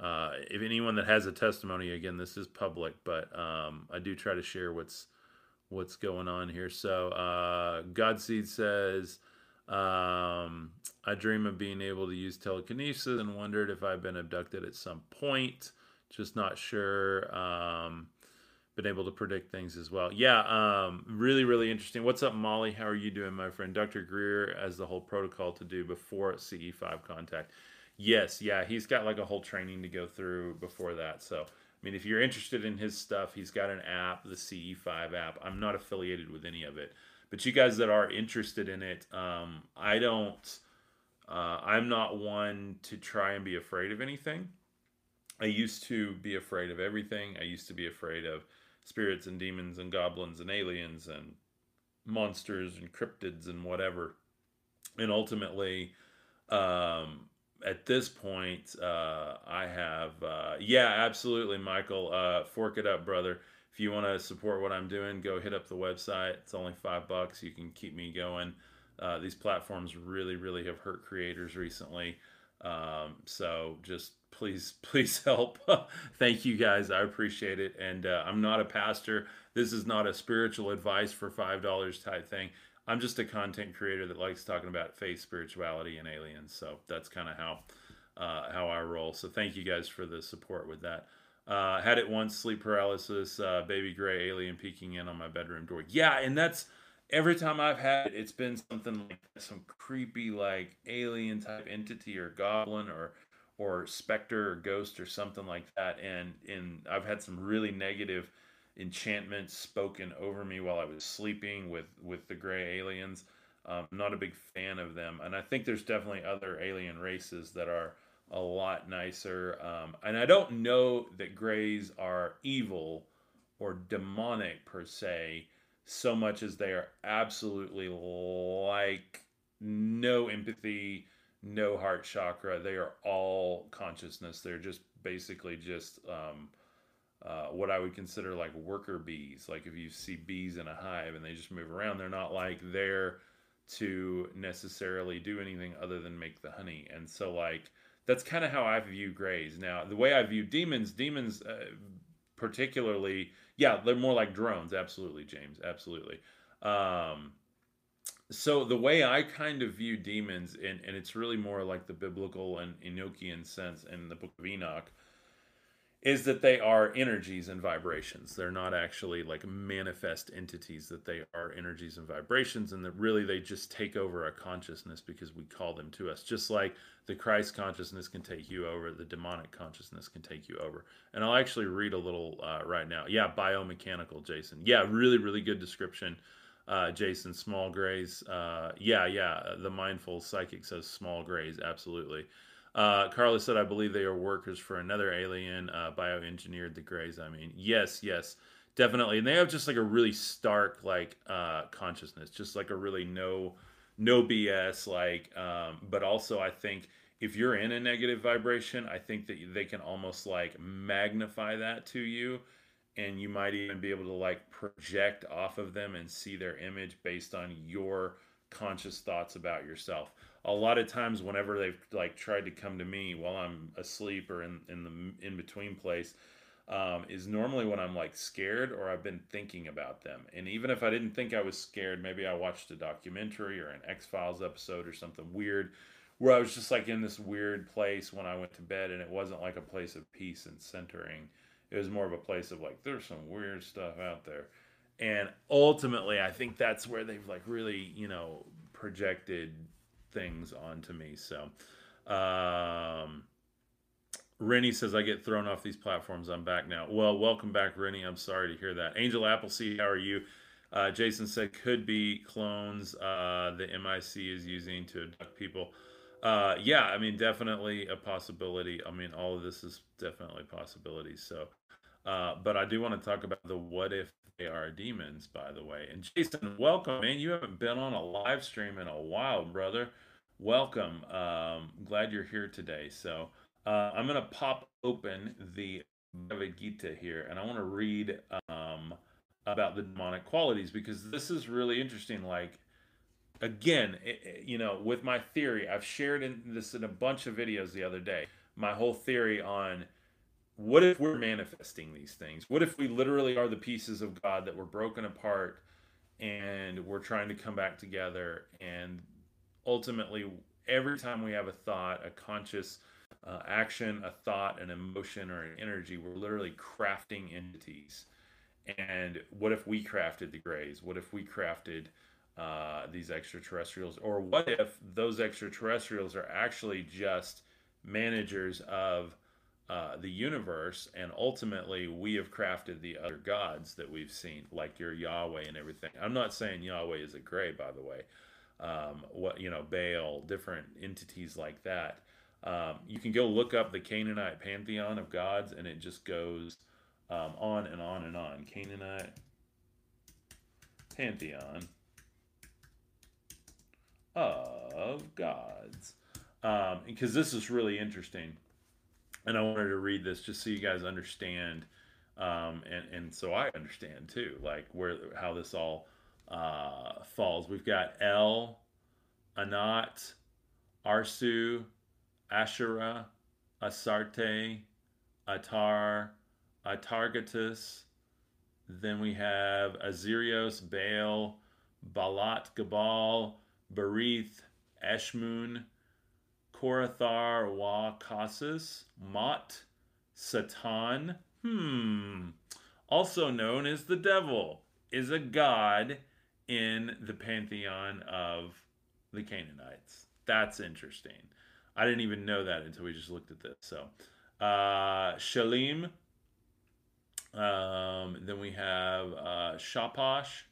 Uh, 0.00 0.30
if 0.50 0.62
anyone 0.62 0.94
that 0.96 1.06
has 1.06 1.26
a 1.26 1.32
testimony, 1.32 1.92
again, 1.92 2.16
this 2.16 2.36
is 2.36 2.46
public, 2.46 2.94
but 3.04 3.28
um, 3.38 3.88
I 3.92 3.98
do 3.98 4.14
try 4.14 4.34
to 4.34 4.42
share 4.42 4.72
what's 4.72 5.06
what's 5.70 5.96
going 5.96 6.28
on 6.28 6.48
here. 6.48 6.70
So, 6.70 7.08
uh, 7.08 7.82
Godseed 7.92 8.46
says, 8.46 9.18
um, 9.68 10.70
I 11.04 11.14
dream 11.14 11.46
of 11.46 11.58
being 11.58 11.82
able 11.82 12.06
to 12.06 12.14
use 12.14 12.38
telekinesis 12.38 13.20
and 13.20 13.36
wondered 13.36 13.68
if 13.68 13.82
I've 13.82 14.02
been 14.02 14.16
abducted 14.16 14.64
at 14.64 14.74
some 14.74 15.02
point. 15.10 15.72
Just 16.10 16.36
not 16.36 16.56
sure. 16.56 17.34
Um, 17.36 18.06
been 18.76 18.86
able 18.86 19.04
to 19.04 19.10
predict 19.10 19.50
things 19.50 19.76
as 19.76 19.90
well. 19.90 20.12
Yeah, 20.12 20.40
um, 20.42 21.04
really, 21.08 21.44
really 21.44 21.68
interesting. 21.70 22.04
What's 22.04 22.22
up, 22.22 22.34
Molly? 22.34 22.70
How 22.70 22.86
are 22.86 22.94
you 22.94 23.10
doing, 23.10 23.34
my 23.34 23.50
friend? 23.50 23.74
Dr. 23.74 24.02
Greer 24.02 24.56
has 24.58 24.76
the 24.76 24.86
whole 24.86 25.00
protocol 25.00 25.52
to 25.52 25.64
do 25.64 25.84
before 25.84 26.34
CE5 26.34 27.02
contact. 27.02 27.50
Yes, 27.98 28.40
yeah, 28.40 28.64
he's 28.64 28.86
got 28.86 29.04
like 29.04 29.18
a 29.18 29.24
whole 29.24 29.40
training 29.40 29.82
to 29.82 29.88
go 29.88 30.06
through 30.06 30.54
before 30.54 30.94
that. 30.94 31.20
So, 31.20 31.42
I 31.42 31.46
mean, 31.82 31.94
if 31.94 32.06
you're 32.06 32.22
interested 32.22 32.64
in 32.64 32.78
his 32.78 32.96
stuff, 32.96 33.34
he's 33.34 33.50
got 33.50 33.70
an 33.70 33.80
app, 33.80 34.22
the 34.22 34.36
CE5 34.36 35.14
app. 35.14 35.38
I'm 35.42 35.58
not 35.58 35.74
affiliated 35.74 36.30
with 36.30 36.44
any 36.44 36.62
of 36.62 36.78
it. 36.78 36.92
But 37.28 37.44
you 37.44 37.50
guys 37.50 37.76
that 37.78 37.90
are 37.90 38.10
interested 38.10 38.68
in 38.68 38.82
it, 38.82 39.04
um, 39.12 39.64
I 39.76 39.98
don't. 39.98 40.58
Uh, 41.28 41.60
I'm 41.62 41.88
not 41.88 42.18
one 42.18 42.76
to 42.84 42.96
try 42.96 43.32
and 43.32 43.44
be 43.44 43.56
afraid 43.56 43.92
of 43.92 44.00
anything. 44.00 44.48
I 45.40 45.46
used 45.46 45.82
to 45.84 46.14
be 46.14 46.36
afraid 46.36 46.70
of 46.70 46.80
everything. 46.80 47.36
I 47.38 47.44
used 47.44 47.66
to 47.66 47.74
be 47.74 47.86
afraid 47.86 48.24
of 48.24 48.46
spirits 48.84 49.26
and 49.26 49.38
demons 49.38 49.78
and 49.78 49.92
goblins 49.92 50.40
and 50.40 50.50
aliens 50.50 51.06
and 51.06 51.34
monsters 52.06 52.78
and 52.78 52.90
cryptids 52.92 53.46
and 53.46 53.62
whatever. 53.62 54.14
And 54.96 55.12
ultimately, 55.12 55.92
um, 56.48 57.26
at 57.66 57.86
this 57.86 58.08
point, 58.08 58.74
uh, 58.80 59.36
I 59.46 59.66
have, 59.66 60.22
uh, 60.22 60.54
yeah, 60.60 60.86
absolutely, 60.86 61.58
Michael. 61.58 62.12
Uh, 62.12 62.44
fork 62.44 62.78
it 62.78 62.86
up, 62.86 63.04
brother 63.04 63.40
if 63.78 63.82
you 63.82 63.92
want 63.92 64.06
to 64.06 64.18
support 64.18 64.60
what 64.60 64.72
I'm 64.72 64.88
doing, 64.88 65.20
go 65.20 65.38
hit 65.38 65.54
up 65.54 65.68
the 65.68 65.76
website. 65.76 66.32
It's 66.32 66.52
only 66.52 66.72
five 66.72 67.06
bucks. 67.06 67.44
You 67.44 67.52
can 67.52 67.70
keep 67.76 67.94
me 67.94 68.10
going. 68.12 68.52
Uh, 68.98 69.20
these 69.20 69.36
platforms 69.36 69.96
really, 69.96 70.34
really 70.34 70.66
have 70.66 70.78
hurt 70.78 71.04
creators 71.04 71.54
recently. 71.54 72.16
Um, 72.62 73.14
so 73.24 73.76
just 73.84 74.14
please, 74.32 74.74
please 74.82 75.22
help. 75.22 75.60
Thank 76.18 76.44
you 76.44 76.56
guys. 76.56 76.90
I 76.90 77.02
appreciate 77.02 77.60
it. 77.60 77.76
And 77.80 78.04
uh, 78.04 78.24
I'm 78.26 78.40
not 78.40 78.60
a 78.60 78.64
pastor. 78.64 79.28
This 79.54 79.72
is 79.72 79.86
not 79.86 80.08
a 80.08 80.12
spiritual 80.12 80.70
advice 80.70 81.12
for 81.12 81.30
$5 81.30 82.02
type 82.04 82.28
thing. 82.28 82.50
I'm 82.88 83.00
just 83.00 83.18
a 83.18 83.24
content 83.24 83.74
creator 83.74 84.06
that 84.06 84.18
likes 84.18 84.44
talking 84.44 84.68
about 84.68 84.96
faith, 84.96 85.20
spirituality, 85.20 85.98
and 85.98 86.08
aliens. 86.08 86.54
So 86.54 86.78
that's 86.88 87.08
kind 87.08 87.28
of 87.28 87.36
how 87.36 87.58
uh, 88.16 88.50
how 88.52 88.68
I 88.68 88.80
roll. 88.80 89.12
So 89.12 89.28
thank 89.28 89.54
you 89.54 89.62
guys 89.62 89.86
for 89.86 90.06
the 90.06 90.20
support 90.20 90.68
with 90.68 90.80
that. 90.80 91.06
Uh, 91.46 91.80
had 91.80 91.98
it 91.98 92.08
once, 92.08 92.36
sleep 92.36 92.62
paralysis, 92.62 93.40
uh, 93.40 93.62
baby 93.66 93.94
gray 93.94 94.28
alien 94.28 94.56
peeking 94.56 94.94
in 94.94 95.08
on 95.08 95.16
my 95.16 95.28
bedroom 95.28 95.66
door. 95.66 95.84
Yeah, 95.88 96.18
and 96.18 96.36
that's 96.36 96.66
every 97.10 97.36
time 97.36 97.60
I've 97.60 97.78
had 97.78 98.08
it, 98.08 98.14
it's 98.14 98.32
been 98.32 98.56
something 98.70 99.06
like 99.08 99.18
some 99.38 99.60
creepy, 99.66 100.30
like 100.30 100.76
alien 100.86 101.40
type 101.40 101.66
entity 101.70 102.18
or 102.18 102.30
goblin 102.30 102.88
or 102.88 103.12
or 103.58 103.86
specter 103.86 104.52
or 104.52 104.54
ghost 104.56 105.00
or 105.00 105.06
something 105.06 105.46
like 105.46 105.64
that. 105.76 105.98
And 106.00 106.34
and 106.48 106.80
I've 106.90 107.06
had 107.06 107.22
some 107.22 107.38
really 107.38 107.70
negative 107.70 108.30
enchantments 108.78 109.56
spoken 109.56 110.12
over 110.20 110.44
me 110.44 110.60
while 110.60 110.78
I 110.78 110.84
was 110.84 111.04
sleeping 111.04 111.70
with 111.70 111.86
with 112.02 112.26
the 112.28 112.34
gray 112.34 112.78
aliens. 112.78 113.24
Um, 113.66 113.86
not 113.90 114.14
a 114.14 114.16
big 114.16 114.34
fan 114.54 114.78
of 114.78 114.94
them, 114.94 115.20
and 115.22 115.36
I 115.36 115.42
think 115.42 115.64
there's 115.64 115.82
definitely 115.82 116.24
other 116.24 116.58
alien 116.60 116.98
races 116.98 117.50
that 117.50 117.68
are 117.68 117.92
a 118.30 118.38
lot 118.40 118.88
nicer. 118.88 119.58
Um, 119.62 119.96
and 120.02 120.16
I 120.16 120.26
don't 120.26 120.62
know 120.62 121.06
that 121.18 121.34
Greys 121.34 121.92
are 121.98 122.34
evil 122.42 123.04
or 123.58 123.74
demonic 123.88 124.64
per 124.64 124.84
se, 124.84 125.46
so 125.84 126.14
much 126.14 126.42
as 126.42 126.56
they 126.56 126.70
are 126.70 126.88
absolutely 127.04 127.88
like 127.88 129.22
no 129.60 130.28
empathy, 130.28 131.06
no 131.42 131.76
heart 131.76 132.04
chakra. 132.04 132.60
They 132.60 132.76
are 132.76 132.92
all 133.04 133.66
consciousness. 133.70 134.40
They're 134.40 134.58
just 134.58 134.80
basically 135.02 135.56
just 135.56 135.98
um, 136.08 136.48
uh, 137.24 137.46
what 137.46 137.70
I 137.70 137.78
would 137.78 137.94
consider 137.94 138.34
like 138.34 138.54
worker 138.54 138.98
bees. 138.98 139.46
Like 139.48 139.66
if 139.66 139.74
you 139.76 139.90
see 139.90 140.16
bees 140.16 140.56
in 140.56 140.68
a 140.68 140.74
hive 140.74 141.14
and 141.14 141.24
they 141.24 141.34
just 141.34 141.50
move 141.50 141.70
around, 141.70 141.98
they're 141.98 142.08
not 142.08 142.32
like 142.32 142.58
there 142.72 143.18
to 143.68 144.28
necessarily 144.34 145.18
do 145.18 145.40
anything 145.40 145.74
other 145.82 146.00
than 146.00 146.18
make 146.18 146.40
the 146.40 146.50
honey. 146.50 146.86
And 146.94 147.08
so, 147.08 147.32
like, 147.32 147.70
that's 148.06 148.22
kind 148.22 148.44
of 148.44 148.50
how 148.50 148.64
I 148.64 148.80
view 148.80 149.12
Greys. 149.12 149.58
Now, 149.58 149.84
the 149.84 149.96
way 149.96 150.14
I 150.14 150.22
view 150.22 150.42
demons, 150.42 150.92
demons, 150.92 151.42
uh, 151.42 151.66
particularly, 152.36 153.30
yeah, 153.56 153.80
they're 153.84 153.94
more 153.94 154.14
like 154.14 154.32
drones. 154.32 154.72
Absolutely, 154.72 155.24
James. 155.24 155.58
Absolutely. 155.62 156.20
Um, 156.62 157.32
so 158.30 158.64
the 158.64 158.76
way 158.76 159.04
I 159.04 159.22
kind 159.22 159.62
of 159.62 159.74
view 159.74 159.96
demons, 159.96 160.54
and, 160.54 160.80
and 160.86 160.96
it's 160.96 161.14
really 161.14 161.36
more 161.36 161.62
like 161.62 161.86
the 161.86 161.92
biblical 161.92 162.60
and 162.60 162.74
Enochian 162.80 163.46
sense 163.46 163.84
in 163.92 164.08
the 164.08 164.14
book 164.14 164.32
of 164.38 164.46
Enoch, 164.46 164.90
is 166.02 166.24
that 166.24 166.42
they 166.42 166.60
are 166.60 166.92
energies 166.94 167.48
and 167.48 167.60
vibrations. 167.60 168.36
They're 168.36 168.52
not 168.52 168.72
actually 168.72 169.24
like 169.24 169.44
manifest 169.44 170.30
entities, 170.36 170.88
that 170.88 171.04
they 171.04 171.22
are 171.34 171.52
energies 171.56 171.98
and 171.98 172.06
vibrations, 172.06 172.72
and 172.72 172.84
that 172.84 172.92
really 172.92 173.24
they 173.24 173.40
just 173.40 173.72
take 173.72 173.96
over 173.96 174.26
a 174.26 174.32
consciousness 174.32 175.00
because 175.00 175.34
we 175.34 175.42
call 175.44 175.74
them 175.74 175.90
to 175.92 176.08
us. 176.08 176.22
Just 176.22 176.50
like 176.50 176.74
the 177.06 177.16
Christ 177.16 177.56
consciousness 177.56 178.06
can 178.06 178.22
take 178.22 178.48
you 178.48 178.68
over, 178.68 178.92
the 178.92 179.04
demonic 179.04 179.50
consciousness 179.50 180.06
can 180.06 180.22
take 180.22 180.48
you 180.48 180.56
over. 180.58 180.84
And 181.14 181.24
I'll 181.24 181.34
actually 181.34 181.66
read 181.66 181.94
a 181.94 181.98
little 181.98 182.38
uh, 182.44 182.60
right 182.64 182.88
now. 182.88 183.06
Yeah, 183.08 183.32
biomechanical, 183.36 184.24
Jason. 184.24 184.60
Yeah, 184.64 184.84
really, 184.88 185.18
really 185.18 185.40
good 185.40 185.58
description. 185.58 186.16
Uh, 186.68 186.92
Jason, 186.92 187.34
small 187.34 187.70
grays. 187.70 188.22
Uh, 188.24 188.72
yeah, 188.78 189.06
yeah. 189.06 189.42
The 189.58 189.70
mindful 189.70 190.20
psychic 190.20 190.64
says 190.64 190.86
small 190.86 191.24
grays. 191.24 191.58
Absolutely. 191.58 192.26
Uh, 192.74 193.08
Carla 193.08 193.40
said, 193.40 193.56
I 193.56 193.64
believe 193.64 193.92
they 193.92 194.04
are 194.04 194.16
workers 194.16 194.58
for 194.58 194.78
another 194.78 195.12
alien, 195.12 195.70
uh, 195.70 195.92
bioengineered 195.96 196.74
the 196.74 196.80
Greys. 196.80 197.18
I 197.18 197.28
mean, 197.28 197.52
yes, 197.56 198.02
yes, 198.02 198.36
definitely. 198.76 199.18
And 199.18 199.26
they 199.26 199.34
have 199.34 199.48
just 199.48 199.66
like 199.66 199.76
a 199.76 199.82
really 199.82 200.12
stark, 200.12 200.80
like, 200.82 201.16
uh, 201.26 201.62
consciousness, 201.70 202.30
just 202.30 202.54
like 202.56 202.70
a 202.70 202.76
really 202.76 203.04
no, 203.04 203.54
no 203.96 204.22
BS, 204.22 204.86
like, 204.86 205.36
um, 205.36 205.78
but 205.90 206.02
also 206.02 206.38
I 206.38 206.50
think 206.50 206.88
if 207.20 207.34
you're 207.34 207.56
in 207.56 207.72
a 207.72 207.80
negative 207.80 208.20
vibration, 208.20 208.86
I 208.88 208.98
think 208.98 209.26
that 209.26 209.38
they 209.52 209.64
can 209.64 209.80
almost 209.80 210.26
like 210.26 210.58
magnify 210.60 211.56
that 211.56 211.86
to 211.86 212.00
you. 212.00 212.38
And 212.96 213.20
you 213.20 213.28
might 213.28 213.54
even 213.54 213.80
be 213.80 213.90
able 213.90 214.04
to 214.04 214.12
like 214.12 214.48
project 214.50 215.24
off 215.30 215.58
of 215.58 215.72
them 215.72 215.94
and 215.94 216.10
see 216.10 216.36
their 216.36 216.56
image 216.58 216.98
based 217.02 217.34
on 217.34 217.54
your 217.66 218.16
conscious 218.50 219.00
thoughts 219.00 219.36
about 219.36 219.64
yourself 219.64 220.12
a 220.48 220.52
lot 220.52 220.78
of 220.78 220.88
times 220.88 221.22
whenever 221.22 221.58
they've 221.58 221.86
like 221.92 222.16
tried 222.16 222.46
to 222.46 222.50
come 222.50 222.78
to 222.78 222.84
me 222.84 223.14
while 223.14 223.36
I'm 223.36 223.70
asleep 223.76 224.30
or 224.30 224.42
in, 224.42 224.60
in 224.68 224.82
the 224.82 225.26
in 225.26 225.36
between 225.36 225.74
place 225.74 226.14
um, 226.68 227.04
is 227.08 227.26
normally 227.26 227.66
when 227.66 227.78
I'm 227.78 227.94
like 227.94 228.16
scared 228.16 228.72
or 228.72 228.88
I've 228.88 229.02
been 229.02 229.20
thinking 229.30 229.68
about 229.68 230.02
them. 230.02 230.22
And 230.34 230.48
even 230.48 230.70
if 230.70 230.82
I 230.82 230.90
didn't 230.90 231.10
think 231.10 231.34
I 231.34 231.42
was 231.42 231.58
scared, 231.58 232.02
maybe 232.02 232.26
I 232.26 232.32
watched 232.32 232.70
a 232.70 232.76
documentary 232.76 233.60
or 233.60 233.68
an 233.68 233.82
X 233.86 234.06
Files 234.06 234.42
episode 234.42 234.88
or 234.88 234.94
something 234.94 235.26
weird 235.32 235.72
where 236.16 236.34
I 236.34 236.40
was 236.40 236.54
just 236.54 236.70
like 236.70 236.88
in 236.88 237.02
this 237.02 237.20
weird 237.20 237.70
place 237.72 238.12
when 238.12 238.26
I 238.26 238.36
went 238.36 238.54
to 238.54 238.62
bed 238.62 238.90
and 238.90 239.02
it 239.02 239.10
wasn't 239.10 239.42
like 239.42 239.56
a 239.56 239.62
place 239.62 239.96
of 239.96 240.10
peace 240.12 240.46
and 240.46 240.60
centering. 240.60 241.28
It 241.70 241.76
was 241.76 241.90
more 241.90 242.06
of 242.06 242.12
a 242.12 242.18
place 242.18 242.52
of 242.52 242.62
like, 242.62 242.82
there's 242.82 243.04
some 243.04 243.28
weird 243.28 243.62
stuff 243.62 244.00
out 244.00 244.24
there. 244.24 244.46
And 244.98 245.28
ultimately, 245.50 246.20
I 246.20 246.30
think 246.30 246.56
that's 246.56 246.88
where 246.88 247.04
they've 247.04 247.28
like 247.28 247.42
really, 247.46 247.92
you 247.94 248.08
know, 248.08 248.46
projected 248.72 249.54
things 250.18 250.52
onto 250.52 250.92
me. 250.92 251.16
So, 251.16 251.48
um, 252.12 253.24
Rennie 254.40 254.72
says 254.72 254.94
I 254.94 255.02
get 255.02 255.24
thrown 255.24 255.46
off 255.46 255.62
these 255.62 255.76
platforms. 255.76 256.28
I'm 256.28 256.44
back 256.44 256.68
now. 256.68 256.86
Well, 256.88 257.18
welcome 257.18 257.52
back, 257.52 257.76
Rennie. 257.76 258.02
I'm 258.02 258.16
sorry 258.16 258.52
to 258.52 258.58
hear 258.58 258.74
that. 258.74 258.92
Angel 258.96 259.26
Appleseed, 259.26 259.80
how 259.80 259.88
are 259.88 259.96
you? 259.96 260.22
Uh, 260.72 260.90
Jason 260.90 261.26
said 261.26 261.52
could 261.52 261.86
be 261.86 262.18
clones 262.26 262.94
uh, 262.96 263.54
the 263.56 263.66
MIC 263.66 264.16
is 264.16 264.46
using 264.46 264.84
to 264.86 265.04
abduct 265.04 265.38
people. 265.38 265.70
Uh, 266.22 266.56
yeah, 266.62 266.84
I 266.84 266.98
mean, 266.98 267.16
definitely 267.16 267.86
a 267.88 267.96
possibility. 267.96 268.80
I 268.86 268.90
mean, 268.90 269.12
all 269.14 269.36
of 269.36 269.42
this 269.42 269.64
is 269.64 269.82
definitely 269.98 270.42
possibilities. 270.44 271.22
So, 271.22 271.46
uh, 272.06 272.34
but 272.42 272.56
I 272.56 272.64
do 272.64 272.80
want 272.80 273.00
to 273.00 273.10
talk 273.10 273.24
about 273.24 273.42
the 273.46 273.56
what 273.56 273.92
if 273.92 274.12
they 274.38 274.46
are 274.46 274.70
demons, 274.70 275.26
by 275.26 275.52
the 275.52 275.64
way. 275.64 275.88
And 275.92 276.02
Jason, 276.14 276.56
welcome, 276.58 277.00
man. 277.00 277.18
You 277.18 277.30
haven't 277.30 277.58
been 277.58 277.78
on 277.78 277.92
a 277.92 278.02
live 278.02 278.44
stream 278.44 278.78
in 278.78 278.88
a 278.88 279.00
while, 279.00 279.44
brother. 279.44 279.88
Welcome. 280.40 281.04
Um, 281.10 281.70
glad 281.84 282.12
you're 282.12 282.22
here 282.22 282.46
today. 282.46 282.90
So 282.90 283.30
uh, 283.66 283.90
I'm 283.92 284.06
going 284.06 284.22
to 284.22 284.28
pop 284.28 284.68
open 284.84 285.34
the 285.56 285.82
Bhagavad 286.14 286.56
Gita 286.56 286.94
here, 286.94 287.26
and 287.28 287.40
I 287.40 287.44
want 287.44 287.56
to 287.56 287.64
read 287.64 288.20
um, 288.48 288.94
about 289.48 289.74
the 289.74 289.82
demonic 289.82 290.24
qualities 290.26 290.70
because 290.70 291.10
this 291.10 291.32
is 291.32 291.48
really 291.48 291.80
interesting. 291.80 292.22
Like, 292.22 292.60
again, 293.40 293.96
it, 294.04 294.44
you 294.46 294.58
know, 294.58 294.80
with 294.80 295.02
my 295.02 295.18
theory, 295.18 295.68
I've 295.68 295.84
shared 295.84 296.22
in 296.22 296.40
this 296.46 296.72
in 296.72 296.84
a 296.84 296.88
bunch 296.88 297.26
of 297.26 297.34
videos 297.34 297.72
the 297.72 297.82
other 297.82 298.00
day. 298.00 298.26
My 298.54 298.74
whole 298.74 298.94
theory 298.94 299.42
on 299.42 299.86
what 300.54 300.84
if 300.84 301.00
we're 301.00 301.18
manifesting 301.18 301.94
these 301.94 302.14
things? 302.14 302.48
What 302.48 302.62
if 302.62 302.78
we 302.78 302.86
literally 302.86 303.36
are 303.36 303.48
the 303.48 303.56
pieces 303.56 304.02
of 304.02 304.22
God 304.22 304.46
that 304.46 304.54
were 304.54 304.64
broken 304.64 305.04
apart 305.04 305.64
and 306.20 306.86
we're 306.86 307.00
trying 307.00 307.28
to 307.28 307.34
come 307.34 307.56
back 307.56 307.76
together? 307.76 308.42
And 308.60 309.02
ultimately, 309.66 310.30
every 310.68 310.98
time 310.98 311.22
we 311.22 311.32
have 311.32 311.48
a 311.48 311.52
thought, 311.52 312.04
a 312.06 312.10
conscious 312.10 312.78
uh, 313.26 313.40
action, 313.46 314.02
a 314.04 314.10
thought, 314.10 314.60
an 314.60 314.70
emotion, 314.70 315.30
or 315.30 315.42
an 315.42 315.56
energy, 315.60 315.96
we're 315.96 316.14
literally 316.14 316.54
crafting 316.56 317.34
entities. 317.34 318.06
And 318.76 319.20
what 319.30 319.52
if 319.52 319.66
we 319.66 319.82
crafted 319.82 320.30
the 320.30 320.38
Greys? 320.38 320.82
What 320.82 320.96
if 320.96 321.12
we 321.12 321.24
crafted 321.24 321.86
uh, 322.36 322.86
these 322.92 323.10
extraterrestrials? 323.10 323.98
Or 323.98 324.20
what 324.20 324.48
if 324.48 324.78
those 324.94 325.20
extraterrestrials 325.20 326.14
are 326.14 326.28
actually 326.30 326.82
just 326.82 327.42
managers 327.84 328.60
of 328.68 329.16
uh, 329.70 329.96
the 330.00 330.10
universe, 330.10 330.88
and 330.94 331.12
ultimately 331.16 331.88
we 331.88 332.14
have 332.14 332.30
crafted 332.30 332.80
the 332.80 332.96
other 332.98 333.16
gods 333.18 333.74
that 333.74 333.90
we've 333.90 334.10
seen, 334.10 334.44
like 334.50 334.78
your 334.78 334.94
Yahweh 334.94 335.42
and 335.46 335.56
everything. 335.58 335.90
I'm 336.00 336.14
not 336.14 336.32
saying 336.32 336.62
Yahweh 336.62 336.98
is 336.98 337.14
a 337.14 337.18
gray, 337.18 337.52
by 337.52 337.72
the 337.72 337.82
way. 337.82 338.02
Um, 338.60 339.04
what 339.12 339.40
you 339.40 339.50
know, 339.50 339.62
Baal, 339.62 340.22
different 340.22 340.66
entities 340.82 341.36
like 341.36 341.62
that. 341.62 342.00
Um, 342.44 342.76
you 342.86 342.98
can 342.98 343.12
go 343.12 343.26
look 343.26 343.54
up 343.54 343.72
the 343.72 343.80
Canaanite 343.80 344.40
pantheon 344.40 344.98
of 344.98 345.10
gods, 345.10 345.52
and 345.52 345.66
it 345.66 345.80
just 345.80 346.04
goes 346.04 346.58
um, 347.10 347.32
on 347.38 347.66
and 347.66 347.80
on 347.80 348.04
and 348.04 348.16
on. 348.16 348.44
Canaanite 348.44 349.12
pantheon 350.96 351.68
of 354.16 355.14
gods, 355.14 355.94
because 356.42 357.10
um, 357.10 357.14
this 357.14 357.32
is 357.32 357.50
really 357.50 357.78
interesting 357.78 358.32
and 359.28 359.36
I 359.36 359.42
wanted 359.42 359.68
to 359.68 359.76
read 359.76 360.02
this 360.02 360.22
just 360.22 360.42
so 360.42 360.48
you 360.48 360.58
guys 360.58 360.84
understand, 360.84 361.66
um, 362.16 362.62
and 362.70 362.84
and 362.92 363.14
so 363.14 363.34
I 363.34 363.50
understand 363.54 364.08
too, 364.08 364.38
like 364.42 364.66
where 364.72 364.96
how 365.20 365.34
this 365.34 365.52
all 365.52 365.86
uh, 366.30 367.04
falls. 367.04 367.48
We've 367.48 367.64
got 367.64 367.94
El, 368.00 368.58
Anat, 369.36 370.12
Arsu, 370.84 371.64
Asherah, 372.30 373.06
Asarte, 373.62 374.60
Atar, 375.28 376.10
Atargatis. 376.66 377.82
Then 378.68 379.00
we 379.00 379.14
have 379.14 379.76
Azirios, 379.78 380.60
Baal, 380.60 381.38
Balat, 381.94 382.54
Gabal, 382.54 383.34
Berith, 383.74 384.42
Eshmun, 384.84 385.64
Korathar 386.54 387.54
Wa 387.54 387.94
Kasus, 387.98 388.84
Mot, 389.00 389.62
Satan, 390.14 391.14
hmm, 391.42 392.30
also 392.88 393.30
known 393.30 393.66
as 393.66 393.84
the 393.84 393.96
devil, 393.96 394.62
is 394.90 395.10
a 395.10 395.18
god 395.18 395.98
in 396.48 396.96
the 397.06 397.14
pantheon 397.14 398.02
of 398.02 398.60
the 399.12 399.22
Canaanites. 399.22 400.06
That's 400.26 400.60
interesting. 400.60 401.12
I 401.76 401.84
didn't 401.84 402.00
even 402.00 402.24
know 402.24 402.44
that 402.44 402.62
until 402.62 402.84
we 402.84 402.92
just 402.92 403.10
looked 403.10 403.30
at 403.30 403.40
this. 403.40 403.56
So, 403.60 403.84
uh, 404.40 405.14
Shalim. 405.16 405.90
Um, 407.34 408.16
then 408.26 408.40
we 408.40 408.50
have 408.52 409.12
uh, 409.12 409.58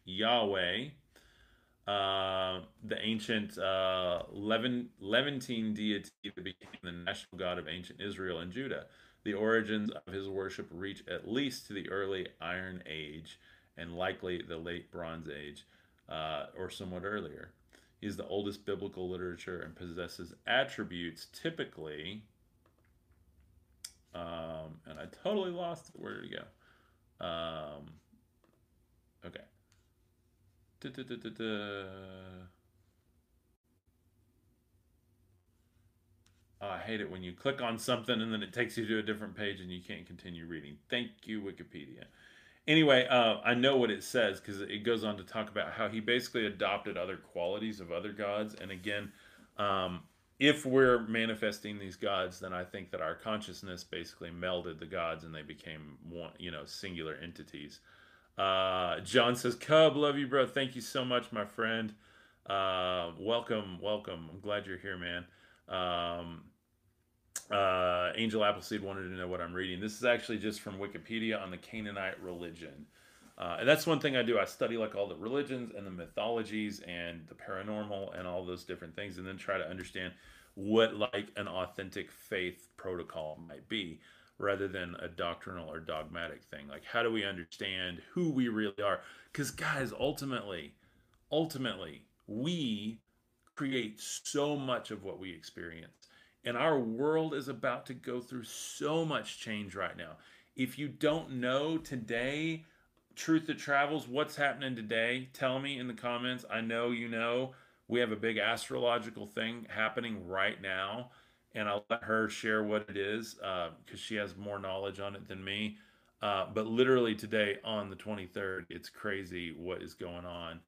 Yahweh, 0.04 0.88
uh, 1.88 2.60
the 2.84 3.00
ancient 3.02 3.58
uh, 3.58 4.22
Levin, 4.30 4.90
Levantine 5.00 5.72
deity 5.72 6.10
that 6.24 6.44
became 6.44 6.68
the 6.82 6.92
national 6.92 7.38
god 7.38 7.58
of 7.58 7.66
ancient 7.66 8.00
Israel 8.00 8.40
and 8.40 8.52
Judah. 8.52 8.86
The 9.24 9.34
origins 9.34 9.90
of 9.90 10.12
his 10.12 10.28
worship 10.28 10.68
reach 10.70 11.02
at 11.08 11.26
least 11.26 11.66
to 11.66 11.72
the 11.72 11.88
early 11.88 12.28
Iron 12.40 12.82
Age 12.86 13.40
and 13.76 13.96
likely 13.96 14.42
the 14.46 14.56
late 14.56 14.92
Bronze 14.92 15.28
Age 15.28 15.64
uh, 16.08 16.46
or 16.56 16.70
somewhat 16.70 17.04
earlier. 17.04 17.50
He 18.00 18.06
is 18.06 18.16
the 18.16 18.26
oldest 18.26 18.64
biblical 18.64 19.08
literature 19.08 19.60
and 19.60 19.74
possesses 19.74 20.34
attributes 20.46 21.26
typically. 21.32 22.22
Um, 24.14 24.80
and 24.86 24.98
I 24.98 25.06
totally 25.22 25.50
lost 25.50 25.90
it. 25.90 26.00
Where 26.00 26.20
did 26.20 26.32
it 26.32 26.38
go? 27.20 27.26
Um, 27.26 27.90
okay. 29.24 29.40
Da, 30.80 30.90
da, 30.90 31.16
da, 31.16 31.84
Oh, 36.60 36.68
I 36.68 36.78
hate 36.78 37.00
it 37.02 37.10
when 37.10 37.22
you 37.22 37.32
click 37.32 37.60
on 37.60 37.78
something 37.78 38.20
and 38.20 38.32
then 38.32 38.42
it 38.42 38.52
takes 38.52 38.78
you 38.78 38.86
to 38.86 38.98
a 38.98 39.02
different 39.02 39.36
page 39.36 39.60
and 39.60 39.70
you 39.70 39.82
can't 39.82 40.06
continue 40.06 40.46
reading. 40.46 40.78
Thank 40.88 41.10
you, 41.24 41.42
Wikipedia. 41.42 42.04
Anyway, 42.68 43.06
uh, 43.08 43.36
I 43.44 43.54
know 43.54 43.76
what 43.76 43.90
it 43.90 44.02
says 44.02 44.40
because 44.40 44.60
it 44.60 44.84
goes 44.84 45.04
on 45.04 45.16
to 45.18 45.24
talk 45.24 45.48
about 45.48 45.72
how 45.72 45.88
he 45.88 46.00
basically 46.00 46.46
adopted 46.46 46.96
other 46.96 47.16
qualities 47.16 47.78
of 47.78 47.92
other 47.92 48.12
gods. 48.12 48.54
And 48.54 48.72
again, 48.72 49.12
um, 49.56 50.02
if 50.40 50.66
we're 50.66 51.06
manifesting 51.06 51.78
these 51.78 51.96
gods, 51.96 52.40
then 52.40 52.52
I 52.52 52.64
think 52.64 52.90
that 52.90 53.00
our 53.00 53.14
consciousness 53.14 53.84
basically 53.84 54.30
melded 54.30 54.80
the 54.80 54.86
gods 54.86 55.24
and 55.24 55.34
they 55.34 55.42
became 55.42 55.96
one, 56.08 56.32
you 56.38 56.50
know, 56.50 56.64
singular 56.64 57.16
entities. 57.22 57.80
Uh, 58.36 59.00
John 59.00 59.36
says, 59.36 59.54
Cub, 59.54 59.96
love 59.96 60.18
you, 60.18 60.26
bro. 60.26 60.46
Thank 60.46 60.74
you 60.74 60.82
so 60.82 61.04
much, 61.04 61.32
my 61.32 61.44
friend. 61.44 61.94
Uh, 62.46 63.12
welcome, 63.18 63.78
welcome. 63.80 64.28
I'm 64.32 64.40
glad 64.40 64.66
you're 64.66 64.76
here, 64.76 64.98
man. 64.98 65.24
Um, 65.68 66.42
uh, 67.50 68.12
Angel 68.16 68.44
Appleseed 68.44 68.82
wanted 68.82 69.08
to 69.08 69.14
know 69.14 69.28
what 69.28 69.40
I'm 69.40 69.54
reading. 69.54 69.80
This 69.80 69.96
is 69.96 70.04
actually 70.04 70.38
just 70.38 70.60
from 70.60 70.78
Wikipedia 70.78 71.40
on 71.40 71.50
the 71.50 71.56
Canaanite 71.56 72.20
religion. 72.22 72.86
Uh, 73.38 73.58
and 73.60 73.68
that's 73.68 73.86
one 73.86 74.00
thing 74.00 74.16
I 74.16 74.22
do. 74.22 74.38
I 74.38 74.46
study 74.46 74.76
like 74.76 74.94
all 74.94 75.06
the 75.06 75.16
religions 75.16 75.72
and 75.76 75.86
the 75.86 75.90
mythologies 75.90 76.80
and 76.80 77.26
the 77.28 77.34
paranormal 77.34 78.18
and 78.18 78.26
all 78.26 78.44
those 78.44 78.64
different 78.64 78.96
things, 78.96 79.18
and 79.18 79.26
then 79.26 79.36
try 79.36 79.58
to 79.58 79.68
understand 79.68 80.14
what 80.54 80.96
like 80.96 81.28
an 81.36 81.46
authentic 81.46 82.10
faith 82.10 82.68
protocol 82.78 83.38
might 83.46 83.68
be, 83.68 84.00
rather 84.38 84.68
than 84.68 84.96
a 85.00 85.08
doctrinal 85.08 85.70
or 85.70 85.80
dogmatic 85.80 86.44
thing. 86.44 86.66
Like, 86.68 86.84
how 86.84 87.02
do 87.02 87.12
we 87.12 87.24
understand 87.24 88.00
who 88.12 88.30
we 88.30 88.48
really 88.48 88.82
are? 88.82 89.00
Because 89.30 89.50
guys, 89.50 89.92
ultimately, 89.98 90.72
ultimately, 91.30 92.02
we 92.26 92.98
create 93.54 94.00
so 94.00 94.56
much 94.56 94.90
of 94.90 95.04
what 95.04 95.18
we 95.18 95.30
experience 95.30 96.05
and 96.46 96.56
our 96.56 96.78
world 96.78 97.34
is 97.34 97.48
about 97.48 97.84
to 97.86 97.94
go 97.94 98.20
through 98.20 98.44
so 98.44 99.04
much 99.04 99.40
change 99.40 99.74
right 99.74 99.96
now. 99.96 100.12
If 100.54 100.78
you 100.78 100.88
don't 100.88 101.32
know 101.32 101.76
today, 101.76 102.64
Truth 103.16 103.48
That 103.48 103.58
Travels, 103.58 104.06
what's 104.06 104.36
happening 104.36 104.76
today, 104.76 105.28
tell 105.32 105.58
me 105.58 105.78
in 105.78 105.88
the 105.88 105.92
comments. 105.92 106.44
I 106.48 106.60
know 106.60 106.92
you 106.92 107.08
know. 107.08 107.52
We 107.88 108.00
have 108.00 108.12
a 108.12 108.16
big 108.16 108.38
astrological 108.38 109.26
thing 109.26 109.66
happening 109.68 110.26
right 110.26 110.60
now, 110.62 111.10
and 111.54 111.68
I'll 111.68 111.84
let 111.90 112.04
her 112.04 112.28
share 112.28 112.62
what 112.62 112.88
it 112.88 112.96
is 112.96 113.34
because 113.34 113.72
uh, 113.92 113.96
she 113.96 114.14
has 114.14 114.36
more 114.36 114.58
knowledge 114.58 115.00
on 115.00 115.16
it 115.16 115.26
than 115.28 115.44
me. 115.44 115.76
Uh, 116.22 116.46
but 116.54 116.66
literally 116.66 117.14
today, 117.14 117.58
on 117.64 117.90
the 117.90 117.96
23rd, 117.96 118.66
it's 118.70 118.88
crazy 118.88 119.54
what 119.58 119.82
is 119.82 119.94
going 119.94 120.24
on 120.24 120.60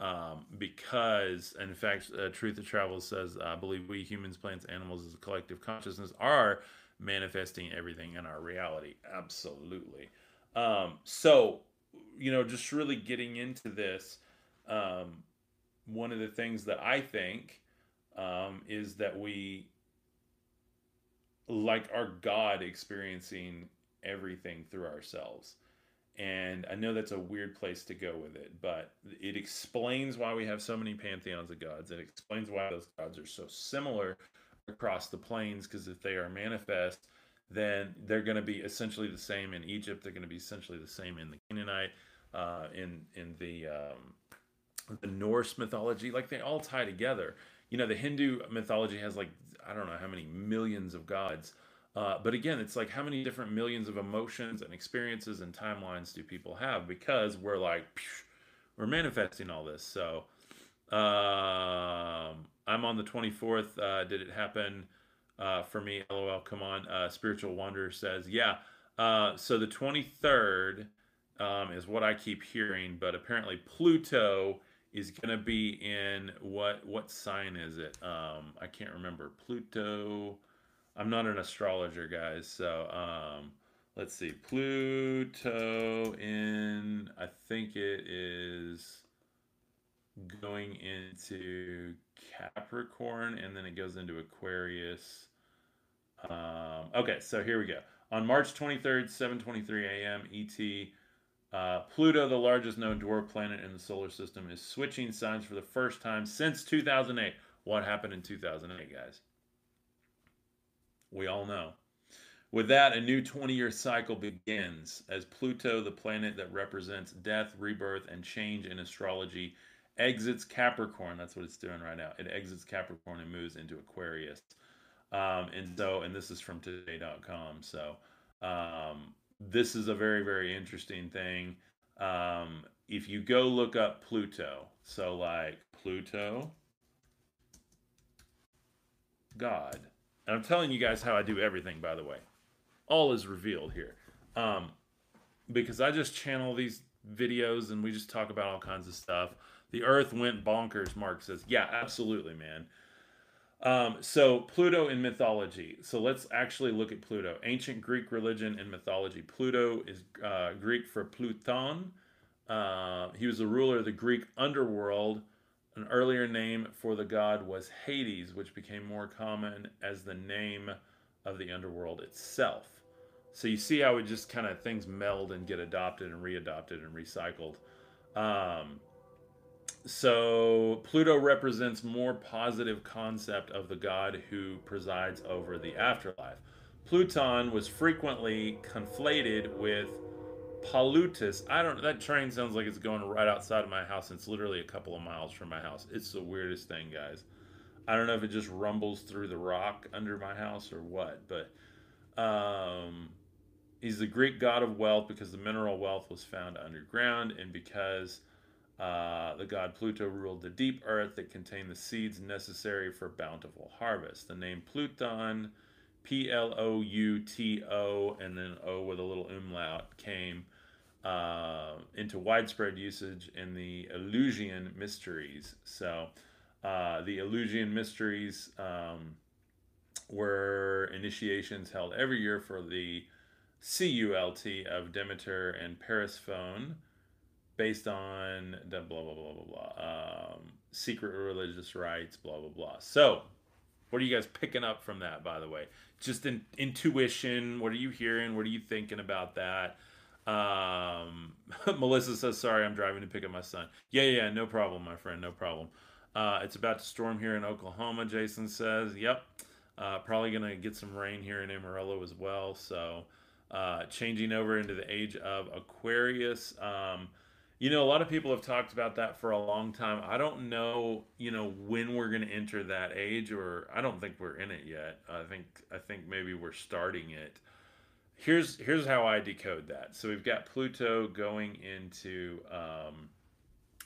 um, 0.00 0.46
because, 0.58 1.54
in 1.60 1.74
fact, 1.74 2.10
uh, 2.18 2.28
Truth 2.30 2.58
of 2.58 2.66
Travel 2.66 3.00
says, 3.00 3.38
I 3.42 3.54
believe 3.54 3.88
we 3.88 4.02
humans, 4.02 4.36
plants, 4.36 4.64
animals, 4.66 5.06
as 5.06 5.14
a 5.14 5.18
collective 5.18 5.60
consciousness 5.60 6.12
are 6.18 6.60
manifesting 6.98 7.72
everything 7.72 8.14
in 8.14 8.26
our 8.26 8.40
reality. 8.40 8.94
Absolutely. 9.12 10.08
Um, 10.56 10.98
so, 11.04 11.60
you 12.18 12.32
know, 12.32 12.42
just 12.44 12.72
really 12.72 12.96
getting 12.96 13.36
into 13.36 13.68
this, 13.68 14.18
um, 14.68 15.22
one 15.86 16.12
of 16.12 16.18
the 16.18 16.28
things 16.28 16.64
that 16.64 16.82
I 16.82 17.00
think 17.00 17.60
um, 18.16 18.62
is 18.68 18.94
that 18.94 19.18
we, 19.18 19.68
like 21.48 21.90
our 21.94 22.08
God, 22.20 22.62
experiencing 22.62 23.68
everything 24.02 24.64
through 24.70 24.86
ourselves. 24.86 25.56
And 26.16 26.64
I 26.70 26.76
know 26.76 26.94
that's 26.94 27.10
a 27.10 27.18
weird 27.18 27.56
place 27.56 27.82
to 27.84 27.94
go 27.94 28.14
with 28.16 28.36
it, 28.36 28.52
but 28.62 28.92
it 29.20 29.36
explains 29.36 30.16
why 30.16 30.32
we 30.32 30.46
have 30.46 30.62
so 30.62 30.76
many 30.76 30.94
pantheons 30.94 31.50
of 31.50 31.58
gods. 31.58 31.90
It 31.90 31.98
explains 31.98 32.50
why 32.50 32.70
those 32.70 32.86
gods 32.96 33.18
are 33.18 33.26
so 33.26 33.46
similar 33.48 34.16
across 34.68 35.08
the 35.08 35.18
plains, 35.18 35.66
because 35.66 35.88
if 35.88 36.00
they 36.00 36.12
are 36.12 36.28
manifest, 36.28 37.08
then 37.50 37.94
they're 38.06 38.22
going 38.22 38.36
to 38.36 38.42
be 38.42 38.58
essentially 38.58 39.08
the 39.08 39.18
same 39.18 39.54
in 39.54 39.64
Egypt. 39.64 40.02
They're 40.02 40.12
going 40.12 40.22
to 40.22 40.28
be 40.28 40.36
essentially 40.36 40.78
the 40.78 40.88
same 40.88 41.18
in 41.18 41.30
the 41.30 41.38
Canaanite, 41.48 41.90
uh, 42.32 42.66
in 42.74 43.02
in 43.14 43.34
the 43.38 43.66
um, 43.66 44.98
the 45.00 45.06
Norse 45.08 45.58
mythology. 45.58 46.10
Like 46.10 46.28
they 46.28 46.40
all 46.40 46.60
tie 46.60 46.84
together. 46.84 47.34
You 47.70 47.78
know, 47.78 47.86
the 47.86 47.94
Hindu 47.94 48.40
mythology 48.50 48.98
has 48.98 49.16
like 49.16 49.30
I 49.66 49.74
don't 49.74 49.86
know 49.86 49.98
how 50.00 50.08
many 50.08 50.26
millions 50.26 50.94
of 50.94 51.06
gods. 51.06 51.54
Uh, 51.96 52.18
but 52.22 52.34
again, 52.34 52.58
it's 52.58 52.74
like 52.74 52.90
how 52.90 53.02
many 53.02 53.22
different 53.22 53.52
millions 53.52 53.88
of 53.88 53.96
emotions 53.96 54.62
and 54.62 54.74
experiences 54.74 55.40
and 55.40 55.52
timelines 55.52 56.12
do 56.12 56.22
people 56.22 56.56
have? 56.56 56.88
Because 56.88 57.36
we're 57.36 57.58
like, 57.58 57.84
we're 58.76 58.86
manifesting 58.86 59.48
all 59.48 59.64
this. 59.64 59.82
So 59.82 60.24
um, 60.90 62.46
I'm 62.66 62.84
on 62.84 62.96
the 62.96 63.04
24th. 63.04 63.78
Uh, 63.78 64.04
did 64.04 64.20
it 64.20 64.30
happen 64.30 64.86
uh, 65.38 65.62
for 65.62 65.80
me? 65.80 66.02
LOL. 66.10 66.40
Come 66.40 66.62
on. 66.62 66.86
Uh, 66.88 67.08
Spiritual 67.08 67.54
Wonder 67.54 67.90
says, 67.92 68.28
yeah. 68.28 68.56
Uh, 68.98 69.36
so 69.36 69.58
the 69.58 69.66
23rd 69.66 70.86
um, 71.40 71.72
is 71.72 71.86
what 71.86 72.02
I 72.02 72.14
keep 72.14 72.42
hearing, 72.42 72.96
but 72.98 73.14
apparently 73.14 73.56
Pluto 73.56 74.60
is 74.92 75.10
going 75.10 75.36
to 75.36 75.42
be 75.42 75.70
in 75.82 76.30
what 76.40 76.86
what 76.86 77.10
sign 77.10 77.56
is 77.56 77.78
it? 77.78 77.98
Um, 78.02 78.52
I 78.60 78.68
can't 78.68 78.92
remember. 78.92 79.32
Pluto. 79.44 80.38
I'm 80.96 81.10
not 81.10 81.26
an 81.26 81.38
astrologer, 81.38 82.06
guys. 82.08 82.46
So 82.46 82.88
um, 82.90 83.52
let's 83.96 84.14
see. 84.14 84.32
Pluto 84.32 86.14
in, 86.14 87.10
I 87.18 87.26
think 87.48 87.76
it 87.76 88.04
is 88.08 89.02
going 90.40 90.76
into 90.76 91.94
Capricorn 92.38 93.38
and 93.38 93.56
then 93.56 93.66
it 93.66 93.76
goes 93.76 93.96
into 93.96 94.18
Aquarius. 94.18 95.26
Um, 96.28 96.90
okay, 96.94 97.18
so 97.20 97.42
here 97.42 97.58
we 97.58 97.66
go. 97.66 97.80
On 98.12 98.24
March 98.26 98.54
23rd, 98.54 99.08
7:23 99.08 99.84
a.m. 99.86 100.22
ET, 100.32 101.58
uh, 101.58 101.80
Pluto, 101.94 102.28
the 102.28 102.36
largest 102.36 102.78
known 102.78 103.00
dwarf 103.00 103.28
planet 103.28 103.60
in 103.64 103.72
the 103.72 103.78
solar 103.78 104.08
system, 104.08 104.50
is 104.50 104.62
switching 104.62 105.10
signs 105.10 105.44
for 105.44 105.54
the 105.54 105.62
first 105.62 106.00
time 106.00 106.24
since 106.24 106.64
2008. 106.64 107.34
What 107.64 107.84
happened 107.84 108.12
in 108.12 108.22
2008, 108.22 108.92
guys? 108.92 109.20
We 111.14 111.26
all 111.26 111.46
know. 111.46 111.72
With 112.52 112.68
that, 112.68 112.96
a 112.96 113.00
new 113.00 113.20
20 113.22 113.52
year 113.52 113.70
cycle 113.70 114.14
begins 114.14 115.02
as 115.08 115.24
Pluto, 115.24 115.82
the 115.82 115.90
planet 115.90 116.36
that 116.36 116.52
represents 116.52 117.12
death, 117.12 117.52
rebirth, 117.58 118.06
and 118.08 118.22
change 118.22 118.66
in 118.66 118.78
astrology, 118.78 119.54
exits 119.98 120.44
Capricorn. 120.44 121.16
That's 121.16 121.34
what 121.34 121.44
it's 121.44 121.56
doing 121.56 121.80
right 121.80 121.96
now. 121.96 122.12
It 122.18 122.28
exits 122.32 122.64
Capricorn 122.64 123.20
and 123.20 123.30
moves 123.30 123.56
into 123.56 123.74
Aquarius. 123.74 124.42
Um, 125.12 125.48
and 125.56 125.76
so, 125.76 126.02
and 126.02 126.14
this 126.14 126.30
is 126.30 126.40
from 126.40 126.60
today.com. 126.60 127.62
So, 127.62 127.96
um, 128.42 129.14
this 129.40 129.74
is 129.74 129.88
a 129.88 129.94
very, 129.94 130.22
very 130.22 130.56
interesting 130.56 131.10
thing. 131.10 131.56
Um, 131.98 132.64
if 132.88 133.08
you 133.08 133.20
go 133.20 133.42
look 133.42 133.76
up 133.76 134.04
Pluto, 134.04 134.66
so 134.82 135.16
like 135.16 135.58
Pluto, 135.82 136.50
God, 139.36 139.80
and 140.26 140.36
I'm 140.36 140.42
telling 140.42 140.70
you 140.70 140.78
guys 140.78 141.02
how 141.02 141.16
I 141.16 141.22
do 141.22 141.38
everything, 141.38 141.80
by 141.80 141.94
the 141.94 142.04
way. 142.04 142.18
All 142.86 143.12
is 143.12 143.26
revealed 143.26 143.72
here. 143.72 143.96
Um, 144.36 144.70
because 145.50 145.80
I 145.80 145.90
just 145.90 146.14
channel 146.14 146.54
these 146.54 146.82
videos 147.14 147.70
and 147.70 147.82
we 147.82 147.92
just 147.92 148.10
talk 148.10 148.30
about 148.30 148.46
all 148.46 148.60
kinds 148.60 148.88
of 148.88 148.94
stuff. 148.94 149.30
The 149.70 149.82
earth 149.82 150.12
went 150.12 150.44
bonkers, 150.44 150.96
Mark 150.96 151.22
says. 151.22 151.44
Yeah, 151.46 151.66
absolutely, 151.70 152.34
man. 152.34 152.66
Um, 153.62 153.96
so, 154.00 154.40
Pluto 154.40 154.88
in 154.88 155.00
mythology. 155.00 155.78
So, 155.82 155.98
let's 155.98 156.26
actually 156.32 156.70
look 156.70 156.92
at 156.92 157.00
Pluto. 157.00 157.38
Ancient 157.44 157.80
Greek 157.80 158.12
religion 158.12 158.58
and 158.58 158.70
mythology. 158.70 159.22
Pluto 159.22 159.82
is 159.86 160.02
uh, 160.22 160.52
Greek 160.60 160.86
for 160.86 161.04
Pluton. 161.04 161.92
Uh, 162.48 163.08
he 163.18 163.26
was 163.26 163.38
the 163.38 163.46
ruler 163.46 163.78
of 163.78 163.86
the 163.86 163.92
Greek 163.92 164.24
underworld 164.36 165.22
an 165.76 165.86
earlier 165.90 166.28
name 166.28 166.68
for 166.72 166.94
the 166.94 167.04
god 167.04 167.46
was 167.46 167.70
Hades, 167.86 168.34
which 168.34 168.54
became 168.54 168.86
more 168.86 169.06
common 169.06 169.68
as 169.82 170.02
the 170.02 170.14
name 170.14 170.70
of 171.24 171.38
the 171.38 171.50
underworld 171.50 172.00
itself. 172.00 172.68
So 173.32 173.48
you 173.48 173.56
see 173.56 173.80
how 173.80 173.96
it 173.96 174.04
just 174.04 174.28
kind 174.28 174.46
of 174.46 174.62
things 174.62 174.86
meld 174.86 175.32
and 175.32 175.46
get 175.46 175.58
adopted 175.58 176.12
and 176.12 176.22
readopted 176.22 176.84
and 176.84 176.94
recycled. 176.94 177.56
Um, 178.14 178.80
so 179.86 180.80
Pluto 180.84 181.18
represents 181.18 181.82
more 181.82 182.14
positive 182.14 182.84
concept 182.84 183.50
of 183.50 183.68
the 183.68 183.76
god 183.76 184.22
who 184.30 184.58
presides 184.64 185.22
over 185.28 185.58
the 185.58 185.76
afterlife. 185.76 186.38
Pluton 186.86 187.50
was 187.50 187.66
frequently 187.66 188.58
conflated 188.62 189.52
with 189.56 189.88
Plutus. 190.64 191.44
I 191.48 191.62
don't. 191.62 191.80
That 191.82 192.00
train 192.00 192.30
sounds 192.30 192.54
like 192.54 192.66
it's 192.66 192.78
going 192.78 193.02
right 193.02 193.28
outside 193.28 193.64
of 193.64 193.70
my 193.70 193.84
house. 193.84 194.10
It's 194.10 194.26
literally 194.26 194.60
a 194.60 194.64
couple 194.64 194.96
of 194.96 195.02
miles 195.02 195.32
from 195.32 195.48
my 195.48 195.60
house. 195.60 195.86
It's 195.92 196.12
the 196.12 196.22
weirdest 196.22 196.68
thing, 196.68 196.88
guys. 196.92 197.22
I 197.86 197.96
don't 197.96 198.06
know 198.06 198.14
if 198.14 198.22
it 198.22 198.28
just 198.28 198.48
rumbles 198.48 199.02
through 199.02 199.28
the 199.28 199.36
rock 199.36 199.86
under 199.92 200.16
my 200.16 200.34
house 200.34 200.72
or 200.72 200.80
what, 200.80 201.20
but 201.28 201.50
um, 202.20 203.10
he's 203.80 203.98
the 203.98 204.06
Greek 204.06 204.40
god 204.40 204.62
of 204.62 204.78
wealth 204.78 205.06
because 205.06 205.30
the 205.30 205.38
mineral 205.38 205.78
wealth 205.78 206.10
was 206.10 206.24
found 206.24 206.56
underground, 206.56 207.32
and 207.32 207.52
because 207.52 208.20
uh, 208.80 209.36
the 209.36 209.44
god 209.44 209.74
Pluto 209.74 210.06
ruled 210.06 210.40
the 210.40 210.50
deep 210.50 210.82
earth 210.86 211.14
that 211.16 211.30
contained 211.30 211.70
the 211.70 211.76
seeds 211.76 212.20
necessary 212.20 212.90
for 212.90 213.10
bountiful 213.10 213.70
harvest. 213.78 214.28
The 214.28 214.34
name 214.34 214.62
Pluton, 214.72 215.50
P 216.04 216.30
L 216.32 216.54
O 216.56 216.80
U 216.80 217.20
T 217.20 217.62
O, 217.70 218.16
and 218.18 218.36
then 218.36 218.56
O 218.66 218.82
with 218.82 218.98
a 218.98 219.02
little 219.02 219.28
umlaut, 219.28 219.94
came 219.98 220.46
uh, 221.04 221.74
into 221.96 222.18
widespread 222.18 222.78
usage 222.78 223.30
in 223.36 223.54
the 223.54 223.88
Eleusinian 223.94 224.72
mysteries. 224.76 225.54
So, 225.64 226.08
uh, 226.62 227.02
the 227.02 227.20
Eleusinian 227.20 227.74
mysteries 227.74 228.50
um, 228.58 229.16
were 230.08 230.90
initiations 230.94 231.70
held 231.70 231.92
every 231.92 232.20
year 232.20 232.40
for 232.40 232.62
the 232.62 233.04
CULT 233.60 234.46
of 234.70 234.92
Demeter 234.92 235.50
and 235.50 235.78
Persephone 235.78 236.76
based 237.56 237.86
on 237.86 238.56
the 238.68 238.80
blah 238.80 239.02
blah 239.02 239.14
blah 239.14 239.32
blah 239.32 239.44
blah 239.44 240.32
um, 240.34 240.40
secret 240.72 241.12
religious 241.12 241.74
rites 241.74 242.16
blah 242.16 242.38
blah 242.40 242.48
blah. 242.48 242.76
So 242.78 243.22
what 243.90 244.02
are 244.02 244.04
you 244.04 244.14
guys 244.14 244.26
picking 244.26 244.64
up 244.64 244.82
from 244.82 244.98
that 245.00 245.22
by 245.22 245.38
the 245.40 245.48
way? 245.48 245.66
Just 246.00 246.26
in, 246.26 246.44
intuition 246.58 247.60
what 247.60 247.72
are 247.72 247.76
you 247.76 247.90
hearing? 247.90 248.36
What 248.36 248.46
are 248.46 248.50
you 248.50 248.60
thinking 248.60 249.00
about 249.00 249.34
that 249.36 249.76
um, 250.26 251.32
melissa 251.78 252.16
says 252.16 252.38
sorry 252.38 252.64
i'm 252.64 252.74
driving 252.74 253.00
to 253.00 253.06
pick 253.06 253.24
up 253.24 253.30
my 253.30 253.40
son 253.40 253.66
yeah 253.90 254.02
yeah 254.02 254.30
no 254.30 254.46
problem 254.46 254.84
my 254.84 254.96
friend 254.96 255.20
no 255.20 255.30
problem 255.30 255.68
uh, 256.16 256.40
it's 256.42 256.56
about 256.56 256.78
to 256.78 256.84
storm 256.84 257.18
here 257.18 257.36
in 257.36 257.44
oklahoma 257.44 258.04
jason 258.04 258.48
says 258.48 258.96
yep 258.96 259.22
uh, 259.78 259.98
probably 259.98 260.30
gonna 260.30 260.56
get 260.56 260.76
some 260.76 260.94
rain 260.94 261.22
here 261.22 261.42
in 261.42 261.50
amarillo 261.50 262.02
as 262.02 262.14
well 262.14 262.54
so 262.54 263.04
uh, 263.50 263.84
changing 263.84 264.32
over 264.32 264.58
into 264.58 264.74
the 264.74 264.90
age 264.92 265.16
of 265.16 265.48
aquarius 265.54 266.54
um, 266.60 267.08
you 267.58 267.70
know, 267.70 267.82
a 267.82 267.86
lot 267.86 268.02
of 268.02 268.08
people 268.08 268.30
have 268.30 268.42
talked 268.42 268.72
about 268.72 268.96
that 268.96 269.18
for 269.18 269.30
a 269.30 269.38
long 269.38 269.72
time. 269.72 270.02
I 270.04 270.18
don't 270.18 270.48
know, 270.48 271.04
you 271.18 271.30
know, 271.30 271.54
when 271.66 271.94
we're 271.94 272.10
to 272.10 272.30
enter 272.30 272.62
that 272.64 272.92
age, 272.94 273.32
or 273.32 273.68
I 273.72 273.80
don't 273.80 274.00
think 274.00 274.16
we're 274.18 274.36
in 274.36 274.50
it 274.50 274.64
yet. 274.66 274.98
I 275.08 275.22
think 275.22 275.46
I 275.72 275.78
think 275.78 276.06
maybe 276.08 276.34
we're 276.34 276.52
starting 276.52 277.10
it. 277.10 277.38
Here's 278.16 278.56
here's 278.56 278.86
how 278.86 279.06
I 279.06 279.20
decode 279.20 279.68
that. 279.68 279.94
So 279.94 280.08
we've 280.08 280.24
got 280.24 280.46
Pluto 280.46 281.08
going 281.08 281.56
into 281.62 282.40
um, 282.50 283.10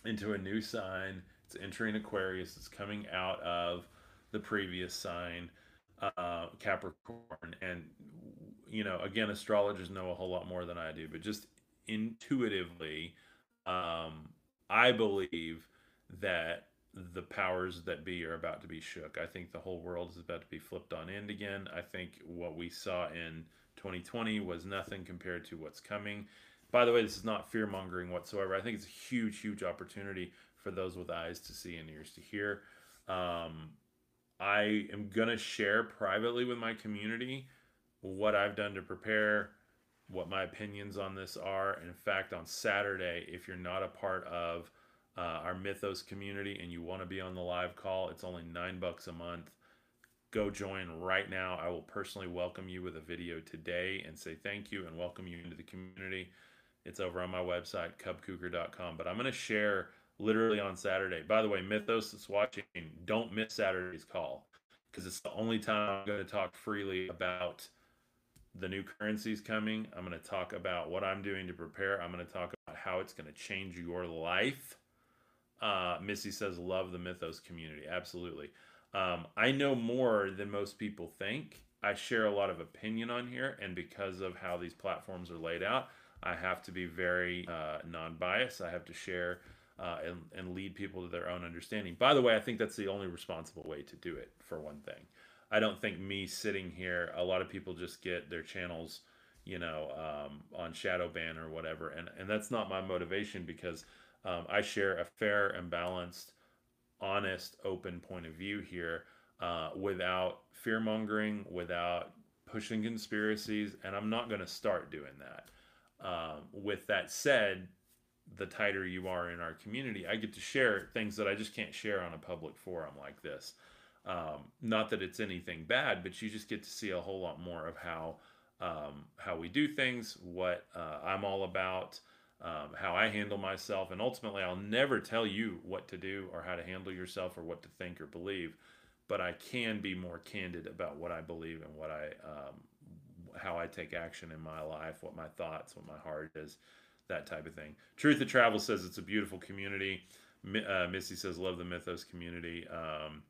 into 0.04 0.32
a 0.32 0.38
new 0.38 0.60
sign. 0.60 1.22
It's 1.46 1.56
entering 1.60 1.96
Aquarius. 1.96 2.56
It's 2.56 2.68
coming 2.68 3.06
out 3.12 3.40
of 3.40 3.88
the 4.30 4.38
previous 4.38 4.94
sign, 4.94 5.50
uh, 6.02 6.48
Capricorn, 6.60 7.56
and 7.62 7.84
you 8.70 8.84
know, 8.84 9.00
again, 9.00 9.30
astrologers 9.30 9.90
know 9.90 10.10
a 10.10 10.14
whole 10.14 10.30
lot 10.30 10.46
more 10.46 10.66
than 10.66 10.76
I 10.76 10.92
do, 10.92 11.08
but 11.10 11.22
just 11.22 11.46
intuitively 11.88 13.14
um, 13.66 14.28
I 14.70 14.92
believe 14.92 15.66
that 16.20 16.66
the 17.14 17.22
powers 17.22 17.82
that 17.82 18.04
be 18.04 18.24
are 18.24 18.34
about 18.34 18.60
to 18.62 18.66
be 18.66 18.80
shook. 18.80 19.18
I 19.22 19.26
think 19.26 19.52
the 19.52 19.58
whole 19.58 19.80
world 19.80 20.10
is 20.10 20.18
about 20.18 20.40
to 20.42 20.46
be 20.48 20.58
flipped 20.58 20.92
on 20.92 21.10
end 21.10 21.30
again. 21.30 21.68
I 21.74 21.80
think 21.80 22.20
what 22.26 22.56
we 22.56 22.68
saw 22.70 23.08
in 23.08 23.44
2020 23.78 24.40
was 24.40 24.64
nothing 24.66 25.04
compared 25.04 25.46
to 25.46 25.56
what's 25.56 25.80
coming. 25.80 26.26
By 26.70 26.84
the 26.84 26.92
way, 26.92 27.02
this 27.02 27.16
is 27.16 27.24
not 27.24 27.50
fear 27.50 27.66
mongering 27.66 28.10
whatsoever. 28.10 28.54
I 28.54 28.60
think 28.60 28.76
it's 28.76 28.86
a 28.86 28.88
huge, 28.88 29.40
huge 29.40 29.62
opportunity 29.62 30.32
for 30.62 30.70
those 30.70 30.96
with 30.96 31.10
eyes 31.10 31.40
to 31.40 31.52
see 31.52 31.76
and 31.76 31.88
ears 31.88 32.10
to 32.12 32.20
hear. 32.20 32.62
Um, 33.08 33.70
I 34.38 34.86
am 34.92 35.08
going 35.08 35.28
to 35.28 35.38
share 35.38 35.84
privately 35.84 36.44
with 36.44 36.58
my 36.58 36.74
community 36.74 37.46
what 38.00 38.34
I've 38.34 38.54
done 38.54 38.74
to 38.74 38.82
prepare, 38.82 39.50
what 40.08 40.28
my 40.28 40.42
opinions 40.42 40.98
on 40.98 41.14
this 41.14 41.36
are. 41.36 41.80
in 41.80 41.94
fact, 41.94 42.32
on 42.32 42.46
Saturday, 42.46 43.24
if 43.28 43.48
you're 43.48 43.56
not 43.56 43.82
a 43.82 43.88
part 43.88 44.24
of 44.26 44.70
uh, 45.16 45.40
our 45.42 45.54
Mythos 45.54 46.02
community 46.02 46.58
and 46.62 46.70
you 46.70 46.82
want 46.82 47.02
to 47.02 47.06
be 47.06 47.20
on 47.20 47.34
the 47.34 47.40
live 47.40 47.74
call, 47.74 48.10
it's 48.10 48.24
only 48.24 48.44
nine 48.44 48.78
bucks 48.78 49.06
a 49.08 49.12
month. 49.12 49.50
Go 50.30 50.50
join 50.50 51.00
right 51.00 51.30
now. 51.30 51.58
I 51.58 51.70
will 51.70 51.82
personally 51.82 52.28
welcome 52.28 52.68
you 52.68 52.82
with 52.82 52.96
a 52.96 53.00
video 53.00 53.40
today 53.40 54.04
and 54.06 54.18
say 54.18 54.34
thank 54.34 54.70
you 54.70 54.86
and 54.86 54.98
welcome 54.98 55.26
you 55.26 55.38
into 55.42 55.56
the 55.56 55.62
community. 55.62 56.28
It's 56.84 57.00
over 57.00 57.22
on 57.22 57.30
my 57.30 57.38
website, 57.38 57.92
cubkuker.com. 57.98 58.98
But 58.98 59.06
I'm 59.06 59.14
going 59.14 59.24
to 59.24 59.32
share 59.32 59.88
literally 60.18 60.60
on 60.60 60.76
Saturday. 60.76 61.22
By 61.26 61.40
the 61.40 61.48
way, 61.48 61.62
Mythos 61.62 62.12
that's 62.12 62.28
watching, 62.28 62.64
don't 63.06 63.32
miss 63.32 63.54
Saturday's 63.54 64.04
call 64.04 64.48
because 64.90 65.06
it's 65.06 65.20
the 65.20 65.32
only 65.32 65.58
time 65.58 66.00
I'm 66.00 66.06
going 66.06 66.22
to 66.22 66.30
talk 66.30 66.54
freely 66.54 67.08
about 67.08 67.66
the 68.54 68.68
new 68.68 68.82
currencies 68.82 69.40
coming. 69.40 69.86
I'm 69.96 70.04
going 70.04 70.18
to 70.18 70.28
talk 70.28 70.52
about 70.52 70.90
what 70.90 71.04
I'm 71.04 71.22
doing 71.22 71.46
to 71.46 71.54
prepare. 71.54 72.02
I'm 72.02 72.12
going 72.12 72.26
to 72.26 72.30
talk 72.30 72.52
about 72.66 72.76
how 72.76 73.00
it's 73.00 73.14
going 73.14 73.32
to 73.32 73.32
change 73.32 73.78
your 73.78 74.04
life. 74.04 74.76
Uh, 75.62 75.96
Missy 76.02 76.30
says, 76.30 76.58
love 76.58 76.92
the 76.92 76.98
Mythos 76.98 77.40
community. 77.40 77.82
Absolutely. 77.90 78.50
Um, 78.94 79.26
I 79.36 79.52
know 79.52 79.74
more 79.74 80.30
than 80.30 80.50
most 80.50 80.78
people 80.78 81.08
think. 81.08 81.62
I 81.82 81.94
share 81.94 82.26
a 82.26 82.34
lot 82.34 82.50
of 82.50 82.60
opinion 82.60 83.10
on 83.10 83.28
here, 83.28 83.56
and 83.62 83.74
because 83.74 84.20
of 84.20 84.36
how 84.36 84.56
these 84.56 84.74
platforms 84.74 85.30
are 85.30 85.38
laid 85.38 85.62
out, 85.62 85.88
I 86.22 86.34
have 86.34 86.62
to 86.62 86.72
be 86.72 86.86
very 86.86 87.46
uh, 87.46 87.78
non 87.88 88.16
biased. 88.16 88.60
I 88.60 88.70
have 88.70 88.84
to 88.86 88.92
share 88.92 89.38
uh, 89.78 89.98
and, 90.04 90.22
and 90.36 90.54
lead 90.54 90.74
people 90.74 91.02
to 91.02 91.08
their 91.08 91.28
own 91.28 91.44
understanding. 91.44 91.96
By 91.98 92.14
the 92.14 92.22
way, 92.22 92.34
I 92.34 92.40
think 92.40 92.58
that's 92.58 92.76
the 92.76 92.88
only 92.88 93.06
responsible 93.06 93.64
way 93.64 93.82
to 93.82 93.96
do 93.96 94.16
it, 94.16 94.32
for 94.40 94.58
one 94.58 94.80
thing. 94.80 95.06
I 95.50 95.60
don't 95.60 95.80
think 95.80 95.98
me 95.98 96.26
sitting 96.26 96.70
here. 96.70 97.12
A 97.16 97.22
lot 97.22 97.40
of 97.40 97.48
people 97.48 97.74
just 97.74 98.02
get 98.02 98.28
their 98.28 98.42
channels, 98.42 99.00
you 99.44 99.58
know, 99.58 99.90
um, 99.96 100.40
on 100.54 100.72
shadow 100.72 101.08
ban 101.08 101.38
or 101.38 101.48
whatever, 101.48 101.90
and 101.90 102.10
and 102.18 102.28
that's 102.28 102.50
not 102.50 102.68
my 102.68 102.80
motivation 102.80 103.44
because 103.44 103.84
um, 104.24 104.46
I 104.48 104.60
share 104.60 104.98
a 104.98 105.04
fair 105.04 105.48
and 105.48 105.70
balanced, 105.70 106.32
honest, 107.00 107.56
open 107.64 108.00
point 108.00 108.26
of 108.26 108.34
view 108.34 108.60
here, 108.60 109.04
uh, 109.40 109.70
without 109.76 110.40
fear 110.52 110.80
mongering, 110.80 111.44
without 111.50 112.12
pushing 112.46 112.82
conspiracies, 112.82 113.76
and 113.84 113.94
I'm 113.94 114.10
not 114.10 114.28
going 114.28 114.40
to 114.40 114.46
start 114.46 114.90
doing 114.90 115.12
that. 115.18 115.50
Um, 116.06 116.42
with 116.52 116.86
that 116.86 117.10
said, 117.10 117.68
the 118.36 118.46
tighter 118.46 118.86
you 118.86 119.08
are 119.08 119.30
in 119.30 119.40
our 119.40 119.54
community, 119.54 120.06
I 120.06 120.16
get 120.16 120.32
to 120.34 120.40
share 120.40 120.88
things 120.92 121.16
that 121.16 121.26
I 121.26 121.34
just 121.34 121.54
can't 121.54 121.74
share 121.74 122.02
on 122.02 122.14
a 122.14 122.18
public 122.18 122.56
forum 122.56 122.94
like 122.98 123.22
this. 123.22 123.54
Um, 124.06 124.44
not 124.62 124.90
that 124.90 125.02
it's 125.02 125.20
anything 125.20 125.64
bad, 125.64 126.02
but 126.02 126.20
you 126.22 126.30
just 126.30 126.48
get 126.48 126.62
to 126.62 126.70
see 126.70 126.90
a 126.90 127.00
whole 127.00 127.20
lot 127.20 127.40
more 127.40 127.66
of 127.66 127.76
how 127.76 128.16
um, 128.60 129.04
how 129.16 129.36
we 129.36 129.48
do 129.48 129.68
things, 129.68 130.16
what 130.20 130.64
uh, 130.74 130.98
I'm 131.04 131.24
all 131.24 131.44
about, 131.44 132.00
um, 132.40 132.70
how 132.76 132.94
I 132.94 133.08
handle 133.08 133.38
myself, 133.38 133.90
and 133.90 134.00
ultimately, 134.00 134.42
I'll 134.42 134.54
never 134.56 135.00
tell 135.00 135.26
you 135.26 135.58
what 135.64 135.88
to 135.88 135.96
do 135.96 136.28
or 136.32 136.42
how 136.42 136.54
to 136.54 136.62
handle 136.62 136.92
yourself 136.92 137.36
or 137.36 137.42
what 137.42 137.62
to 137.62 137.68
think 137.78 138.00
or 138.00 138.06
believe, 138.06 138.56
but 139.08 139.20
I 139.20 139.32
can 139.32 139.80
be 139.80 139.94
more 139.94 140.18
candid 140.18 140.66
about 140.66 140.96
what 140.96 141.10
I 141.10 141.20
believe 141.20 141.62
and 141.62 141.74
what 141.74 141.90
I 141.90 142.06
um, 142.24 142.54
how 143.36 143.58
I 143.58 143.66
take 143.66 143.92
action 143.92 144.30
in 144.32 144.40
my 144.40 144.60
life, 144.60 145.02
what 145.02 145.16
my 145.16 145.26
thoughts, 145.36 145.74
what 145.74 145.86
my 145.86 145.98
heart 145.98 146.32
is, 146.36 146.58
that 147.08 147.26
type 147.26 147.46
of 147.46 147.54
thing. 147.54 147.74
Truth 147.96 148.20
of 148.20 148.28
Travel 148.28 148.58
says 148.58 148.84
it's 148.84 148.98
a 148.98 149.02
beautiful 149.02 149.38
community. 149.38 150.02
Uh, 150.46 150.86
Missy 150.90 151.14
says 151.14 151.38
love 151.38 151.58
the 151.58 151.64
Mythos 151.64 152.04
community. 152.04 152.66
Um, 152.68 153.22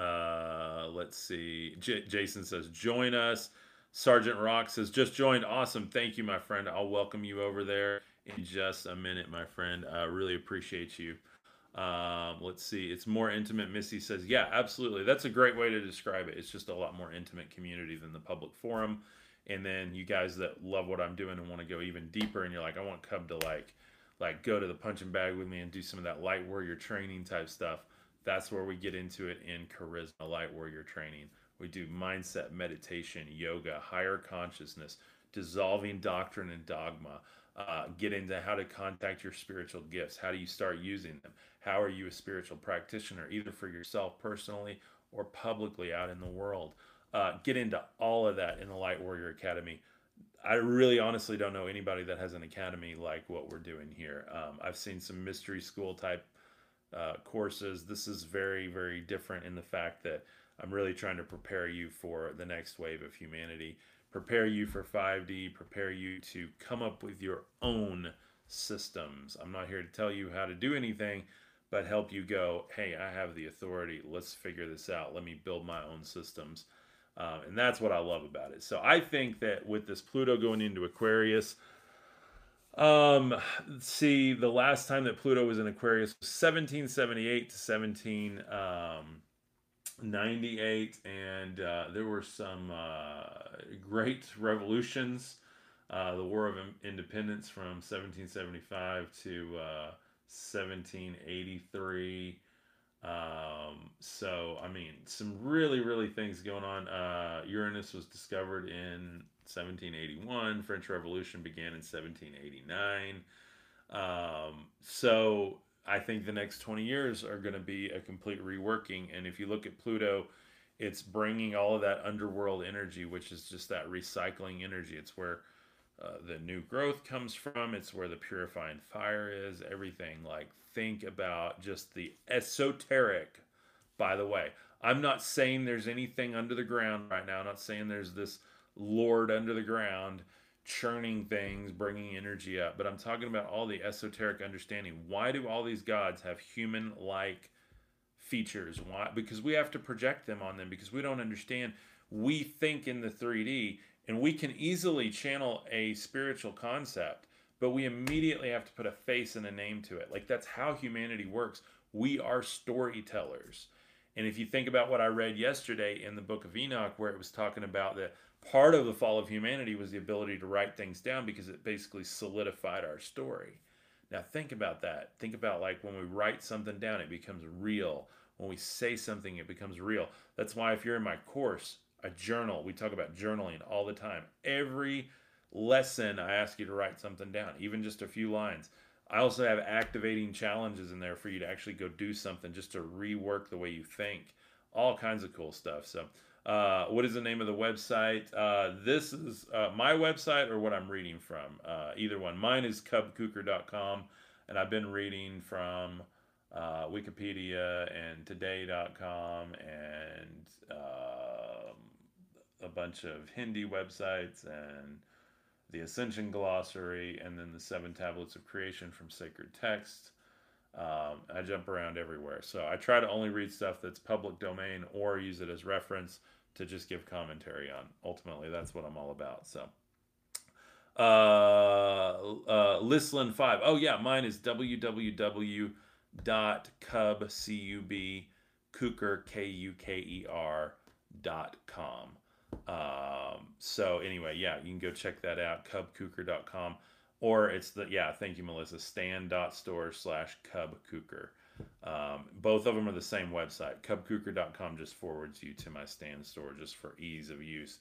uh, 0.00 0.88
let's 0.88 1.18
see. 1.18 1.76
J- 1.80 2.04
Jason 2.06 2.44
says, 2.44 2.68
join 2.68 3.14
us. 3.14 3.50
Sergeant 3.92 4.38
Rock 4.38 4.68
says, 4.68 4.90
just 4.90 5.14
joined. 5.14 5.44
Awesome. 5.44 5.88
Thank 5.88 6.18
you, 6.18 6.24
my 6.24 6.38
friend. 6.38 6.68
I'll 6.68 6.88
welcome 6.88 7.24
you 7.24 7.42
over 7.42 7.64
there 7.64 8.02
in 8.36 8.44
just 8.44 8.86
a 8.86 8.96
minute, 8.96 9.30
my 9.30 9.44
friend. 9.44 9.84
I 9.90 10.02
really 10.02 10.34
appreciate 10.34 10.98
you. 10.98 11.16
Um, 11.80 12.36
let's 12.40 12.64
see. 12.64 12.86
It's 12.90 13.06
more 13.06 13.30
intimate. 13.30 13.70
Missy 13.70 14.00
says, 14.00 14.24
yeah, 14.24 14.46
absolutely. 14.52 15.04
That's 15.04 15.26
a 15.26 15.30
great 15.30 15.56
way 15.56 15.68
to 15.68 15.80
describe 15.80 16.28
it. 16.28 16.36
It's 16.38 16.50
just 16.50 16.68
a 16.68 16.74
lot 16.74 16.96
more 16.96 17.12
intimate 17.12 17.50
community 17.50 17.96
than 17.96 18.12
the 18.12 18.18
public 18.18 18.52
forum. 18.54 19.02
And 19.48 19.64
then 19.64 19.94
you 19.94 20.04
guys 20.04 20.36
that 20.38 20.64
love 20.64 20.86
what 20.88 21.00
I'm 21.00 21.14
doing 21.14 21.38
and 21.38 21.48
want 21.48 21.60
to 21.60 21.66
go 21.66 21.80
even 21.80 22.08
deeper, 22.08 22.44
and 22.44 22.52
you're 22.52 22.62
like, 22.62 22.78
I 22.78 22.84
want 22.84 23.08
Cub 23.08 23.28
to 23.28 23.36
like, 23.46 23.74
like 24.18 24.42
go 24.42 24.58
to 24.58 24.66
the 24.66 24.74
punching 24.74 25.12
bag 25.12 25.36
with 25.36 25.46
me 25.46 25.60
and 25.60 25.70
do 25.70 25.82
some 25.82 25.98
of 25.98 26.04
that 26.04 26.22
light 26.22 26.46
warrior 26.46 26.74
training 26.74 27.24
type 27.24 27.48
stuff 27.48 27.80
that's 28.24 28.50
where 28.50 28.64
we 28.64 28.76
get 28.76 28.94
into 28.94 29.28
it 29.28 29.38
in 29.46 29.66
Khárisma 29.66 30.28
light 30.28 30.52
warrior 30.52 30.82
training 30.82 31.26
we 31.58 31.68
do 31.68 31.86
mindset 31.86 32.52
meditation 32.52 33.26
yoga 33.30 33.80
higher 33.80 34.18
consciousness 34.18 34.96
dissolving 35.32 36.00
doctrine 36.00 36.50
and 36.50 36.66
dogma 36.66 37.20
uh, 37.56 37.86
get 37.98 38.12
into 38.12 38.40
how 38.40 38.54
to 38.54 38.64
contact 38.64 39.24
your 39.24 39.32
spiritual 39.32 39.80
gifts 39.90 40.16
how 40.16 40.30
do 40.30 40.38
you 40.38 40.46
start 40.46 40.78
using 40.78 41.18
them 41.22 41.32
How 41.66 41.82
are 41.82 41.88
you 41.88 42.06
a 42.06 42.12
spiritual 42.12 42.56
practitioner, 42.58 43.28
either 43.28 43.50
for 43.50 43.66
yourself 43.66 44.20
personally 44.20 44.78
or 45.10 45.24
publicly 45.24 45.92
out 45.92 46.10
in 46.10 46.20
the 46.20 46.26
world? 46.26 46.74
Uh, 47.12 47.38
get 47.42 47.56
into 47.56 47.82
all 47.98 48.26
of 48.28 48.36
that 48.36 48.60
in 48.60 48.68
the 48.68 48.76
Light 48.76 49.02
Warrior 49.02 49.30
Academy. 49.30 49.80
I 50.48 50.54
really 50.54 51.00
honestly 51.00 51.36
don't 51.36 51.52
know 51.52 51.66
anybody 51.66 52.04
that 52.04 52.18
has 52.18 52.34
an 52.34 52.44
academy 52.44 52.94
like 52.94 53.24
what 53.28 53.50
we're 53.50 53.58
doing 53.58 53.92
here. 53.96 54.26
Um, 54.32 54.60
I've 54.62 54.76
seen 54.76 55.00
some 55.00 55.24
mystery 55.24 55.60
school 55.60 55.92
type 55.92 56.24
uh, 56.96 57.14
courses. 57.24 57.84
This 57.84 58.06
is 58.06 58.22
very, 58.22 58.68
very 58.68 59.00
different 59.00 59.44
in 59.44 59.56
the 59.56 59.62
fact 59.62 60.04
that 60.04 60.24
I'm 60.62 60.72
really 60.72 60.94
trying 60.94 61.16
to 61.16 61.24
prepare 61.24 61.66
you 61.66 61.90
for 61.90 62.30
the 62.36 62.46
next 62.46 62.78
wave 62.78 63.02
of 63.02 63.12
humanity, 63.12 63.76
prepare 64.10 64.46
you 64.46 64.66
for 64.66 64.82
5D, 64.82 65.54
prepare 65.54 65.90
you 65.90 66.20
to 66.20 66.48
come 66.58 66.82
up 66.82 67.02
with 67.02 67.20
your 67.20 67.42
own 67.62 68.12
systems. 68.46 69.36
I'm 69.40 69.52
not 69.52 69.68
here 69.68 69.82
to 69.82 69.88
tell 69.88 70.10
you 70.10 70.30
how 70.30 70.46
to 70.46 70.54
do 70.54 70.74
anything, 70.74 71.24
but 71.70 71.86
help 71.86 72.12
you 72.12 72.24
go, 72.24 72.66
hey, 72.74 72.96
I 72.98 73.10
have 73.10 73.34
the 73.34 73.46
authority. 73.46 74.00
Let's 74.04 74.32
figure 74.32 74.68
this 74.68 74.88
out. 74.88 75.14
Let 75.14 75.24
me 75.24 75.40
build 75.44 75.66
my 75.66 75.82
own 75.84 76.04
systems. 76.04 76.64
Um, 77.16 77.40
and 77.48 77.58
that's 77.58 77.80
what 77.80 77.92
I 77.92 77.98
love 77.98 78.24
about 78.24 78.52
it. 78.52 78.62
So 78.62 78.80
I 78.82 79.00
think 79.00 79.40
that 79.40 79.66
with 79.66 79.86
this 79.86 80.02
Pluto 80.02 80.36
going 80.36 80.60
into 80.60 80.84
Aquarius, 80.84 81.56
um, 82.76 83.34
see, 83.80 84.34
the 84.34 84.48
last 84.50 84.86
time 84.86 85.04
that 85.04 85.16
Pluto 85.16 85.46
was 85.46 85.58
in 85.58 85.66
Aquarius 85.66 86.14
was 86.20 86.28
1778 86.28 87.50
to 87.50 87.56
17. 87.56 88.42
um, 88.50 89.22
and 91.04 91.60
uh, 91.60 91.88
there 91.92 92.06
were 92.06 92.22
some 92.22 92.70
uh, 92.70 93.24
great 93.88 94.26
revolutions. 94.38 95.36
Uh, 95.88 96.16
the 96.16 96.24
War 96.24 96.48
of 96.48 96.56
Independence 96.82 97.48
from 97.48 97.80
1775 97.80 99.12
to 99.22 99.52
1783. 100.26 102.40
Uh, 103.02 103.06
um, 103.06 103.90
so, 104.00 104.58
I 104.62 104.68
mean, 104.68 104.92
some 105.04 105.36
really, 105.40 105.80
really 105.80 106.08
things 106.08 106.42
going 106.42 106.64
on. 106.64 106.88
Uh, 106.88 107.42
Uranus 107.46 107.92
was 107.92 108.06
discovered 108.06 108.68
in 108.68 109.22
1781. 109.44 110.62
French 110.62 110.88
Revolution 110.88 111.42
began 111.42 111.68
in 111.68 111.82
1789. 111.82 113.22
Um, 113.90 114.66
so 114.80 115.58
I 115.86 115.98
think 115.98 116.26
the 116.26 116.32
next 116.32 116.58
20 116.60 116.82
years 116.82 117.24
are 117.24 117.38
going 117.38 117.54
to 117.54 117.60
be 117.60 117.90
a 117.90 118.00
complete 118.00 118.44
reworking. 118.44 119.06
And 119.16 119.26
if 119.26 119.38
you 119.38 119.46
look 119.46 119.66
at 119.66 119.78
Pluto, 119.78 120.26
it's 120.78 121.02
bringing 121.02 121.54
all 121.54 121.74
of 121.74 121.80
that 121.82 122.02
underworld 122.04 122.64
energy, 122.64 123.04
which 123.04 123.32
is 123.32 123.48
just 123.48 123.68
that 123.68 123.88
recycling 123.88 124.64
energy. 124.64 124.96
It's 124.96 125.16
where 125.16 125.40
uh, 126.02 126.18
the 126.26 126.38
new 126.38 126.60
growth 126.62 127.04
comes 127.04 127.34
from. 127.34 127.74
It's 127.74 127.94
where 127.94 128.08
the 128.08 128.16
purifying 128.16 128.80
fire 128.90 129.30
is. 129.30 129.62
Everything 129.70 130.22
like 130.24 130.48
think 130.74 131.04
about 131.04 131.62
just 131.62 131.94
the 131.94 132.12
esoteric. 132.28 133.40
By 133.96 134.16
the 134.16 134.26
way, 134.26 134.48
I'm 134.82 135.00
not 135.00 135.22
saying 135.22 135.64
there's 135.64 135.88
anything 135.88 136.34
under 136.34 136.54
the 136.54 136.64
ground 136.64 137.10
right 137.10 137.26
now. 137.26 137.38
I'm 137.38 137.46
not 137.46 137.60
saying 137.60 137.88
there's 137.88 138.12
this 138.12 138.40
lord 138.76 139.30
under 139.30 139.54
the 139.54 139.62
ground 139.62 140.22
churning 140.66 141.24
things, 141.26 141.70
bringing 141.70 142.16
energy 142.16 142.60
up. 142.60 142.76
But 142.76 142.86
I'm 142.86 142.98
talking 142.98 143.28
about 143.28 143.46
all 143.46 143.66
the 143.66 143.82
esoteric 143.82 144.42
understanding. 144.42 145.04
Why 145.06 145.30
do 145.30 145.48
all 145.48 145.62
these 145.62 145.82
gods 145.82 146.22
have 146.22 146.40
human 146.40 146.92
like 147.00 147.50
features? 148.18 148.80
Why? 148.80 149.10
Because 149.14 149.40
we 149.40 149.52
have 149.52 149.70
to 149.70 149.78
project 149.78 150.26
them 150.26 150.42
on 150.42 150.56
them 150.56 150.68
because 150.68 150.92
we 150.92 151.02
don't 151.02 151.20
understand. 151.20 151.72
We 152.10 152.42
think 152.42 152.88
in 152.88 153.00
the 153.00 153.08
3D 153.08 153.78
and 154.08 154.20
we 154.20 154.32
can 154.32 154.50
easily 154.52 155.08
channel 155.08 155.62
a 155.70 155.94
spiritual 155.94 156.52
concept, 156.52 157.28
but 157.60 157.70
we 157.70 157.84
immediately 157.84 158.50
have 158.50 158.64
to 158.64 158.72
put 158.72 158.86
a 158.86 158.92
face 158.92 159.36
and 159.36 159.46
a 159.46 159.50
name 159.52 159.82
to 159.82 159.98
it. 159.98 160.10
Like 160.12 160.26
that's 160.26 160.46
how 160.46 160.74
humanity 160.74 161.26
works. 161.26 161.62
We 161.92 162.18
are 162.18 162.42
storytellers. 162.42 163.68
And 164.16 164.26
if 164.26 164.38
you 164.38 164.46
think 164.46 164.66
about 164.66 164.90
what 164.90 165.00
I 165.00 165.06
read 165.06 165.36
yesterday 165.36 166.02
in 166.02 166.16
the 166.16 166.22
book 166.22 166.44
of 166.44 166.56
Enoch, 166.56 166.94
where 166.96 167.10
it 167.10 167.18
was 167.18 167.30
talking 167.30 167.64
about 167.64 167.96
that 167.96 168.14
part 168.50 168.74
of 168.74 168.86
the 168.86 168.94
fall 168.94 169.18
of 169.18 169.28
humanity 169.28 169.74
was 169.74 169.90
the 169.90 169.98
ability 169.98 170.38
to 170.38 170.46
write 170.46 170.76
things 170.76 171.00
down 171.00 171.26
because 171.26 171.48
it 171.48 171.64
basically 171.64 172.04
solidified 172.04 172.84
our 172.84 172.98
story. 172.98 173.58
Now 174.10 174.22
think 174.22 174.52
about 174.52 174.82
that. 174.82 175.10
Think 175.18 175.34
about 175.34 175.60
like 175.60 175.82
when 175.82 175.96
we 175.96 176.02
write 176.02 176.42
something 176.42 176.78
down, 176.78 177.00
it 177.00 177.10
becomes 177.10 177.44
real. 177.60 178.08
When 178.36 178.48
we 178.48 178.56
say 178.56 178.96
something, 178.96 179.36
it 179.36 179.48
becomes 179.48 179.80
real. 179.80 180.08
That's 180.36 180.54
why 180.54 180.72
if 180.72 180.84
you're 180.84 180.96
in 180.96 181.02
my 181.02 181.16
course, 181.26 181.78
a 182.04 182.10
journal, 182.10 182.62
we 182.62 182.72
talk 182.72 182.92
about 182.92 183.16
journaling 183.16 183.60
all 183.68 183.84
the 183.84 183.92
time. 183.92 184.22
Every 184.44 185.08
lesson, 185.52 186.18
I 186.18 186.34
ask 186.34 186.58
you 186.58 186.66
to 186.66 186.72
write 186.72 187.00
something 187.00 187.32
down, 187.32 187.52
even 187.58 187.82
just 187.82 188.02
a 188.02 188.08
few 188.08 188.30
lines. 188.30 188.70
I 189.10 189.18
also 189.18 189.46
have 189.46 189.58
activating 189.58 190.32
challenges 190.32 190.92
in 190.92 191.00
there 191.00 191.16
for 191.16 191.28
you 191.28 191.38
to 191.38 191.48
actually 191.48 191.74
go 191.74 191.88
do 191.88 192.12
something 192.12 192.52
just 192.52 192.72
to 192.72 192.80
rework 192.80 193.48
the 193.48 193.56
way 193.56 193.70
you 193.70 193.84
think. 193.84 194.34
All 194.72 194.96
kinds 194.96 195.24
of 195.24 195.32
cool 195.32 195.52
stuff. 195.52 195.86
So 195.86 196.06
uh, 196.46 196.86
what 196.86 197.04
is 197.04 197.14
the 197.14 197.20
name 197.20 197.40
of 197.40 197.48
the 197.48 197.52
website? 197.52 198.32
Uh, 198.32 198.74
this 198.84 199.12
is 199.12 199.46
uh, 199.52 199.70
my 199.74 199.92
website 199.92 200.48
or 200.48 200.60
what 200.60 200.72
I'm 200.72 200.88
reading 200.88 201.18
from. 201.18 201.60
Uh, 201.66 201.90
either 201.96 202.20
one. 202.20 202.38
Mine 202.38 202.64
is 202.64 202.80
cubkuker.com, 202.80 204.04
and 204.48 204.56
I've 204.56 204.70
been 204.70 204.92
reading 204.92 205.40
from 205.40 206.02
uh, 206.54 206.86
Wikipedia 206.86 207.90
and 207.92 208.24
Today.com 208.24 209.54
and 209.60 210.46
um, 210.70 211.76
a 212.62 212.68
bunch 212.68 213.02
of 213.02 213.28
Hindi 213.34 213.64
websites 213.64 214.44
and 214.44 214.98
the 215.70 215.80
Ascension 215.80 216.30
Glossary, 216.30 217.20
and 217.24 217.36
then 217.36 217.52
the 217.52 217.58
Seven 217.58 217.92
Tablets 217.92 218.36
of 218.36 218.46
Creation 218.46 218.92
from 218.92 219.10
Sacred 219.10 219.48
Text. 219.60 220.12
Um, 220.78 221.22
I 221.34 221.42
jump 221.42 221.66
around 221.68 221.98
everywhere. 221.98 222.40
So 222.42 222.68
I 222.70 222.76
try 222.76 223.00
to 223.00 223.08
only 223.08 223.30
read 223.30 223.50
stuff 223.50 223.76
that's 223.82 223.98
public 223.98 224.38
domain 224.38 224.84
or 224.92 225.18
use 225.18 225.40
it 225.40 225.48
as 225.48 225.64
reference 225.64 226.20
to 226.56 226.66
just 226.66 226.88
give 226.88 227.06
commentary 227.06 227.70
on. 227.70 227.86
Ultimately, 228.04 228.50
that's 228.50 228.74
what 228.74 228.84
I'm 228.84 228.96
all 228.96 229.10
about. 229.10 229.46
So, 229.46 229.68
uh, 230.98 232.18
uh, 232.48 232.80
Listlin 232.80 233.32
five. 233.32 233.60
Oh 233.62 233.76
yeah, 233.76 233.96
mine 233.98 234.24
is 234.24 234.38
www.cubcub 234.38 235.76
k 239.26 239.46
u 239.46 239.72
k 239.78 239.98
e 239.98 240.26
r 240.30 240.74
dot 241.22 241.56
com. 241.66 242.10
Um, 242.68 243.48
so 243.58 243.98
anyway, 243.98 244.36
yeah, 244.36 244.56
you 244.62 244.70
can 244.70 244.78
go 244.78 244.90
check 244.90 245.20
that 245.22 245.38
out, 245.38 245.66
cubkuker.com. 245.66 246.76
Or 247.20 247.48
it's 247.48 247.70
the 247.70 247.86
yeah, 247.90 248.12
thank 248.12 248.38
you, 248.38 248.44
Melissa. 248.44 248.78
Stan.store 248.78 249.92
slash 249.92 250.36
cubkuker. 250.52 251.28
Um, 251.84 252.24
both 252.42 252.66
of 252.66 252.74
them 252.74 252.88
are 252.88 252.92
the 252.92 253.00
same 253.00 253.30
website. 253.30 253.80
Cubkuker.com 253.82 254.76
just 254.76 254.94
forwards 254.94 255.42
you 255.42 255.54
to 255.54 255.70
my 255.70 255.84
stand 255.84 256.26
store 256.26 256.54
just 256.58 256.76
for 256.76 256.96
ease 256.98 257.30
of 257.30 257.42
use. 257.42 257.78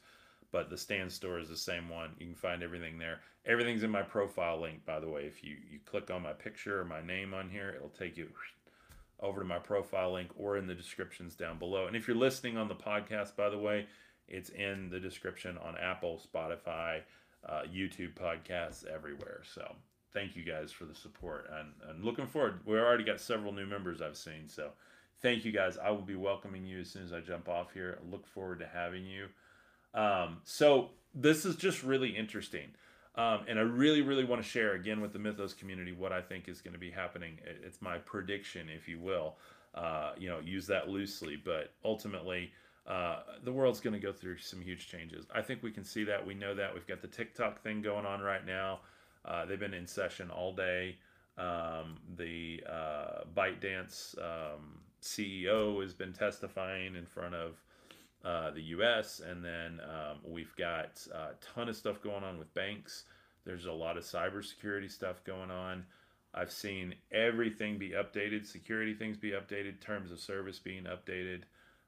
But 0.52 0.70
the 0.70 0.78
stand 0.78 1.12
store 1.12 1.40
is 1.40 1.50
the 1.50 1.58
same 1.58 1.90
one. 1.90 2.12
You 2.20 2.28
can 2.28 2.36
find 2.36 2.64
everything 2.64 2.98
there. 2.98 3.20
Everything's 3.46 3.84
in 3.84 3.90
my 3.90 4.04
profile 4.04 4.62
link, 4.62 4.86
by 4.86 5.00
the 5.00 5.10
way. 5.10 5.24
If 5.24 5.44
you, 5.44 5.58
you 5.70 5.80
click 5.86 6.12
on 6.12 6.22
my 6.22 6.34
picture 6.34 6.80
or 6.80 6.86
my 6.86 7.02
name 7.02 7.34
on 7.34 7.50
here, 7.50 7.74
it'll 7.76 7.90
take 7.90 8.16
you 8.16 8.30
over 9.20 9.42
to 9.42 9.46
my 9.46 9.60
profile 9.60 10.14
link 10.14 10.30
or 10.38 10.58
in 10.58 10.68
the 10.68 10.76
descriptions 10.76 11.36
down 11.36 11.58
below. 11.58 11.88
And 11.88 11.96
if 11.96 12.08
you're 12.08 12.18
listening 12.18 12.58
on 12.58 12.68
the 12.68 12.76
podcast, 12.76 13.36
by 13.36 13.50
the 13.50 13.58
way, 13.58 13.88
it's 14.28 14.50
in 14.50 14.90
the 14.90 15.00
description 15.00 15.58
on 15.58 15.78
Apple, 15.78 16.22
Spotify, 16.34 17.02
uh, 17.48 17.62
YouTube 17.64 18.14
podcasts, 18.14 18.86
everywhere. 18.88 19.42
So 19.54 19.76
thank 20.16 20.36
you 20.36 20.44
guys 20.44 20.72
for 20.72 20.86
the 20.86 20.96
support 20.96 21.48
and, 21.60 21.70
and 21.90 22.04
looking 22.04 22.26
forward. 22.26 22.62
We 22.66 22.80
already 22.80 23.04
got 23.04 23.20
several 23.20 23.52
new 23.52 23.68
members 23.68 24.02
I've 24.02 24.18
seen, 24.18 24.48
so 24.48 24.70
thank 25.22 25.46
you 25.46 25.52
guys. 25.52 25.78
I 25.78 25.92
will 25.92 26.02
be 26.02 26.16
welcoming 26.16 26.66
you 26.66 26.80
as 26.80 26.90
soon 26.90 27.04
as 27.04 27.14
I 27.14 27.20
jump 27.20 27.50
off 27.50 27.74
here. 27.74 28.00
I 28.02 28.12
look 28.12 28.26
forward 28.26 28.60
to 28.60 28.68
having 28.68 29.06
you. 29.06 29.28
Um, 29.94 30.38
so 30.46 30.90
this 31.14 31.46
is 31.46 31.58
just 31.58 31.84
really 31.84 32.16
interesting. 32.16 32.70
Um, 33.16 33.42
and 33.48 33.60
I 33.60 33.62
really, 33.62 34.02
really 34.02 34.24
want 34.24 34.42
to 34.42 34.48
share 34.48 34.74
again 34.74 35.02
with 35.02 35.14
the 35.14 35.20
Mythos 35.20 35.54
community 35.54 35.92
what 35.92 36.12
I 36.12 36.22
think 36.22 36.48
is 36.48 36.62
going 36.62 36.74
to 36.74 36.80
be 36.80 36.92
happening. 36.92 37.38
It's 37.64 37.82
my 37.82 37.98
prediction, 37.98 38.70
if 38.70 38.88
you 38.88 39.00
will. 39.00 39.36
Uh, 39.74 40.14
you 40.18 40.30
know, 40.30 40.40
use 40.40 40.68
that 40.68 40.88
loosely, 40.88 41.36
but 41.36 41.74
ultimately, 41.84 42.52
uh, 42.88 43.20
the 43.44 43.52
world's 43.52 43.82
going 43.82 43.94
to 43.94 44.00
go 44.00 44.14
through 44.14 44.38
some 44.38 44.62
huge 44.62 44.88
changes. 44.88 45.26
I 45.34 45.42
think 45.42 45.62
we 45.62 45.72
can 45.72 45.84
see 45.84 46.06
that. 46.06 46.26
We 46.26 46.34
know 46.34 46.56
that. 46.56 46.74
We've 46.74 46.88
got 46.88 47.02
the 47.02 47.10
TikTok 47.10 47.62
thing 47.62 47.82
going 47.82 48.06
on 48.06 48.22
right 48.22 48.46
now. 48.46 48.80
Uh, 49.28 49.46
they've 49.46 49.60
been 49.60 49.74
in 49.74 49.88
session 49.88 50.30
all 50.30 50.54
day. 50.54 50.98
Um, 51.38 51.98
the 52.16 52.64
uh, 52.70 53.24
ByteDance 53.36 54.18
um, 54.20 54.80
CEO 55.02 55.82
has 55.82 55.94
been 55.94 56.14
testifying 56.14 56.96
in 56.96 57.06
front 57.06 57.36
of 57.36 57.62
uh, 58.24 58.52
the 58.52 58.62
U.S., 58.62 59.22
and 59.26 59.44
then 59.44 59.80
um, 59.84 60.18
we've 60.24 60.56
got 60.56 61.06
a 61.14 61.32
ton 61.54 61.70
of 61.70 61.76
stuff 61.76 62.02
going 62.02 62.24
on 62.24 62.40
with 62.40 62.54
banks. 62.54 63.04
There's 63.46 63.66
a 63.66 63.72
lot 63.72 63.98
of 63.98 64.04
cybersecurity 64.04 64.90
stuff 64.90 65.24
going 65.24 65.52
on. 65.52 65.86
I've 66.34 66.52
seen 66.52 66.96
everything 67.12 67.78
be 67.78 67.92
updated, 67.92 68.46
security 68.46 68.94
things 68.94 69.18
be 69.18 69.32
updated, 69.32 69.80
terms 69.80 70.12
of 70.12 70.20
service 70.20 70.60
being 70.60 70.84
updated. 70.84 71.42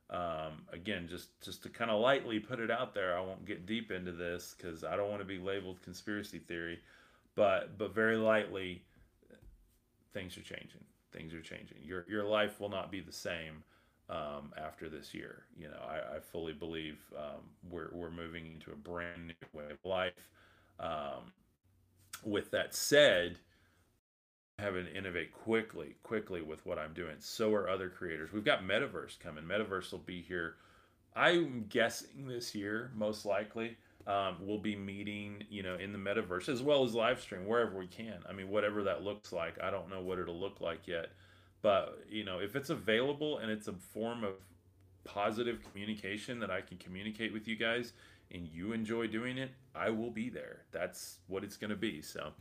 Um, 0.09 0.63
again, 0.71 1.07
just 1.09 1.29
just 1.41 1.63
to 1.63 1.69
kind 1.69 1.91
of 1.91 1.99
lightly 1.99 2.39
put 2.39 2.61
it 2.61 2.71
out 2.71 2.93
there, 2.93 3.17
I 3.17 3.21
won't 3.21 3.45
get 3.45 3.65
deep 3.65 3.91
into 3.91 4.13
this 4.13 4.55
because 4.57 4.85
I 4.85 4.95
don't 4.95 5.09
want 5.09 5.21
to 5.21 5.27
be 5.27 5.37
labeled 5.37 5.81
conspiracy 5.81 6.39
theory 6.39 6.79
but 7.37 7.77
but 7.77 7.95
very 7.95 8.17
lightly 8.17 8.83
things 10.13 10.37
are 10.37 10.41
changing 10.41 10.83
things 11.17 11.33
are 11.33 11.41
changing. 11.41 11.77
Your 11.83 12.05
your 12.09 12.23
life 12.23 12.59
will 12.59 12.69
not 12.69 12.91
be 12.91 12.99
the 12.99 13.11
same 13.11 13.63
um, 14.09 14.53
after 14.57 14.89
this 14.89 15.13
year. 15.13 15.43
You 15.57 15.67
know, 15.67 15.81
I, 15.87 16.17
I 16.17 16.19
fully 16.19 16.53
believe 16.53 16.99
um, 17.17 17.41
we're 17.69 17.89
we're 17.93 18.11
moving 18.11 18.45
into 18.47 18.71
a 18.71 18.75
brand 18.75 19.27
new 19.27 19.59
way 19.59 19.71
of 19.71 19.83
life. 19.83 20.29
Um, 20.79 21.33
with 22.23 22.51
that 22.51 22.73
said, 22.75 23.37
having 24.59 24.85
to 24.85 24.95
innovate 24.95 25.31
quickly, 25.31 25.95
quickly 26.03 26.41
with 26.41 26.65
what 26.65 26.79
I'm 26.79 26.93
doing. 26.93 27.15
So 27.19 27.53
are 27.53 27.69
other 27.69 27.89
creators. 27.89 28.31
We've 28.31 28.43
got 28.43 28.63
Metaverse 28.63 29.19
coming. 29.19 29.43
Metaverse 29.43 29.91
will 29.91 29.99
be 29.99 30.21
here. 30.21 30.55
I'm 31.15 31.65
guessing 31.69 32.27
this 32.27 32.53
year, 32.53 32.91
most 32.95 33.25
likely. 33.25 33.77
Um, 34.07 34.37
we'll 34.39 34.57
be 34.57 34.75
meeting, 34.75 35.43
you 35.49 35.63
know, 35.63 35.75
in 35.75 35.91
the 35.91 35.99
metaverse 35.99 36.47
as 36.47 36.63
well 36.63 36.85
as 36.85 36.95
live 36.95 37.19
stream 37.19 37.45
wherever 37.45 37.77
we 37.77 37.87
can. 37.87 38.19
I 38.27 38.31
mean, 38.31 38.49
whatever 38.49 38.83
that 38.83 39.03
looks 39.03 39.33
like, 39.33 39.61
I 39.61 39.69
don't 39.69 39.89
know 39.89 40.01
what 40.01 40.17
it'll 40.17 40.39
look 40.39 40.61
like 40.61 40.87
yet, 40.87 41.07
but 41.61 41.99
you 42.09 42.23
know, 42.23 42.39
if 42.39 42.55
it's 42.55 42.69
available 42.69 43.39
and 43.39 43.51
it's 43.51 43.67
a 43.67 43.73
form 43.73 44.23
of 44.23 44.35
positive 45.03 45.59
communication 45.69 46.39
that 46.39 46.49
I 46.49 46.61
can 46.61 46.77
communicate 46.77 47.33
with 47.33 47.49
you 47.49 47.57
guys 47.57 47.91
and 48.31 48.47
you 48.47 48.71
enjoy 48.71 49.07
doing 49.07 49.37
it, 49.37 49.51
I 49.75 49.89
will 49.89 50.11
be 50.11 50.29
there. 50.29 50.63
That's 50.71 51.17
what 51.27 51.43
it's 51.43 51.57
going 51.57 51.71
to 51.71 51.75
be. 51.75 52.01
So, 52.01 52.31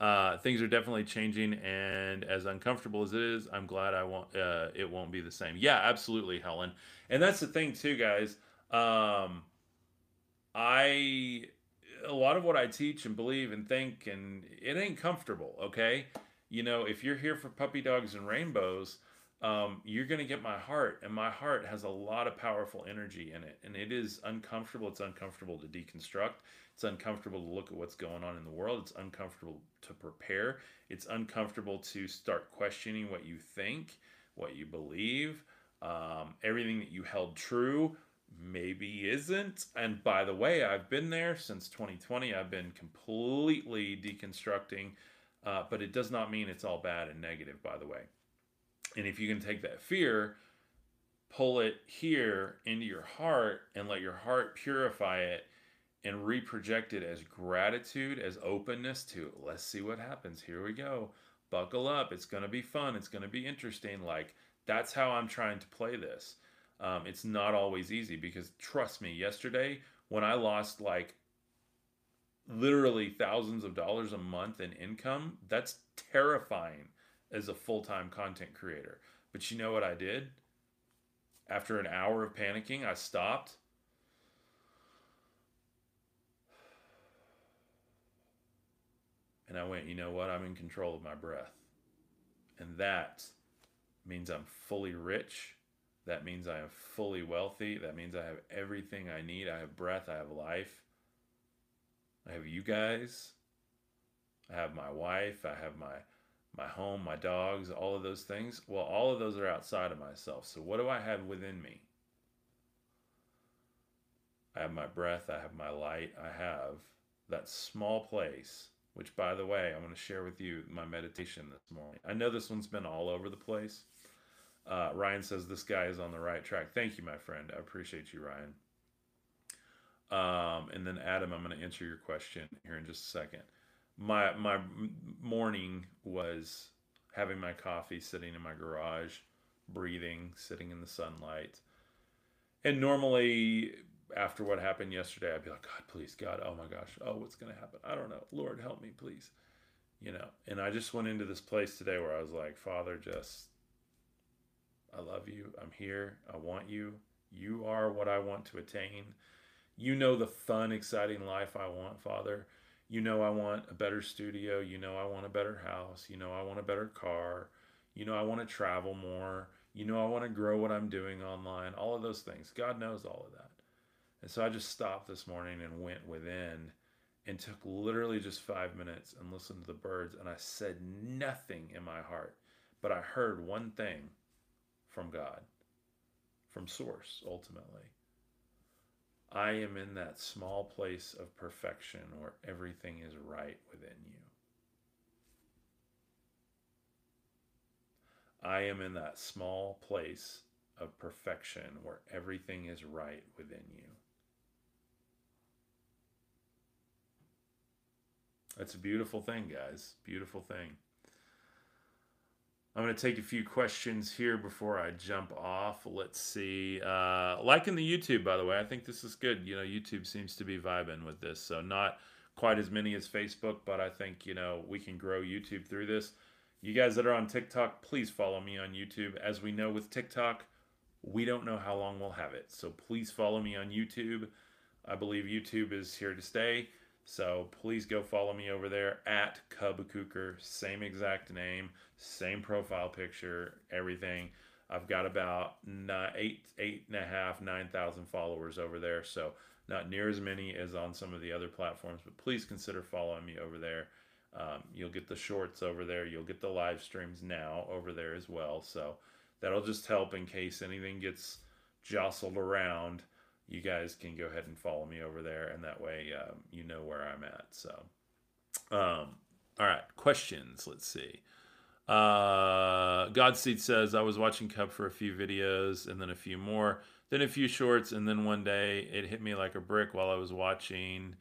uh, 0.00 0.38
things 0.38 0.62
are 0.62 0.66
definitely 0.66 1.04
changing, 1.04 1.52
and 1.54 2.24
as 2.24 2.46
uncomfortable 2.46 3.02
as 3.02 3.12
it 3.12 3.20
is, 3.20 3.46
I'm 3.52 3.66
glad 3.66 3.92
I 3.92 4.02
won't. 4.02 4.34
Uh, 4.34 4.68
it 4.74 4.90
won't 4.90 5.10
be 5.10 5.20
the 5.20 5.30
same. 5.30 5.56
Yeah, 5.58 5.76
absolutely, 5.76 6.38
Helen. 6.38 6.72
And 7.10 7.22
that's 7.22 7.40
the 7.40 7.46
thing 7.46 7.74
too, 7.74 7.96
guys. 7.98 8.36
Um, 8.70 9.42
I 10.54 11.44
a 12.06 12.12
lot 12.12 12.36
of 12.36 12.44
what 12.44 12.56
I 12.56 12.66
teach 12.66 13.04
and 13.04 13.14
believe 13.14 13.52
and 13.52 13.68
think, 13.68 14.06
and 14.06 14.44
it 14.60 14.76
ain't 14.76 14.98
comfortable. 14.98 15.56
Okay, 15.62 16.06
you 16.48 16.62
know, 16.62 16.84
if 16.84 17.04
you're 17.04 17.16
here 17.16 17.36
for 17.36 17.48
puppy 17.48 17.80
dogs 17.80 18.14
and 18.14 18.26
rainbows, 18.26 18.98
um, 19.42 19.80
you're 19.84 20.06
going 20.06 20.18
to 20.18 20.26
get 20.26 20.42
my 20.42 20.58
heart, 20.58 21.00
and 21.02 21.12
my 21.12 21.30
heart 21.30 21.64
has 21.66 21.84
a 21.84 21.88
lot 21.88 22.26
of 22.26 22.36
powerful 22.36 22.84
energy 22.88 23.32
in 23.34 23.42
it, 23.42 23.58
and 23.64 23.74
it 23.74 23.90
is 23.90 24.20
uncomfortable. 24.24 24.88
It's 24.88 25.00
uncomfortable 25.00 25.58
to 25.58 25.66
deconstruct. 25.66 26.34
It's 26.74 26.84
uncomfortable 26.84 27.40
to 27.40 27.48
look 27.48 27.66
at 27.66 27.76
what's 27.76 27.94
going 27.94 28.22
on 28.22 28.36
in 28.36 28.44
the 28.44 28.50
world. 28.50 28.80
It's 28.82 28.92
uncomfortable 28.98 29.62
to 29.82 29.94
prepare. 29.94 30.58
It's 30.90 31.06
uncomfortable 31.06 31.78
to 31.78 32.06
start 32.06 32.50
questioning 32.50 33.10
what 33.10 33.24
you 33.24 33.38
think, 33.38 33.98
what 34.34 34.56
you 34.56 34.66
believe, 34.66 35.42
um, 35.80 36.34
everything 36.42 36.78
that 36.80 36.90
you 36.90 37.02
held 37.02 37.36
true 37.36 37.96
maybe 38.38 39.08
isn't. 39.08 39.66
And 39.76 40.02
by 40.02 40.24
the 40.24 40.34
way, 40.34 40.64
I've 40.64 40.88
been 40.88 41.10
there 41.10 41.36
since 41.36 41.68
2020. 41.68 42.34
I've 42.34 42.50
been 42.50 42.72
completely 42.72 43.96
deconstructing, 43.96 44.92
uh, 45.44 45.64
but 45.70 45.82
it 45.82 45.92
does 45.92 46.10
not 46.10 46.30
mean 46.30 46.48
it's 46.48 46.64
all 46.64 46.78
bad 46.78 47.08
and 47.08 47.20
negative, 47.20 47.62
by 47.62 47.76
the 47.76 47.86
way. 47.86 48.02
And 48.96 49.06
if 49.06 49.18
you 49.18 49.28
can 49.28 49.44
take 49.44 49.62
that 49.62 49.80
fear, 49.80 50.36
pull 51.30 51.60
it 51.60 51.76
here 51.86 52.56
into 52.66 52.84
your 52.84 53.02
heart 53.02 53.62
and 53.74 53.88
let 53.88 54.00
your 54.00 54.16
heart 54.16 54.56
purify 54.56 55.20
it 55.20 55.44
and 56.04 56.16
reproject 56.16 56.92
it 56.92 57.02
as 57.02 57.22
gratitude, 57.22 58.18
as 58.18 58.38
openness 58.42 59.04
to 59.04 59.26
it. 59.26 59.34
let's 59.44 59.64
see 59.64 59.80
what 59.80 59.98
happens. 59.98 60.40
Here 60.40 60.64
we 60.64 60.72
go. 60.72 61.10
Buckle 61.50 61.88
up. 61.88 62.12
It's 62.12 62.24
going 62.24 62.42
to 62.42 62.48
be 62.48 62.62
fun. 62.62 62.96
It's 62.96 63.08
going 63.08 63.22
to 63.22 63.28
be 63.28 63.46
interesting. 63.46 64.02
Like, 64.02 64.34
that's 64.66 64.94
how 64.94 65.10
I'm 65.10 65.28
trying 65.28 65.58
to 65.58 65.66
play 65.68 65.96
this. 65.96 66.36
Um, 66.80 67.06
it's 67.06 67.24
not 67.24 67.54
always 67.54 67.92
easy 67.92 68.16
because 68.16 68.52
trust 68.58 69.02
me, 69.02 69.12
yesterday 69.12 69.80
when 70.08 70.24
I 70.24 70.34
lost 70.34 70.80
like 70.80 71.14
literally 72.48 73.10
thousands 73.10 73.64
of 73.64 73.74
dollars 73.74 74.12
a 74.12 74.18
month 74.18 74.60
in 74.60 74.72
income, 74.72 75.38
that's 75.48 75.76
terrifying 76.12 76.88
as 77.32 77.48
a 77.48 77.54
full 77.54 77.82
time 77.82 78.08
content 78.08 78.54
creator. 78.54 79.00
But 79.32 79.50
you 79.50 79.58
know 79.58 79.72
what 79.72 79.84
I 79.84 79.94
did? 79.94 80.28
After 81.48 81.78
an 81.78 81.86
hour 81.86 82.24
of 82.24 82.34
panicking, 82.34 82.84
I 82.84 82.94
stopped. 82.94 83.52
And 89.48 89.58
I 89.58 89.64
went, 89.64 89.86
you 89.86 89.96
know 89.96 90.12
what? 90.12 90.30
I'm 90.30 90.44
in 90.44 90.54
control 90.54 90.94
of 90.94 91.02
my 91.02 91.14
breath. 91.14 91.54
And 92.58 92.78
that 92.78 93.24
means 94.06 94.30
I'm 94.30 94.44
fully 94.44 94.94
rich 94.94 95.56
that 96.06 96.24
means 96.24 96.48
I 96.48 96.58
am 96.58 96.70
fully 96.96 97.22
wealthy. 97.22 97.78
That 97.78 97.96
means 97.96 98.14
I 98.14 98.24
have 98.24 98.40
everything 98.50 99.08
I 99.08 99.22
need. 99.22 99.48
I 99.48 99.60
have 99.60 99.76
breath. 99.76 100.08
I 100.08 100.16
have 100.16 100.30
life. 100.30 100.72
I 102.28 102.32
have 102.32 102.46
you 102.46 102.62
guys. 102.62 103.32
I 104.50 104.56
have 104.56 104.74
my 104.74 104.90
wife. 104.90 105.44
I 105.44 105.54
have 105.62 105.76
my 105.78 105.94
my 106.56 106.66
home, 106.66 107.04
my 107.04 107.16
dogs, 107.16 107.70
all 107.70 107.94
of 107.94 108.02
those 108.02 108.22
things. 108.22 108.60
Well, 108.66 108.82
all 108.82 109.12
of 109.12 109.20
those 109.20 109.38
are 109.38 109.46
outside 109.46 109.92
of 109.92 110.00
myself. 110.00 110.46
So 110.46 110.60
what 110.60 110.78
do 110.78 110.88
I 110.88 110.98
have 110.98 111.24
within 111.24 111.62
me? 111.62 111.80
I 114.56 114.60
have 114.62 114.72
my 114.72 114.86
breath, 114.86 115.30
I 115.30 115.40
have 115.40 115.54
my 115.54 115.70
light, 115.70 116.12
I 116.20 116.26
have 116.26 116.78
that 117.28 117.48
small 117.48 118.06
place, 118.06 118.70
which 118.94 119.14
by 119.14 119.34
the 119.34 119.46
way, 119.46 119.72
I'm 119.72 119.82
going 119.82 119.94
to 119.94 120.00
share 120.00 120.24
with 120.24 120.40
you 120.40 120.64
my 120.68 120.84
meditation 120.84 121.46
this 121.52 121.70
morning. 121.70 122.00
I 122.04 122.14
know 122.14 122.30
this 122.30 122.50
one's 122.50 122.66
been 122.66 122.84
all 122.84 123.08
over 123.08 123.28
the 123.28 123.36
place. 123.36 123.84
Uh, 124.70 124.90
Ryan 124.94 125.22
says 125.22 125.48
this 125.48 125.64
guy 125.64 125.86
is 125.86 125.98
on 125.98 126.12
the 126.12 126.20
right 126.20 126.44
track. 126.44 126.72
Thank 126.72 126.96
you, 126.96 127.04
my 127.04 127.16
friend. 127.16 127.50
I 127.54 127.58
appreciate 127.58 128.12
you, 128.12 128.20
Ryan. 128.24 128.54
Um, 130.12 130.70
and 130.70 130.86
then 130.86 130.98
Adam, 130.98 131.32
I'm 131.32 131.42
going 131.42 131.56
to 131.56 131.64
answer 131.64 131.84
your 131.84 131.96
question 131.96 132.48
here 132.64 132.76
in 132.76 132.86
just 132.86 133.04
a 133.04 133.08
second. 133.08 133.42
My 133.98 134.34
my 134.36 134.58
morning 135.20 135.86
was 136.04 136.68
having 137.12 137.38
my 137.38 137.52
coffee, 137.52 138.00
sitting 138.00 138.34
in 138.34 138.40
my 138.40 138.54
garage, 138.54 139.16
breathing, 139.68 140.32
sitting 140.36 140.70
in 140.70 140.80
the 140.80 140.86
sunlight. 140.86 141.60
And 142.64 142.80
normally, 142.80 143.72
after 144.16 144.44
what 144.44 144.60
happened 144.60 144.92
yesterday, 144.92 145.34
I'd 145.34 145.44
be 145.44 145.50
like, 145.50 145.62
God, 145.62 145.86
please, 145.88 146.14
God, 146.14 146.40
oh 146.44 146.54
my 146.54 146.66
gosh, 146.66 146.90
oh, 147.04 147.16
what's 147.16 147.34
going 147.34 147.52
to 147.52 147.58
happen? 147.58 147.80
I 147.84 147.94
don't 147.94 148.10
know. 148.10 148.24
Lord, 148.32 148.60
help 148.60 148.80
me, 148.82 148.90
please. 148.96 149.30
You 150.00 150.12
know, 150.12 150.26
and 150.46 150.60
I 150.60 150.70
just 150.70 150.94
went 150.94 151.08
into 151.08 151.24
this 151.24 151.40
place 151.40 151.76
today 151.76 151.98
where 151.98 152.16
I 152.16 152.22
was 152.22 152.30
like, 152.30 152.56
Father, 152.56 152.96
just 152.96 153.49
I 154.96 155.00
love 155.00 155.28
you. 155.28 155.52
I'm 155.60 155.70
here. 155.76 156.18
I 156.32 156.36
want 156.36 156.68
you. 156.68 156.94
You 157.30 157.64
are 157.66 157.92
what 157.92 158.08
I 158.08 158.18
want 158.18 158.44
to 158.46 158.58
attain. 158.58 159.14
You 159.76 159.94
know 159.94 160.16
the 160.16 160.26
fun, 160.26 160.72
exciting 160.72 161.24
life 161.24 161.56
I 161.56 161.68
want, 161.68 162.00
Father. 162.00 162.46
You 162.88 163.00
know 163.00 163.22
I 163.22 163.30
want 163.30 163.64
a 163.70 163.74
better 163.74 164.02
studio. 164.02 164.60
You 164.60 164.78
know 164.78 164.96
I 164.96 165.04
want 165.04 165.26
a 165.26 165.30
better 165.30 165.62
house. 165.64 166.06
You 166.08 166.16
know 166.16 166.32
I 166.32 166.42
want 166.42 166.58
a 166.58 166.64
better 166.64 166.86
car. 166.86 167.50
You 167.94 168.04
know 168.04 168.14
I 168.14 168.22
want 168.22 168.40
to 168.40 168.46
travel 168.46 168.94
more. 168.94 169.48
You 169.72 169.84
know 169.84 170.02
I 170.02 170.08
want 170.08 170.24
to 170.24 170.28
grow 170.28 170.58
what 170.58 170.72
I'm 170.72 170.88
doing 170.88 171.22
online. 171.22 171.74
All 171.74 171.94
of 171.94 172.02
those 172.02 172.22
things. 172.22 172.52
God 172.54 172.80
knows 172.80 173.04
all 173.04 173.26
of 173.26 173.32
that. 173.32 173.50
And 174.22 174.30
so 174.30 174.44
I 174.44 174.48
just 174.48 174.68
stopped 174.68 175.08
this 175.08 175.26
morning 175.26 175.62
and 175.62 175.82
went 175.82 176.06
within 176.06 176.72
and 177.26 177.38
took 177.38 177.58
literally 177.64 178.18
just 178.18 178.40
five 178.40 178.74
minutes 178.76 179.14
and 179.18 179.32
listened 179.32 179.60
to 179.62 179.66
the 179.68 179.72
birds. 179.72 180.16
And 180.18 180.28
I 180.28 180.34
said 180.36 180.78
nothing 180.82 181.70
in 181.74 181.84
my 181.84 182.00
heart, 182.00 182.36
but 182.82 182.92
I 182.92 183.00
heard 183.00 183.46
one 183.46 183.70
thing 183.76 184.10
from 184.90 185.10
God, 185.10 185.40
from 186.50 186.66
Source, 186.66 187.22
ultimately. 187.26 187.88
I 189.32 189.52
am 189.52 189.76
in 189.76 189.94
that 189.94 190.18
small 190.18 190.64
place 190.64 191.14
of 191.18 191.36
perfection 191.36 192.00
where 192.18 192.34
everything 192.46 192.98
is 192.98 193.14
right 193.24 193.58
within 193.70 193.96
you. 194.04 194.18
I 198.42 198.62
am 198.62 198.80
in 198.80 198.94
that 198.94 199.18
small 199.18 199.78
place 199.86 200.40
of 200.78 200.98
perfection 200.98 201.78
where 201.82 202.00
everything 202.12 202.66
is 202.66 202.84
right 202.84 203.22
within 203.36 203.62
you. 203.76 203.84
That's 208.56 208.74
a 208.74 208.78
beautiful 208.78 209.20
thing, 209.20 209.52
guys. 209.52 209.94
Beautiful 210.04 210.40
thing. 210.40 210.72
I'm 212.76 212.84
going 212.84 212.94
to 212.94 213.00
take 213.00 213.18
a 213.18 213.22
few 213.22 213.42
questions 213.42 214.12
here 214.12 214.36
before 214.36 214.78
I 214.78 214.92
jump 214.92 215.32
off. 215.32 215.84
Let's 215.84 216.20
see. 216.20 216.80
Uh, 216.80 217.42
liking 217.42 217.74
the 217.74 217.98
YouTube, 217.98 218.22
by 218.22 218.36
the 218.36 218.44
way. 218.44 218.60
I 218.60 218.64
think 218.64 218.84
this 218.84 219.02
is 219.02 219.16
good. 219.16 219.42
You 219.44 219.56
know, 219.56 219.62
YouTube 219.62 220.06
seems 220.06 220.36
to 220.36 220.44
be 220.44 220.56
vibing 220.56 221.04
with 221.04 221.20
this. 221.20 221.40
So, 221.40 221.60
not 221.60 221.98
quite 222.36 222.60
as 222.60 222.70
many 222.70 222.94
as 222.94 223.08
Facebook, 223.08 223.58
but 223.64 223.80
I 223.80 223.90
think, 223.90 224.24
you 224.24 224.34
know, 224.34 224.62
we 224.68 224.78
can 224.78 224.98
grow 224.98 225.20
YouTube 225.20 225.66
through 225.66 225.86
this. 225.86 226.12
You 226.62 226.72
guys 226.72 226.94
that 226.94 227.06
are 227.06 227.12
on 227.12 227.26
TikTok, 227.26 227.82
please 227.82 228.08
follow 228.08 228.40
me 228.40 228.56
on 228.56 228.68
YouTube. 228.68 229.16
As 229.16 229.42
we 229.42 229.50
know 229.50 229.70
with 229.70 229.90
TikTok, 229.90 230.44
we 231.02 231.24
don't 231.24 231.44
know 231.44 231.58
how 231.58 231.74
long 231.74 231.98
we'll 231.98 232.10
have 232.12 232.34
it. 232.34 232.52
So, 232.52 232.70
please 232.70 233.10
follow 233.10 233.42
me 233.42 233.56
on 233.56 233.70
YouTube. 233.70 234.28
I 234.86 234.94
believe 234.94 235.24
YouTube 235.24 235.72
is 235.72 235.96
here 235.96 236.14
to 236.14 236.22
stay. 236.22 236.68
So 237.04 237.48
please 237.60 237.86
go 237.86 238.02
follow 238.02 238.32
me 238.32 238.50
over 238.50 238.68
there 238.68 239.00
at 239.06 239.40
Cub 239.48 239.84
Kuker, 239.92 240.34
same 240.38 240.82
exact 240.82 241.32
name, 241.32 241.70
same 242.00 242.42
profile 242.42 242.88
picture, 242.88 243.54
everything. 243.70 244.30
I've 244.70 244.88
got 244.88 245.04
about 245.04 245.56
nine, 245.66 246.12
eight, 246.16 246.46
eight 246.58 246.84
and 246.88 246.96
a 246.96 247.04
half, 247.04 247.40
nine 247.40 247.68
thousand 247.68 248.08
followers 248.08 248.58
over 248.58 248.78
there. 248.78 249.04
So 249.04 249.32
not 249.68 249.90
near 249.90 250.08
as 250.08 250.20
many 250.20 250.54
as 250.56 250.74
on 250.74 250.94
some 250.94 251.12
of 251.12 251.20
the 251.20 251.32
other 251.32 251.48
platforms, 251.48 252.00
but 252.04 252.16
please 252.16 252.44
consider 252.44 252.82
following 252.82 253.26
me 253.26 253.36
over 253.38 253.58
there. 253.58 253.88
Um, 254.34 254.62
you'll 254.74 254.90
get 254.90 255.08
the 255.08 255.16
shorts 255.16 255.62
over 255.62 255.84
there. 255.84 256.06
You'll 256.06 256.24
get 256.24 256.40
the 256.40 256.48
live 256.48 256.82
streams 256.82 257.22
now 257.22 257.66
over 257.70 257.92
there 257.92 258.14
as 258.14 258.28
well. 258.28 258.62
So 258.62 258.96
that'll 259.40 259.64
just 259.64 259.86
help 259.86 260.14
in 260.14 260.24
case 260.24 260.62
anything 260.62 261.00
gets 261.00 261.38
jostled 261.82 262.36
around. 262.36 263.02
You 263.48 263.60
guys 263.60 263.94
can 263.94 264.16
go 264.16 264.26
ahead 264.26 264.44
and 264.46 264.56
follow 264.56 264.86
me 264.86 265.02
over 265.02 265.22
there, 265.22 265.48
and 265.48 265.62
that 265.64 265.80
way 265.80 266.10
um, 266.18 266.36
you 266.52 266.62
know 266.62 266.82
where 266.82 267.02
I'm 267.02 267.24
at. 267.24 267.46
So, 267.50 267.82
um, 268.70 269.16
all 269.58 269.66
right, 269.66 269.82
questions. 269.96 270.68
Let's 270.68 270.86
see. 270.86 271.20
Uh, 271.88 273.08
Godseed 273.10 273.58
says 273.58 273.94
I 273.94 274.02
was 274.02 274.18
watching 274.18 274.48
Cub 274.48 274.70
for 274.70 274.86
a 274.86 274.90
few 274.90 275.14
videos 275.14 275.88
and 275.88 276.00
then 276.00 276.10
a 276.10 276.14
few 276.14 276.38
more, 276.38 276.82
then 277.10 277.22
a 277.22 277.28
few 277.28 277.48
shorts, 277.48 277.92
and 277.92 278.08
then 278.08 278.24
one 278.24 278.44
day 278.44 278.88
it 278.92 279.06
hit 279.06 279.20
me 279.20 279.34
like 279.34 279.56
a 279.56 279.60
brick 279.60 279.92
while 279.92 280.10
I 280.10 280.14
was 280.14 280.32
watching, 280.32 281.16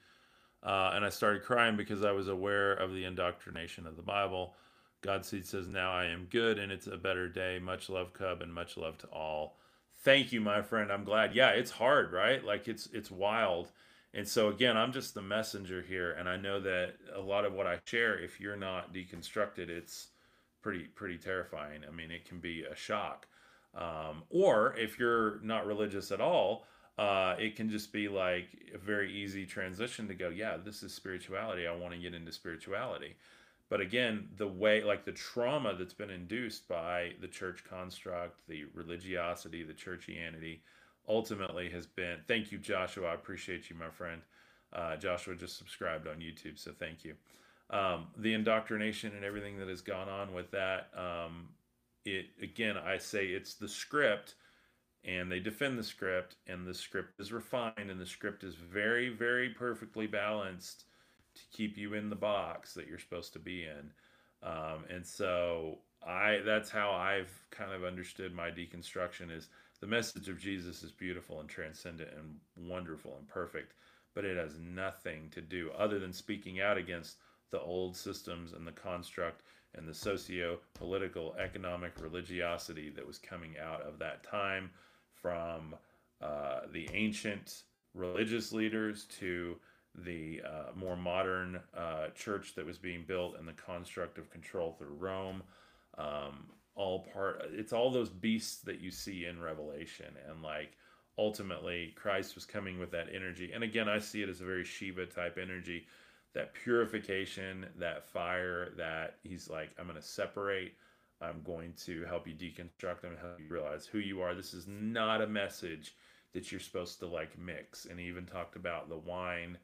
uh, 0.61 0.91
and 0.93 1.03
I 1.03 1.09
started 1.09 1.43
crying 1.43 1.75
because 1.75 2.03
I 2.03 2.11
was 2.11 2.27
aware 2.27 2.73
of 2.73 2.93
the 2.93 3.05
indoctrination 3.05 3.87
of 3.87 3.95
the 3.95 4.03
Bible. 4.03 4.53
Godseed 5.01 5.45
says 5.45 5.67
now 5.67 5.91
I 5.91 6.05
am 6.05 6.27
good 6.29 6.59
and 6.59 6.71
it's 6.71 6.87
a 6.87 6.97
better 6.97 7.29
day. 7.29 7.59
Much 7.59 7.89
love, 7.89 8.13
Cub, 8.13 8.41
and 8.41 8.53
much 8.53 8.77
love 8.77 8.97
to 8.99 9.07
all. 9.07 9.57
Thank 10.03 10.31
you, 10.31 10.41
my 10.41 10.61
friend. 10.61 10.91
I'm 10.91 11.03
glad. 11.03 11.35
Yeah, 11.35 11.49
it's 11.49 11.71
hard, 11.71 12.11
right? 12.11 12.43
Like 12.43 12.67
it's 12.67 12.87
it's 12.93 13.11
wild. 13.11 13.71
And 14.13 14.27
so 14.27 14.49
again, 14.49 14.75
I'm 14.75 14.91
just 14.91 15.13
the 15.13 15.21
messenger 15.21 15.81
here, 15.81 16.11
and 16.13 16.27
I 16.27 16.35
know 16.35 16.59
that 16.61 16.95
a 17.15 17.19
lot 17.19 17.45
of 17.45 17.53
what 17.53 17.67
I 17.67 17.79
share, 17.85 18.17
if 18.17 18.39
you're 18.39 18.55
not 18.55 18.93
deconstructed, 18.93 19.69
it's 19.69 20.07
pretty 20.61 20.85
pretty 20.95 21.17
terrifying. 21.17 21.81
I 21.87 21.91
mean, 21.91 22.11
it 22.11 22.25
can 22.25 22.39
be 22.39 22.63
a 22.63 22.75
shock. 22.75 23.27
Um, 23.75 24.23
or 24.29 24.75
if 24.77 24.99
you're 24.99 25.39
not 25.41 25.65
religious 25.65 26.11
at 26.11 26.21
all, 26.21 26.65
uh, 26.97 27.35
it 27.39 27.55
can 27.55 27.69
just 27.69 27.93
be 27.93 28.07
like 28.07 28.47
a 28.73 28.77
very 28.77 29.11
easy 29.11 29.45
transition 29.45 30.07
to 30.07 30.13
go, 30.13 30.29
yeah, 30.29 30.57
this 30.57 30.83
is 30.83 30.93
spirituality. 30.93 31.67
I 31.67 31.75
want 31.75 31.93
to 31.93 31.99
get 31.99 32.13
into 32.13 32.31
spirituality. 32.31 33.15
But 33.69 33.79
again, 33.79 34.27
the 34.37 34.47
way, 34.47 34.83
like 34.83 35.05
the 35.05 35.11
trauma 35.11 35.75
that's 35.75 35.93
been 35.93 36.09
induced 36.09 36.67
by 36.67 37.11
the 37.21 37.27
church 37.27 37.63
construct, 37.63 38.47
the 38.47 38.65
religiosity, 38.73 39.63
the 39.63 39.73
churchianity, 39.73 40.59
ultimately 41.07 41.69
has 41.69 41.85
been. 41.85 42.17
Thank 42.27 42.51
you, 42.51 42.57
Joshua. 42.57 43.09
I 43.09 43.13
appreciate 43.13 43.69
you, 43.69 43.75
my 43.75 43.89
friend. 43.89 44.21
Uh, 44.73 44.95
Joshua 44.97 45.35
just 45.35 45.57
subscribed 45.57 46.07
on 46.07 46.15
YouTube, 46.15 46.57
so 46.57 46.71
thank 46.77 47.05
you 47.05 47.13
um, 47.69 48.07
the 48.17 48.33
indoctrination 48.33 49.15
and 49.15 49.23
everything 49.23 49.59
that 49.59 49.67
has 49.67 49.81
gone 49.81 50.09
on 50.09 50.33
with 50.33 50.51
that. 50.51 50.89
Um, 50.95 51.49
it 52.05 52.27
again, 52.41 52.77
I 52.77 52.97
say 52.97 53.27
it's 53.27 53.55
the 53.55 53.67
script, 53.67 54.35
and 55.03 55.31
they 55.31 55.39
defend 55.39 55.77
the 55.77 55.83
script, 55.83 56.35
and 56.47 56.65
the 56.65 56.73
script 56.73 57.19
is 57.19 57.31
refined, 57.31 57.89
and 57.89 57.99
the 57.99 58.05
script 58.05 58.43
is 58.43 58.55
very, 58.55 59.09
very 59.09 59.49
perfectly 59.49 60.07
balanced 60.07 60.85
to 61.35 61.41
keep 61.55 61.77
you 61.77 61.93
in 61.93 62.09
the 62.09 62.15
box 62.15 62.73
that 62.73 62.87
you're 62.87 62.99
supposed 62.99 63.33
to 63.33 63.39
be 63.39 63.63
in. 63.63 63.91
Um, 64.41 64.85
and 64.89 65.05
so 65.05 65.79
I 66.05 66.39
that's 66.45 66.69
how 66.69 66.91
I've 66.91 67.31
kind 67.51 67.71
of 67.73 67.83
understood 67.83 68.33
my 68.33 68.49
deconstruction 68.49 69.35
is 69.35 69.49
the 69.81 69.87
message 69.87 70.27
of 70.29 70.39
Jesus 70.39 70.83
is 70.83 70.91
beautiful 70.91 71.39
and 71.39 71.49
transcendent 71.49 72.09
and 72.15 72.67
wonderful 72.69 73.15
and 73.17 73.27
perfect, 73.27 73.73
but 74.13 74.25
it 74.25 74.37
has 74.37 74.59
nothing 74.59 75.29
to 75.31 75.41
do 75.41 75.71
other 75.77 75.99
than 75.99 76.13
speaking 76.13 76.61
out 76.61 76.77
against 76.77 77.17
the 77.51 77.59
old 77.59 77.95
systems 77.95 78.53
and 78.53 78.65
the 78.65 78.71
construct 78.71 79.41
and 79.75 79.87
the 79.87 79.93
socio 79.93 80.59
political, 80.73 81.35
economic 81.39 81.93
religiosity 82.01 82.89
that 82.89 83.05
was 83.05 83.17
coming 83.17 83.55
out 83.61 83.81
of 83.81 83.99
that 83.99 84.23
time 84.23 84.69
from 85.21 85.75
uh, 86.21 86.61
the 86.73 86.89
ancient 86.93 87.63
religious 87.93 88.51
leaders 88.51 89.05
to 89.05 89.55
the 89.95 90.41
uh, 90.45 90.71
more 90.75 90.95
modern 90.95 91.59
uh, 91.75 92.07
church 92.15 92.55
that 92.55 92.65
was 92.65 92.77
being 92.77 93.03
built 93.07 93.37
and 93.37 93.47
the 93.47 93.53
construct 93.53 94.17
of 94.17 94.29
control 94.29 94.75
through 94.77 94.95
Rome. 94.97 95.43
Um, 95.97 96.47
all 96.75 97.07
part, 97.13 97.41
it's 97.51 97.73
all 97.73 97.91
those 97.91 98.09
beasts 98.09 98.61
that 98.63 98.79
you 98.79 98.91
see 98.91 99.25
in 99.25 99.41
Revelation. 99.41 100.13
And 100.29 100.41
like 100.41 100.77
ultimately, 101.17 101.93
Christ 101.95 102.35
was 102.35 102.45
coming 102.45 102.79
with 102.79 102.91
that 102.91 103.07
energy. 103.13 103.51
And 103.53 103.63
again, 103.63 103.89
I 103.89 103.99
see 103.99 104.21
it 104.21 104.29
as 104.29 104.41
a 104.41 104.45
very 104.45 104.63
Shiva 104.63 105.05
type 105.05 105.37
energy 105.41 105.85
that 106.33 106.53
purification, 106.53 107.65
that 107.77 108.07
fire, 108.07 108.69
that 108.77 109.15
he's 109.23 109.49
like, 109.49 109.69
I'm 109.79 109.87
going 109.87 109.99
to 109.99 110.01
separate. 110.01 110.73
I'm 111.21 111.41
going 111.43 111.73
to 111.85 112.05
help 112.05 112.27
you 112.27 112.33
deconstruct 112.33 113.03
and 113.03 113.17
help 113.19 113.39
you 113.39 113.47
realize 113.49 113.85
who 113.85 113.99
you 113.99 114.21
are. 114.21 114.33
This 114.33 114.53
is 114.53 114.67
not 114.67 115.21
a 115.21 115.27
message 115.27 115.95
that 116.33 116.51
you're 116.51 116.61
supposed 116.61 116.99
to 116.99 117.07
like 117.07 117.37
mix. 117.37 117.85
And 117.85 117.99
he 117.99 118.07
even 118.07 118.25
talked 118.25 118.55
about 118.55 118.89
the 118.89 118.97
wine. 118.97 119.57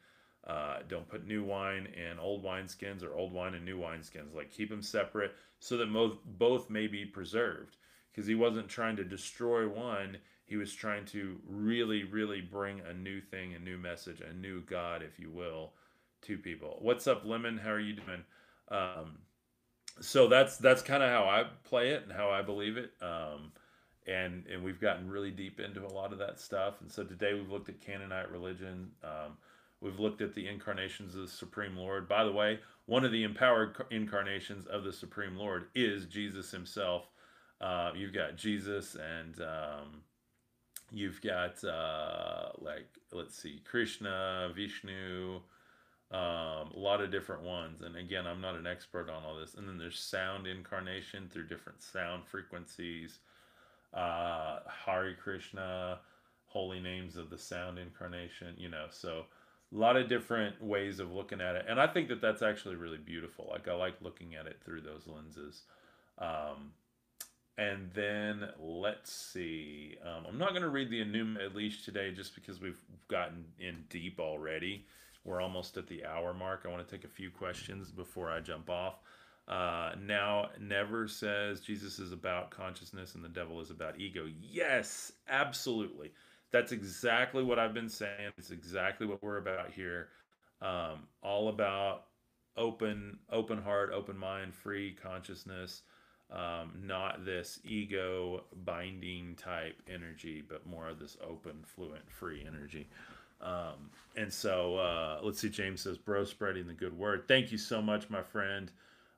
Uh, 0.46 0.80
don't 0.88 1.08
put 1.08 1.26
new 1.26 1.44
wine 1.44 1.88
in 1.96 2.20
old 2.20 2.44
wineskins 2.44 3.04
or 3.04 3.16
old 3.16 3.32
wine 3.32 3.54
in 3.54 3.64
new 3.64 3.80
wineskins. 3.80 4.36
Like 4.36 4.52
keep 4.52 4.70
them 4.70 4.82
separate 4.82 5.34
so 5.60 5.78
that 5.78 5.92
both 5.92 6.18
both 6.26 6.70
may 6.70 6.88
be 6.88 7.06
preserved. 7.06 7.78
Because 8.12 8.28
he 8.28 8.36
wasn't 8.36 8.70
trying 8.70 8.96
to 8.96 9.04
destroy 9.04 9.68
one, 9.68 10.18
he 10.46 10.56
was 10.56 10.74
trying 10.74 11.06
to 11.06 11.38
really, 11.48 12.04
really 12.04 12.40
bring 12.40 12.80
a 12.82 12.94
new 12.94 13.20
thing, 13.20 13.54
a 13.54 13.60
new 13.60 13.78
message, 13.78 14.22
a 14.22 14.34
new 14.34 14.62
God, 14.62 15.02
if 15.02 15.20
you 15.20 15.30
will, 15.30 15.74
two 16.26 16.38
people. 16.38 16.78
What's 16.82 17.08
up, 17.08 17.24
Lemon? 17.24 17.58
How 17.58 17.72
are 17.72 17.80
you 17.80 17.94
doing? 17.94 18.24
Um, 18.70 19.20
so 20.02 20.28
that's 20.28 20.58
that's 20.58 20.82
kind 20.82 21.04
of 21.04 21.10
how 21.10 21.26
I 21.26 21.44
play 21.64 21.92
it 21.92 22.04
and 22.04 22.12
how 22.12 22.30
I 22.30 22.42
believe 22.42 22.78
it. 22.78 22.92
Um, 23.02 23.52
and 24.08 24.46
and 24.48 24.64
we've 24.64 24.82
gotten 24.82 25.10
really 25.10 25.32
deep 25.32 25.60
into 25.60 25.86
a 25.86 25.88
lot 25.88 26.12
of 26.12 26.20
that 26.20 26.40
stuff. 26.40 26.82
And 26.82 26.92
so 26.92 27.04
today 27.04 27.34
we've 27.34 27.52
looked 27.52 27.70
at 27.70 27.80
Canaanite 27.80 28.32
religion. 28.32 28.92
Um, 29.04 29.38
we've 29.82 30.00
looked 30.00 30.22
at 30.22 30.34
the 30.34 30.48
incarnations 30.48 31.16
of 31.16 31.22
the 31.22 31.28
Supreme 31.28 31.78
Lord. 31.78 32.10
By 32.10 32.24
the 32.24 32.32
way, 32.32 32.60
one 32.88 33.06
of 33.06 33.12
the 33.12 33.24
empowered 33.24 33.76
incarnations 33.92 34.66
of 34.66 34.84
the 34.84 34.94
Supreme 34.94 35.38
Lord 35.38 35.68
is 35.76 36.06
Jesus 36.06 36.50
Himself. 36.52 37.08
Uh, 37.62 37.92
you've 37.96 38.14
got 38.14 38.36
Jesus 38.36 38.96
and 38.96 39.40
um, 39.42 40.02
you've 40.92 41.22
got 41.22 41.64
uh, 41.64 42.50
like 42.58 42.88
let's 43.12 43.38
see, 43.38 43.62
Krishna, 43.64 44.52
Vishnu 44.56 45.40
um, 46.16 46.72
a 46.74 46.80
lot 46.80 47.02
of 47.02 47.12
different 47.12 47.44
ones. 47.44 47.82
And 47.82 47.98
again, 47.98 48.26
I'm 48.26 48.40
not 48.40 48.56
an 48.56 48.66
expert 48.66 49.10
on 49.10 49.24
all 49.24 49.36
this. 49.36 49.56
And 49.56 49.68
then 49.68 49.78
there's 49.78 50.00
sound 50.00 50.48
incarnation 50.48 51.30
through 51.30 51.48
different 51.48 51.84
sound 51.84 52.24
frequencies. 52.26 53.20
Uh, 53.94 54.60
Hari 54.66 55.16
Krishna, 55.22 56.00
holy 56.46 56.80
names 56.80 57.18
of 57.18 57.30
the 57.30 57.38
sound 57.38 57.78
incarnation, 57.78 58.56
you 58.58 58.70
know, 58.70 58.86
so 58.90 59.26
a 59.74 59.78
lot 59.78 59.98
of 59.98 60.08
different 60.08 60.64
ways 60.64 61.00
of 61.00 61.12
looking 61.12 61.42
at 61.42 61.58
it. 61.58 61.66
And 61.68 61.82
I 61.82 61.88
think 61.88 62.08
that 62.08 62.22
that's 62.22 62.42
actually 62.42 62.76
really 62.76 62.98
beautiful. 62.98 63.50
Like, 63.52 63.68
I 63.68 63.74
like 63.74 63.96
looking 64.02 64.36
at 64.36 64.48
it 64.48 64.62
through 64.64 64.82
those 64.82 65.08
lenses. 65.08 65.64
Um, 66.18 66.72
and 67.58 67.90
then 67.94 68.50
let's 68.58 69.12
see. 69.12 69.98
Um, 70.02 70.26
I'm 70.30 70.38
not 70.38 70.52
going 70.52 70.62
to 70.62 70.70
read 70.70 70.90
the 70.90 71.04
Enuma 71.04 71.52
Elish 71.52 71.84
today 71.84 72.14
just 72.14 72.36
because 72.36 72.62
we've 72.62 72.80
gotten 73.10 73.44
in 73.60 73.84
deep 73.90 74.18
already. 74.20 74.86
We're 75.26 75.42
almost 75.42 75.76
at 75.76 75.88
the 75.88 76.06
hour 76.06 76.34
mark. 76.34 76.64
I 76.66 76.70
want 76.70 76.88
to 76.88 76.96
take 76.96 77.04
a 77.04 77.10
few 77.10 77.32
questions 77.32 77.92
before 77.92 78.32
I 78.32 78.40
jump 78.40 78.70
off. 78.70 79.00
Uh, 79.48 79.92
now, 80.02 80.50
never 80.60 81.08
says 81.08 81.62
Jesus 81.62 82.00
is 82.00 82.12
about 82.12 82.52
consciousness 82.52 83.16
and 83.16 83.24
the 83.24 83.30
devil 83.30 83.60
is 83.60 83.72
about 83.72 84.00
ego. 84.00 84.28
Yes, 84.40 85.12
absolutely. 85.28 86.12
That's 86.52 86.72
exactly 86.72 87.44
what 87.44 87.60
I've 87.60 87.74
been 87.74 87.90
saying. 87.90 88.32
It's 88.38 88.52
exactly 88.52 89.06
what 89.06 89.22
we're 89.22 89.38
about 89.38 89.72
here. 89.72 90.10
Um, 90.62 91.08
all 91.22 91.50
about 91.50 92.06
open, 92.56 93.20
open 93.32 93.62
heart, 93.62 93.92
open 93.94 94.18
mind, 94.18 94.54
free 94.54 94.94
consciousness. 94.94 95.82
Um, 96.32 96.74
not 96.82 97.24
this 97.24 97.60
ego 97.64 98.46
binding 98.64 99.36
type 99.36 99.82
energy, 99.88 100.44
but 100.48 100.66
more 100.66 100.88
of 100.90 101.00
this 101.00 101.18
open, 101.24 101.64
fluent, 101.64 102.10
free 102.10 102.44
energy. 102.48 102.90
Um, 103.42 103.92
and 104.16 104.32
so 104.32 104.78
uh, 104.78 105.20
let's 105.24 105.40
see. 105.40 105.50
James 105.50 105.82
says, 105.82 105.98
"Bro, 105.98 106.26
spreading 106.26 106.68
the 106.68 106.74
good 106.74 106.98
word." 106.98 107.28
Thank 107.28 107.52
you 107.52 107.58
so 107.58 107.82
much, 107.82 108.10
my 108.10 108.22
friend. 108.22 108.72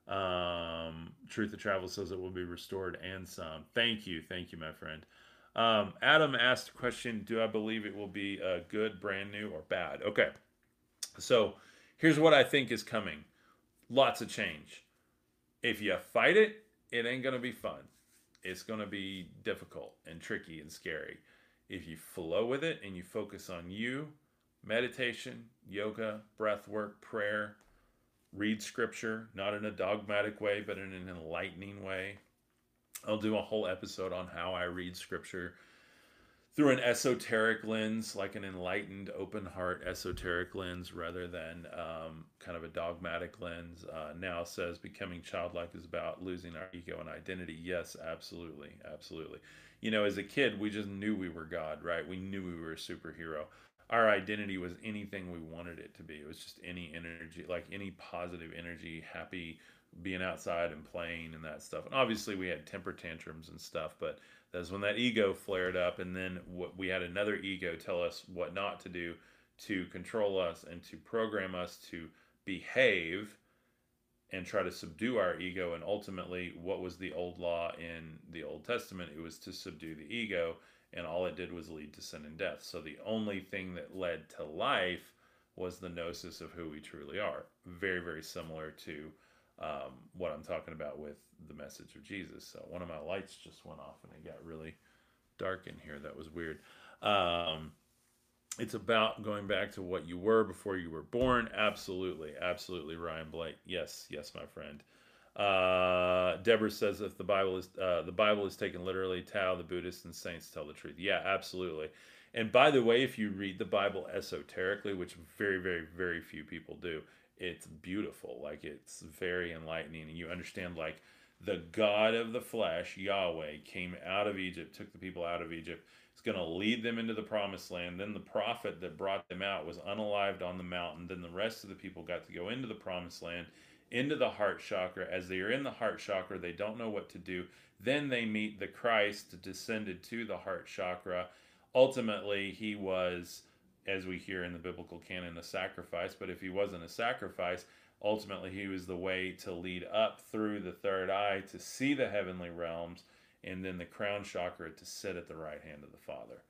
Um, 0.08 1.12
Truth 1.28 1.52
of 1.52 1.58
Travel 1.58 1.88
says 1.88 2.10
it 2.10 2.20
will 2.20 2.30
be 2.30 2.44
restored 2.44 2.98
and 3.02 3.28
some. 3.28 3.64
Thank 3.74 4.06
you, 4.06 4.22
thank 4.22 4.52
you, 4.52 4.58
my 4.58 4.72
friend. 4.72 5.04
Um, 5.54 5.92
Adam 6.02 6.34
asked 6.34 6.70
a 6.70 6.72
question: 6.72 7.24
Do 7.24 7.42
I 7.42 7.46
believe 7.46 7.86
it 7.86 7.96
will 7.96 8.08
be 8.08 8.40
uh, 8.42 8.60
good, 8.68 9.00
brand 9.00 9.30
new, 9.30 9.50
or 9.50 9.62
bad? 9.68 10.02
Okay, 10.02 10.28
so 11.18 11.54
here's 11.96 12.18
what 12.18 12.34
I 12.34 12.42
think 12.42 12.70
is 12.70 12.82
coming: 12.82 13.24
lots 13.88 14.20
of 14.20 14.28
change. 14.28 14.84
If 15.62 15.80
you 15.80 15.96
fight 16.12 16.36
it, 16.36 16.64
it 16.90 17.06
ain't 17.06 17.22
gonna 17.22 17.38
be 17.38 17.52
fun. 17.52 17.80
It's 18.42 18.62
gonna 18.62 18.86
be 18.86 19.28
difficult 19.44 19.94
and 20.06 20.20
tricky 20.20 20.60
and 20.60 20.70
scary. 20.70 21.18
If 21.68 21.86
you 21.86 21.96
flow 21.96 22.46
with 22.46 22.64
it 22.64 22.80
and 22.84 22.96
you 22.96 23.02
focus 23.02 23.50
on 23.50 23.70
you, 23.70 24.08
meditation, 24.64 25.46
yoga, 25.68 26.22
breath 26.36 26.66
work, 26.66 27.00
prayer, 27.00 27.56
read 28.32 28.62
scripture, 28.62 29.28
not 29.34 29.54
in 29.54 29.64
a 29.64 29.70
dogmatic 29.70 30.40
way, 30.40 30.62
but 30.66 30.78
in 30.78 30.92
an 30.92 31.08
enlightening 31.08 31.82
way. 31.82 32.18
I'll 33.06 33.18
do 33.18 33.36
a 33.36 33.42
whole 33.42 33.66
episode 33.66 34.12
on 34.12 34.26
how 34.26 34.52
I 34.54 34.64
read 34.64 34.96
scripture 34.96 35.54
through 36.56 36.70
an 36.70 36.80
esoteric 36.80 37.62
lens, 37.62 38.16
like 38.16 38.34
an 38.34 38.44
enlightened, 38.44 39.10
open 39.16 39.46
heart 39.46 39.84
esoteric 39.86 40.56
lens, 40.56 40.92
rather 40.92 41.28
than 41.28 41.66
um, 41.72 42.24
kind 42.40 42.56
of 42.56 42.64
a 42.64 42.68
dogmatic 42.68 43.40
lens. 43.40 43.84
Uh, 43.84 44.12
now 44.18 44.42
says 44.42 44.76
becoming 44.76 45.22
childlike 45.22 45.70
is 45.74 45.84
about 45.84 46.24
losing 46.24 46.56
our 46.56 46.68
ego 46.72 46.98
and 46.98 47.08
identity. 47.08 47.56
Yes, 47.62 47.96
absolutely, 48.04 48.70
absolutely. 48.92 49.38
You 49.80 49.90
know, 49.90 50.04
as 50.04 50.18
a 50.18 50.22
kid, 50.22 50.58
we 50.58 50.70
just 50.70 50.88
knew 50.88 51.14
we 51.14 51.28
were 51.28 51.44
God, 51.44 51.84
right? 51.84 52.06
We 52.06 52.16
knew 52.16 52.44
we 52.44 52.60
were 52.60 52.72
a 52.72 52.76
superhero. 52.76 53.44
Our 53.90 54.10
identity 54.10 54.58
was 54.58 54.72
anything 54.84 55.32
we 55.32 55.38
wanted 55.38 55.78
it 55.78 55.94
to 55.96 56.02
be. 56.02 56.14
It 56.14 56.26
was 56.26 56.38
just 56.38 56.60
any 56.64 56.92
energy, 56.94 57.46
like 57.48 57.66
any 57.72 57.92
positive 57.92 58.52
energy, 58.56 59.04
happy, 59.12 59.58
being 60.02 60.22
outside 60.22 60.72
and 60.72 60.84
playing 60.84 61.34
and 61.34 61.44
that 61.44 61.62
stuff. 61.62 61.86
And 61.86 61.94
obviously, 61.94 62.34
we 62.36 62.48
had 62.48 62.66
temper 62.66 62.92
tantrums 62.92 63.48
and 63.48 63.60
stuff, 63.60 63.94
but 63.98 64.18
that's 64.52 64.70
when 64.70 64.80
that 64.82 64.98
ego 64.98 65.34
flared 65.34 65.76
up, 65.76 65.98
and 65.98 66.14
then 66.14 66.40
we 66.76 66.88
had 66.88 67.02
another 67.02 67.36
ego 67.36 67.76
tell 67.76 68.02
us 68.02 68.24
what 68.32 68.54
not 68.54 68.80
to 68.80 68.88
do 68.88 69.14
to 69.66 69.86
control 69.86 70.40
us 70.40 70.64
and 70.70 70.82
to 70.84 70.96
program 70.96 71.54
us 71.54 71.76
to 71.90 72.08
behave 72.44 73.36
and 74.32 74.44
try 74.44 74.62
to 74.62 74.70
subdue 74.70 75.16
our 75.16 75.38
ego. 75.40 75.74
And 75.74 75.82
ultimately, 75.82 76.52
what 76.60 76.82
was 76.82 76.96
the 76.96 77.12
old 77.12 77.38
law 77.38 77.72
in 77.78 78.18
the 78.30 78.44
Old 78.44 78.64
Testament? 78.64 79.12
It 79.16 79.20
was 79.20 79.38
to 79.40 79.52
subdue 79.52 79.94
the 79.94 80.14
ego, 80.14 80.56
and 80.92 81.06
all 81.06 81.26
it 81.26 81.36
did 81.36 81.52
was 81.52 81.70
lead 81.70 81.92
to 81.94 82.02
sin 82.02 82.24
and 82.24 82.36
death. 82.36 82.62
So 82.62 82.80
the 82.80 82.98
only 83.04 83.40
thing 83.40 83.74
that 83.74 83.96
led 83.96 84.28
to 84.36 84.44
life 84.44 85.12
was 85.56 85.78
the 85.78 85.88
gnosis 85.88 86.40
of 86.40 86.52
who 86.52 86.68
we 86.68 86.80
truly 86.80 87.18
are. 87.18 87.46
Very, 87.66 88.00
very 88.00 88.22
similar 88.22 88.70
to 88.70 89.10
um, 89.60 89.92
what 90.16 90.30
I'm 90.30 90.44
talking 90.44 90.74
about 90.74 90.98
with 90.98 91.16
the 91.48 91.54
message 91.54 91.96
of 91.96 92.04
Jesus. 92.04 92.46
So 92.46 92.64
one 92.68 92.82
of 92.82 92.88
my 92.88 92.98
lights 93.00 93.36
just 93.36 93.64
went 93.64 93.80
off 93.80 93.96
and 94.04 94.12
it 94.12 94.24
got 94.24 94.44
really 94.44 94.74
dark 95.38 95.66
in 95.66 95.74
here. 95.82 95.98
That 95.98 96.16
was 96.16 96.30
weird. 96.30 96.60
Um, 97.02 97.72
it's 98.58 98.74
about 98.74 99.22
going 99.22 99.46
back 99.46 99.72
to 99.72 99.82
what 99.82 100.06
you 100.06 100.18
were 100.18 100.44
before 100.44 100.76
you 100.76 100.90
were 100.90 101.02
born. 101.02 101.48
Absolutely, 101.56 102.32
absolutely, 102.40 102.96
Ryan 102.96 103.30
Blake. 103.30 103.56
Yes, 103.66 104.06
yes, 104.10 104.32
my 104.34 104.46
friend. 104.46 104.82
Uh, 105.36 106.36
Deborah 106.42 106.70
says 106.70 107.00
if 107.00 107.16
the 107.16 107.24
Bible 107.24 107.58
is 107.58 107.68
uh, 107.80 108.02
the 108.02 108.12
Bible 108.12 108.44
is 108.46 108.56
taken 108.56 108.84
literally, 108.84 109.22
Tao, 109.22 109.54
the 109.54 109.62
Buddhists 109.62 110.04
and 110.04 110.14
saints 110.14 110.50
tell 110.50 110.66
the 110.66 110.72
truth. 110.72 110.96
Yeah, 110.98 111.22
absolutely. 111.24 111.88
And 112.34 112.52
by 112.52 112.70
the 112.70 112.82
way, 112.82 113.02
if 113.02 113.18
you 113.18 113.30
read 113.30 113.58
the 113.58 113.64
Bible 113.64 114.06
esoterically, 114.12 114.94
which 114.94 115.16
very, 115.38 115.58
very, 115.58 115.86
very 115.96 116.20
few 116.20 116.44
people 116.44 116.76
do, 116.80 117.02
it's 117.38 117.66
beautiful. 117.66 118.40
Like 118.42 118.64
it's 118.64 119.00
very 119.00 119.52
enlightening, 119.52 120.02
and 120.02 120.18
you 120.18 120.28
understand 120.28 120.76
like 120.76 120.96
the 121.40 121.62
God 121.72 122.14
of 122.14 122.32
the 122.32 122.40
flesh, 122.40 122.96
Yahweh, 122.96 123.58
came 123.64 123.96
out 124.04 124.26
of 124.26 124.38
Egypt, 124.38 124.74
took 124.74 124.92
the 124.92 124.98
people 124.98 125.24
out 125.24 125.40
of 125.40 125.52
Egypt. 125.52 125.86
Is 126.18 126.22
going 126.22 126.36
to 126.36 126.42
lead 126.44 126.82
them 126.82 126.98
into 126.98 127.14
the 127.14 127.22
promised 127.22 127.70
land. 127.70 128.00
Then 128.00 128.12
the 128.12 128.18
prophet 128.18 128.80
that 128.80 128.98
brought 128.98 129.28
them 129.28 129.40
out 129.40 129.64
was 129.64 129.78
unalived 129.78 130.42
on 130.42 130.58
the 130.58 130.64
mountain. 130.64 131.06
Then 131.06 131.22
the 131.22 131.30
rest 131.30 131.62
of 131.62 131.70
the 131.70 131.76
people 131.76 132.02
got 132.02 132.26
to 132.26 132.32
go 132.32 132.48
into 132.48 132.66
the 132.66 132.74
promised 132.74 133.22
land, 133.22 133.46
into 133.92 134.16
the 134.16 134.28
heart 134.28 134.60
chakra. 134.60 135.06
As 135.08 135.28
they 135.28 135.38
are 135.38 135.52
in 135.52 135.62
the 135.62 135.70
heart 135.70 136.00
chakra, 136.00 136.36
they 136.36 136.50
don't 136.50 136.76
know 136.76 136.90
what 136.90 137.08
to 137.10 137.18
do. 137.18 137.44
Then 137.78 138.08
they 138.08 138.24
meet 138.24 138.58
the 138.58 138.66
Christ 138.66 139.40
descended 139.42 140.02
to 140.04 140.24
the 140.24 140.38
heart 140.38 140.66
chakra. 140.66 141.28
Ultimately, 141.72 142.50
he 142.50 142.74
was 142.74 143.42
as 143.86 144.04
we 144.04 144.18
hear 144.18 144.42
in 144.42 144.52
the 144.52 144.58
biblical 144.58 144.98
canon, 144.98 145.38
a 145.38 145.42
sacrifice. 145.42 146.14
But 146.14 146.30
if 146.30 146.40
he 146.40 146.48
wasn't 146.48 146.82
a 146.82 146.88
sacrifice, 146.88 147.64
ultimately 148.02 148.50
he 148.50 148.66
was 148.66 148.86
the 148.86 148.96
way 148.96 149.36
to 149.44 149.52
lead 149.52 149.84
up 149.84 150.20
through 150.32 150.60
the 150.60 150.72
third 150.72 151.10
eye 151.10 151.42
to 151.52 151.60
see 151.60 151.94
the 151.94 152.08
heavenly 152.08 152.50
realms, 152.50 153.04
and 153.44 153.64
then 153.64 153.78
the 153.78 153.84
crown 153.84 154.24
chakra 154.24 154.70
to 154.70 154.84
sit 154.84 155.16
at 155.16 155.28
the 155.28 155.36
right 155.36 155.62
hand 155.62 155.84
of 155.84 155.92
the 155.92 155.98
Father. 155.98 156.42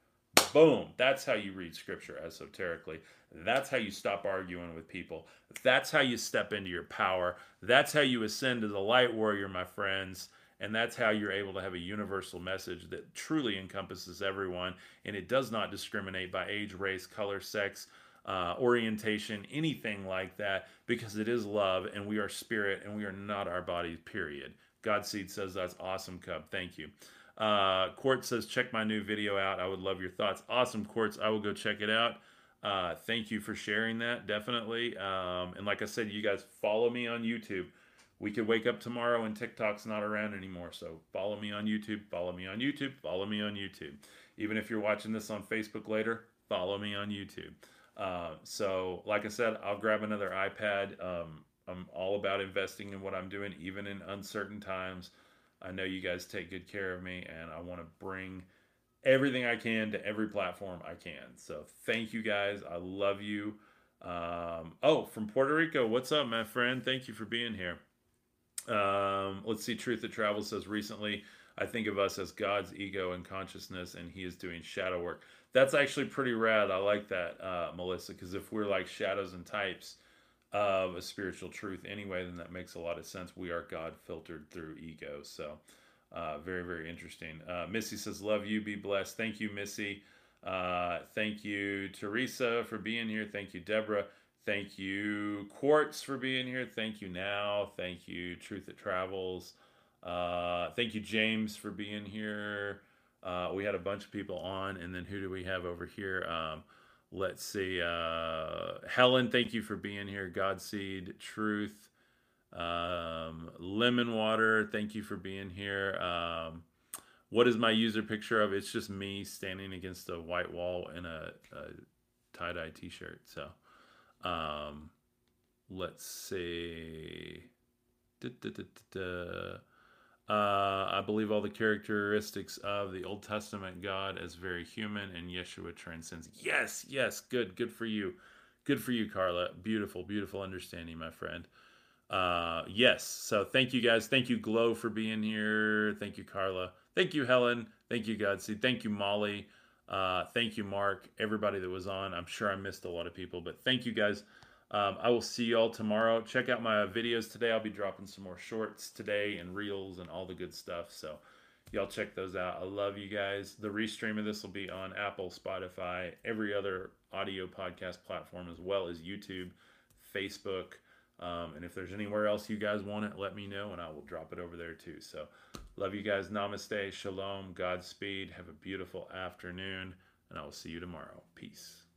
Boom. 0.53 0.89
That's 0.97 1.25
how 1.25 1.35
you 1.35 1.53
read 1.53 1.75
scripture 1.75 2.19
esoterically. 2.25 3.01
That's 3.33 3.69
how 3.69 3.77
you 3.77 3.91
stop 3.91 4.25
arguing 4.25 4.75
with 4.75 4.89
people. 4.89 5.27
That's 5.63 5.91
how 5.91 6.01
you 6.01 6.17
step 6.17 6.53
into 6.53 6.71
your 6.71 6.85
power. 6.85 7.37
That's 7.63 7.93
how 7.93 8.01
you 8.01 8.23
ascend 8.23 8.63
to 8.63 8.69
the 8.69 8.79
light 8.79 9.13
warrior, 9.13 9.49
my 9.49 9.65
friends. 9.65 10.29
And 10.61 10.75
that's 10.75 10.97
how 10.97 11.11
you're 11.11 11.33
able 11.33 11.53
to 11.55 11.61
have 11.61 11.75
a 11.75 11.79
universal 11.79 12.41
message 12.41 12.91
that 12.91 13.15
truly 13.15 13.59
encompasses 13.59 14.23
everyone. 14.23 14.75
And 15.05 15.15
it 15.15 15.29
does 15.29 15.53
not 15.53 15.71
discriminate 15.71 16.33
by 16.33 16.47
age, 16.49 16.73
race, 16.73 17.07
color, 17.07 17.41
sex, 17.41 17.87
uh, 18.27 18.55
orientation, 18.59 19.47
anything 19.53 20.07
like 20.07 20.37
that, 20.37 20.69
because 20.87 21.17
it 21.17 21.29
is 21.29 21.47
love 21.47 21.87
and 21.95 22.07
we 22.07 22.19
are 22.19 22.29
spirit 22.29 22.83
and 22.85 22.97
we 22.97 23.05
are 23.05 23.13
not 23.13 23.49
our 23.49 23.63
body, 23.63 23.97
period. 23.97 24.55
Godseed 24.83 25.31
says 25.31 25.55
that's 25.55 25.77
awesome, 25.81 26.19
Cub. 26.19 26.45
Thank 26.51 26.79
you. 26.79 26.89
Uh, 27.37 27.91
Quartz 27.97 28.29
says, 28.29 28.47
check 28.47 28.73
my 28.73 28.85
new 28.85 29.03
video 29.03 29.39
out. 29.39 29.61
I 29.61 29.69
would 29.69 29.81
love 29.81 30.01
your 30.01 30.11
thoughts. 30.11 30.43
Awesome, 30.49 30.85
Quartz. 30.85 31.19
I 31.23 31.29
will 31.29 31.41
go 31.41 31.53
check 31.53 31.81
it 31.81 31.91
out. 31.91 32.17
Uh, 32.63 32.97
thank 33.07 33.31
you 33.31 33.41
for 33.41 33.55
sharing 33.55 33.99
that, 34.01 34.27
definitely. 34.27 34.97
Um, 34.97 35.55
and 35.57 35.65
like 35.65 35.81
I 35.81 35.85
said, 35.85 36.11
you 36.11 36.23
guys 36.23 36.45
follow 36.61 36.91
me 36.91 37.07
on 37.07 37.23
YouTube 37.23 37.67
we 38.21 38.31
could 38.31 38.49
wake 38.49 38.67
up 38.67 38.81
tomorrow 38.81 39.25
and 39.25 39.37
TikTok's 39.37 39.87
not 39.87 40.03
around 40.03 40.35
anymore. 40.35 40.73
So 40.73 41.01
follow 41.13 41.39
me 41.41 41.53
on 41.53 41.67
YouTube, 41.67 42.05
follow 42.11 42.33
me 42.33 42.47
on 42.47 42.59
YouTube, 42.59 42.95
follow 42.95 43.27
me 43.27 43.41
on 43.41 43.55
YouTube. 43.55 43.95
Even 44.37 44.57
if 44.57 44.71
you're 44.71 44.81
watching 44.81 45.13
this 45.13 45.31
on 45.31 45.43
Facebook 45.43 45.89
later, 45.89 46.25
follow 46.49 46.79
me 46.79 46.95
on 46.95 47.11
YouTube. 47.11 47.53
Uh, 47.97 48.35
so, 48.45 49.03
like 49.07 49.25
I 49.25 49.29
said, 49.29 49.57
I'll 49.65 49.79
grab 49.79 50.05
another 50.05 50.31
iPad. 50.31 51.03
Um, 51.05 51.45
I'm 51.69 51.87
all 51.93 52.17
about 52.17 52.41
investing 52.41 52.93
in 52.93 53.01
what 53.01 53.15
I'm 53.15 53.29
doing, 53.29 53.55
even 53.61 53.87
in 53.87 54.01
uncertain 54.03 54.61
times. 54.61 55.11
I 55.61 55.71
know 55.73 55.85
you 55.85 56.01
guys 56.01 56.25
take 56.25 56.51
good 56.51 56.71
care 56.71 56.95
of 56.95 57.03
me, 57.03 57.27
and 57.29 57.51
I 57.51 57.61
want 57.61 57.81
to 57.81 57.87
bring 57.99 58.43
everything 59.05 59.45
I 59.45 59.57
can 59.57 59.91
to 59.93 60.05
every 60.05 60.29
platform 60.29 60.81
I 60.85 60.95
can. 60.95 61.37
So, 61.37 61.65
thank 61.85 62.13
you 62.13 62.23
guys. 62.23 62.63
I 62.69 62.77
love 62.77 63.21
you. 63.21 63.55
Um, 64.01 64.75
oh, 64.83 65.07
from 65.07 65.27
Puerto 65.27 65.55
Rico, 65.55 65.87
what's 65.87 66.13
up, 66.13 66.27
my 66.29 66.45
friend? 66.45 66.85
Thank 66.85 67.09
you 67.09 67.15
for 67.15 67.25
being 67.25 67.55
here. 67.55 67.79
Um, 68.73 69.43
let's 69.45 69.65
see. 69.65 69.75
Truth 69.75 70.03
that 70.03 70.13
travels 70.13 70.49
says 70.51 70.69
recently, 70.69 71.25
I 71.59 71.67
think 71.67 71.89
of 71.89 71.99
us 71.99 72.19
as 72.19 72.31
God's 72.31 72.75
ego 72.75 73.13
and 73.13 73.25
consciousness, 73.25 73.95
and 73.95 74.11
He 74.11 74.23
is 74.23 74.37
doing 74.37 74.63
shadow 74.63 75.03
work. 75.03 75.23
That's 75.53 75.75
actually 75.75 76.07
pretty 76.07 76.33
rad. 76.33 76.71
I 76.71 76.77
like 76.77 77.09
that, 77.09 77.43
uh, 77.43 77.73
Melissa, 77.75 78.13
because 78.13 78.35
if 78.35 78.53
we're 78.53 78.67
like 78.67 78.87
shadows 78.87 79.33
and 79.33 79.45
types 79.45 79.97
of 80.53 80.97
a 80.97 81.03
spiritual 81.03 81.51
truth 81.51 81.85
anyway, 81.87 82.25
then 82.25 82.37
that 82.39 82.53
makes 82.53 82.75
a 82.75 82.79
lot 82.79 82.99
of 82.99 83.07
sense. 83.07 83.37
We 83.37 83.51
are 83.51 83.67
God 83.71 83.95
filtered 84.07 84.51
through 84.51 84.77
ego. 84.81 85.21
So, 85.23 85.59
uh, 86.13 86.39
very, 86.39 86.63
very 86.63 86.89
interesting. 86.89 87.41
Uh, 87.49 87.67
Missy 87.71 87.97
says, 87.97 88.23
Love 88.23 88.47
you, 88.47 88.61
be 88.61 88.77
blessed. 88.77 89.17
Thank 89.17 89.41
you, 89.41 89.51
Missy. 89.53 90.03
Uh, 90.45 91.01
thank 91.15 91.45
you, 91.45 91.89
Teresa, 91.89 92.65
for 92.65 92.79
being 92.79 93.09
here. 93.09 93.29
Thank 93.31 93.53
you, 93.55 93.61
Deborah. 93.61 94.07
Thank 94.47 94.79
you, 94.79 95.47
Quartz, 95.51 96.01
for 96.01 96.17
being 96.17 96.47
here. 96.47 96.65
Thank 96.65 97.03
you, 97.03 97.09
Now. 97.09 97.73
Thank 97.77 98.09
you, 98.09 98.37
Truth 98.37 98.67
That 98.67 98.79
Travels. 98.79 99.53
Uh, 100.03 100.71
thank 100.71 100.95
you, 100.95 101.01
James, 101.01 101.57
for 101.57 101.71
being 101.71 102.07
here. 102.07 102.81
Uh, 103.23 103.51
we 103.53 103.65
had 103.65 103.75
a 103.75 103.79
bunch 103.79 104.05
of 104.05 104.11
people 104.11 104.39
on, 104.39 104.79
and 104.79 104.95
then 104.95 105.05
who 105.05 105.21
do 105.21 105.29
we 105.29 105.45
have 105.45 105.67
over 105.67 105.85
here? 105.85 106.25
Um, 106.27 106.63
let's 107.11 107.45
see. 107.45 107.81
Uh, 107.83 108.87
Helen, 108.89 109.31
thank 109.31 109.53
you 109.53 109.63
for 109.63 109.77
being 109.77 110.09
here. 110.09 110.33
Godseed, 110.35 111.19
Truth, 111.19 111.89
um, 112.53 113.51
Lemon 113.59 114.15
Water, 114.15 114.69
thank 114.71 114.95
you 114.95 115.03
for 115.03 115.17
being 115.17 115.51
here. 115.51 115.97
Um, 115.97 116.63
what 117.31 117.47
is 117.47 117.57
my 117.57 117.71
user 117.71 118.03
picture 118.03 118.41
of? 118.41 118.53
It's 118.53 118.73
just 118.73 118.91
me 118.91 119.25
standing 119.25 119.73
against 119.73 120.09
a 120.09 120.21
white 120.21 120.53
wall 120.53 120.89
in 120.97 121.05
a, 121.05 121.33
a 121.53 122.37
tie 122.37 122.53
dye 122.53 122.71
t 122.75 122.89
shirt. 122.89 123.21
So. 123.25 123.49
Um, 124.25 124.91
let's 125.71 126.05
see. 126.05 127.45
Uh, 130.29 130.89
I 130.91 131.03
believe 131.05 131.31
all 131.31 131.41
the 131.41 131.49
characteristics 131.49 132.59
of 132.59 132.93
the 132.93 133.05
Old 133.05 133.23
Testament 133.23 133.83
God 133.83 134.19
as 134.19 134.35
very 134.35 134.65
human, 134.65 135.11
and 135.17 135.31
Yeshua 135.31 135.75
transcends. 135.75 136.29
Yes, 136.35 136.85
yes, 136.89 137.21
good, 137.21 137.57
good 137.57 137.73
for 137.73 137.87
you, 137.87 138.15
good 138.65 138.83
for 138.83 138.93
you, 138.93 139.09
Carla. 139.09 139.49
Beautiful, 139.63 140.03
beautiful 140.03 140.43
understanding, 140.43 140.99
my 140.99 141.11
friend. 141.11 141.47
Uh, 142.11 142.63
yes, 142.69 143.05
so 143.05 143.45
thank 143.45 143.73
you 143.73 143.81
guys. 143.81 144.07
Thank 144.07 144.29
you, 144.29 144.39
Glow, 144.39 144.75
for 144.75 144.91
being 144.91 145.23
here. 145.23 145.97
Thank 145.99 146.19
you, 146.19 146.25
Carla. 146.25 146.73
Thank 146.95 147.15
you, 147.15 147.25
Helen. 147.25 147.67
Thank 147.89 148.07
you, 148.07 148.17
Godseed. 148.17 148.61
Thank 148.61 148.85
you, 148.85 148.91
Molly. 148.91 149.47
Uh, 149.89 150.25
thank 150.35 150.59
you, 150.59 150.65
Mark, 150.65 151.09
everybody 151.19 151.59
that 151.59 151.69
was 151.69 151.87
on. 151.87 152.13
I'm 152.13 152.27
sure 152.27 152.51
I 152.51 152.57
missed 152.57 152.85
a 152.85 152.91
lot 152.91 153.07
of 153.07 153.15
people, 153.15 153.41
but 153.41 153.59
thank 153.65 153.87
you 153.87 153.93
guys. 153.93 154.25
Um, 154.71 154.97
I 155.01 155.09
will 155.11 155.23
see 155.23 155.45
you 155.45 155.57
all 155.57 155.71
tomorrow. 155.71 156.21
Check 156.21 156.49
out 156.49 156.63
my 156.63 156.87
videos 156.87 157.31
today. 157.31 157.53
I'll 157.53 157.61
be 157.61 157.71
dropping 157.71 158.07
some 158.07 158.25
more 158.25 158.39
shorts 158.39 158.91
today 158.91 159.39
and 159.39 159.55
reels 159.55 159.99
and 159.99 160.11
all 160.11 160.27
the 160.27 160.35
good 160.35 160.53
stuff. 160.53 160.93
So, 160.93 161.17
y'all 161.73 161.87
check 161.87 162.15
those 162.15 162.37
out. 162.37 162.59
I 162.61 162.65
love 162.65 162.99
you 162.99 163.09
guys. 163.09 163.55
The 163.59 163.69
restream 163.69 164.19
of 164.19 164.25
this 164.25 164.43
will 164.43 164.51
be 164.51 164.69
on 164.69 164.93
Apple, 164.97 165.31
Spotify, 165.31 166.13
every 166.25 166.55
other 166.55 166.91
audio 167.13 167.47
podcast 167.47 167.99
platform, 168.07 168.49
as 168.51 168.61
well 168.61 168.89
as 168.89 169.01
YouTube, 169.01 169.51
Facebook. 170.15 170.75
Um, 171.21 171.55
and 171.57 171.65
if 171.65 171.75
there's 171.75 171.93
anywhere 171.93 172.29
else 172.29 172.49
you 172.49 172.59
guys 172.59 172.83
want 172.83 173.05
it, 173.07 173.19
let 173.19 173.35
me 173.35 173.47
know 173.47 173.73
and 173.73 173.81
I 173.81 173.89
will 173.89 174.03
drop 174.03 174.33
it 174.33 174.39
over 174.39 174.57
there 174.57 174.75
too. 174.75 175.01
So, 175.01 175.29
Love 175.79 175.95
you 175.95 176.03
guys. 176.03 176.29
Namaste. 176.29 176.93
Shalom. 176.93 177.53
Godspeed. 177.53 178.33
Have 178.33 178.49
a 178.49 178.53
beautiful 178.53 179.09
afternoon. 179.15 179.95
And 180.29 180.39
I 180.39 180.43
will 180.43 180.51
see 180.51 180.71
you 180.71 180.81
tomorrow. 180.81 181.23
Peace. 181.37 181.88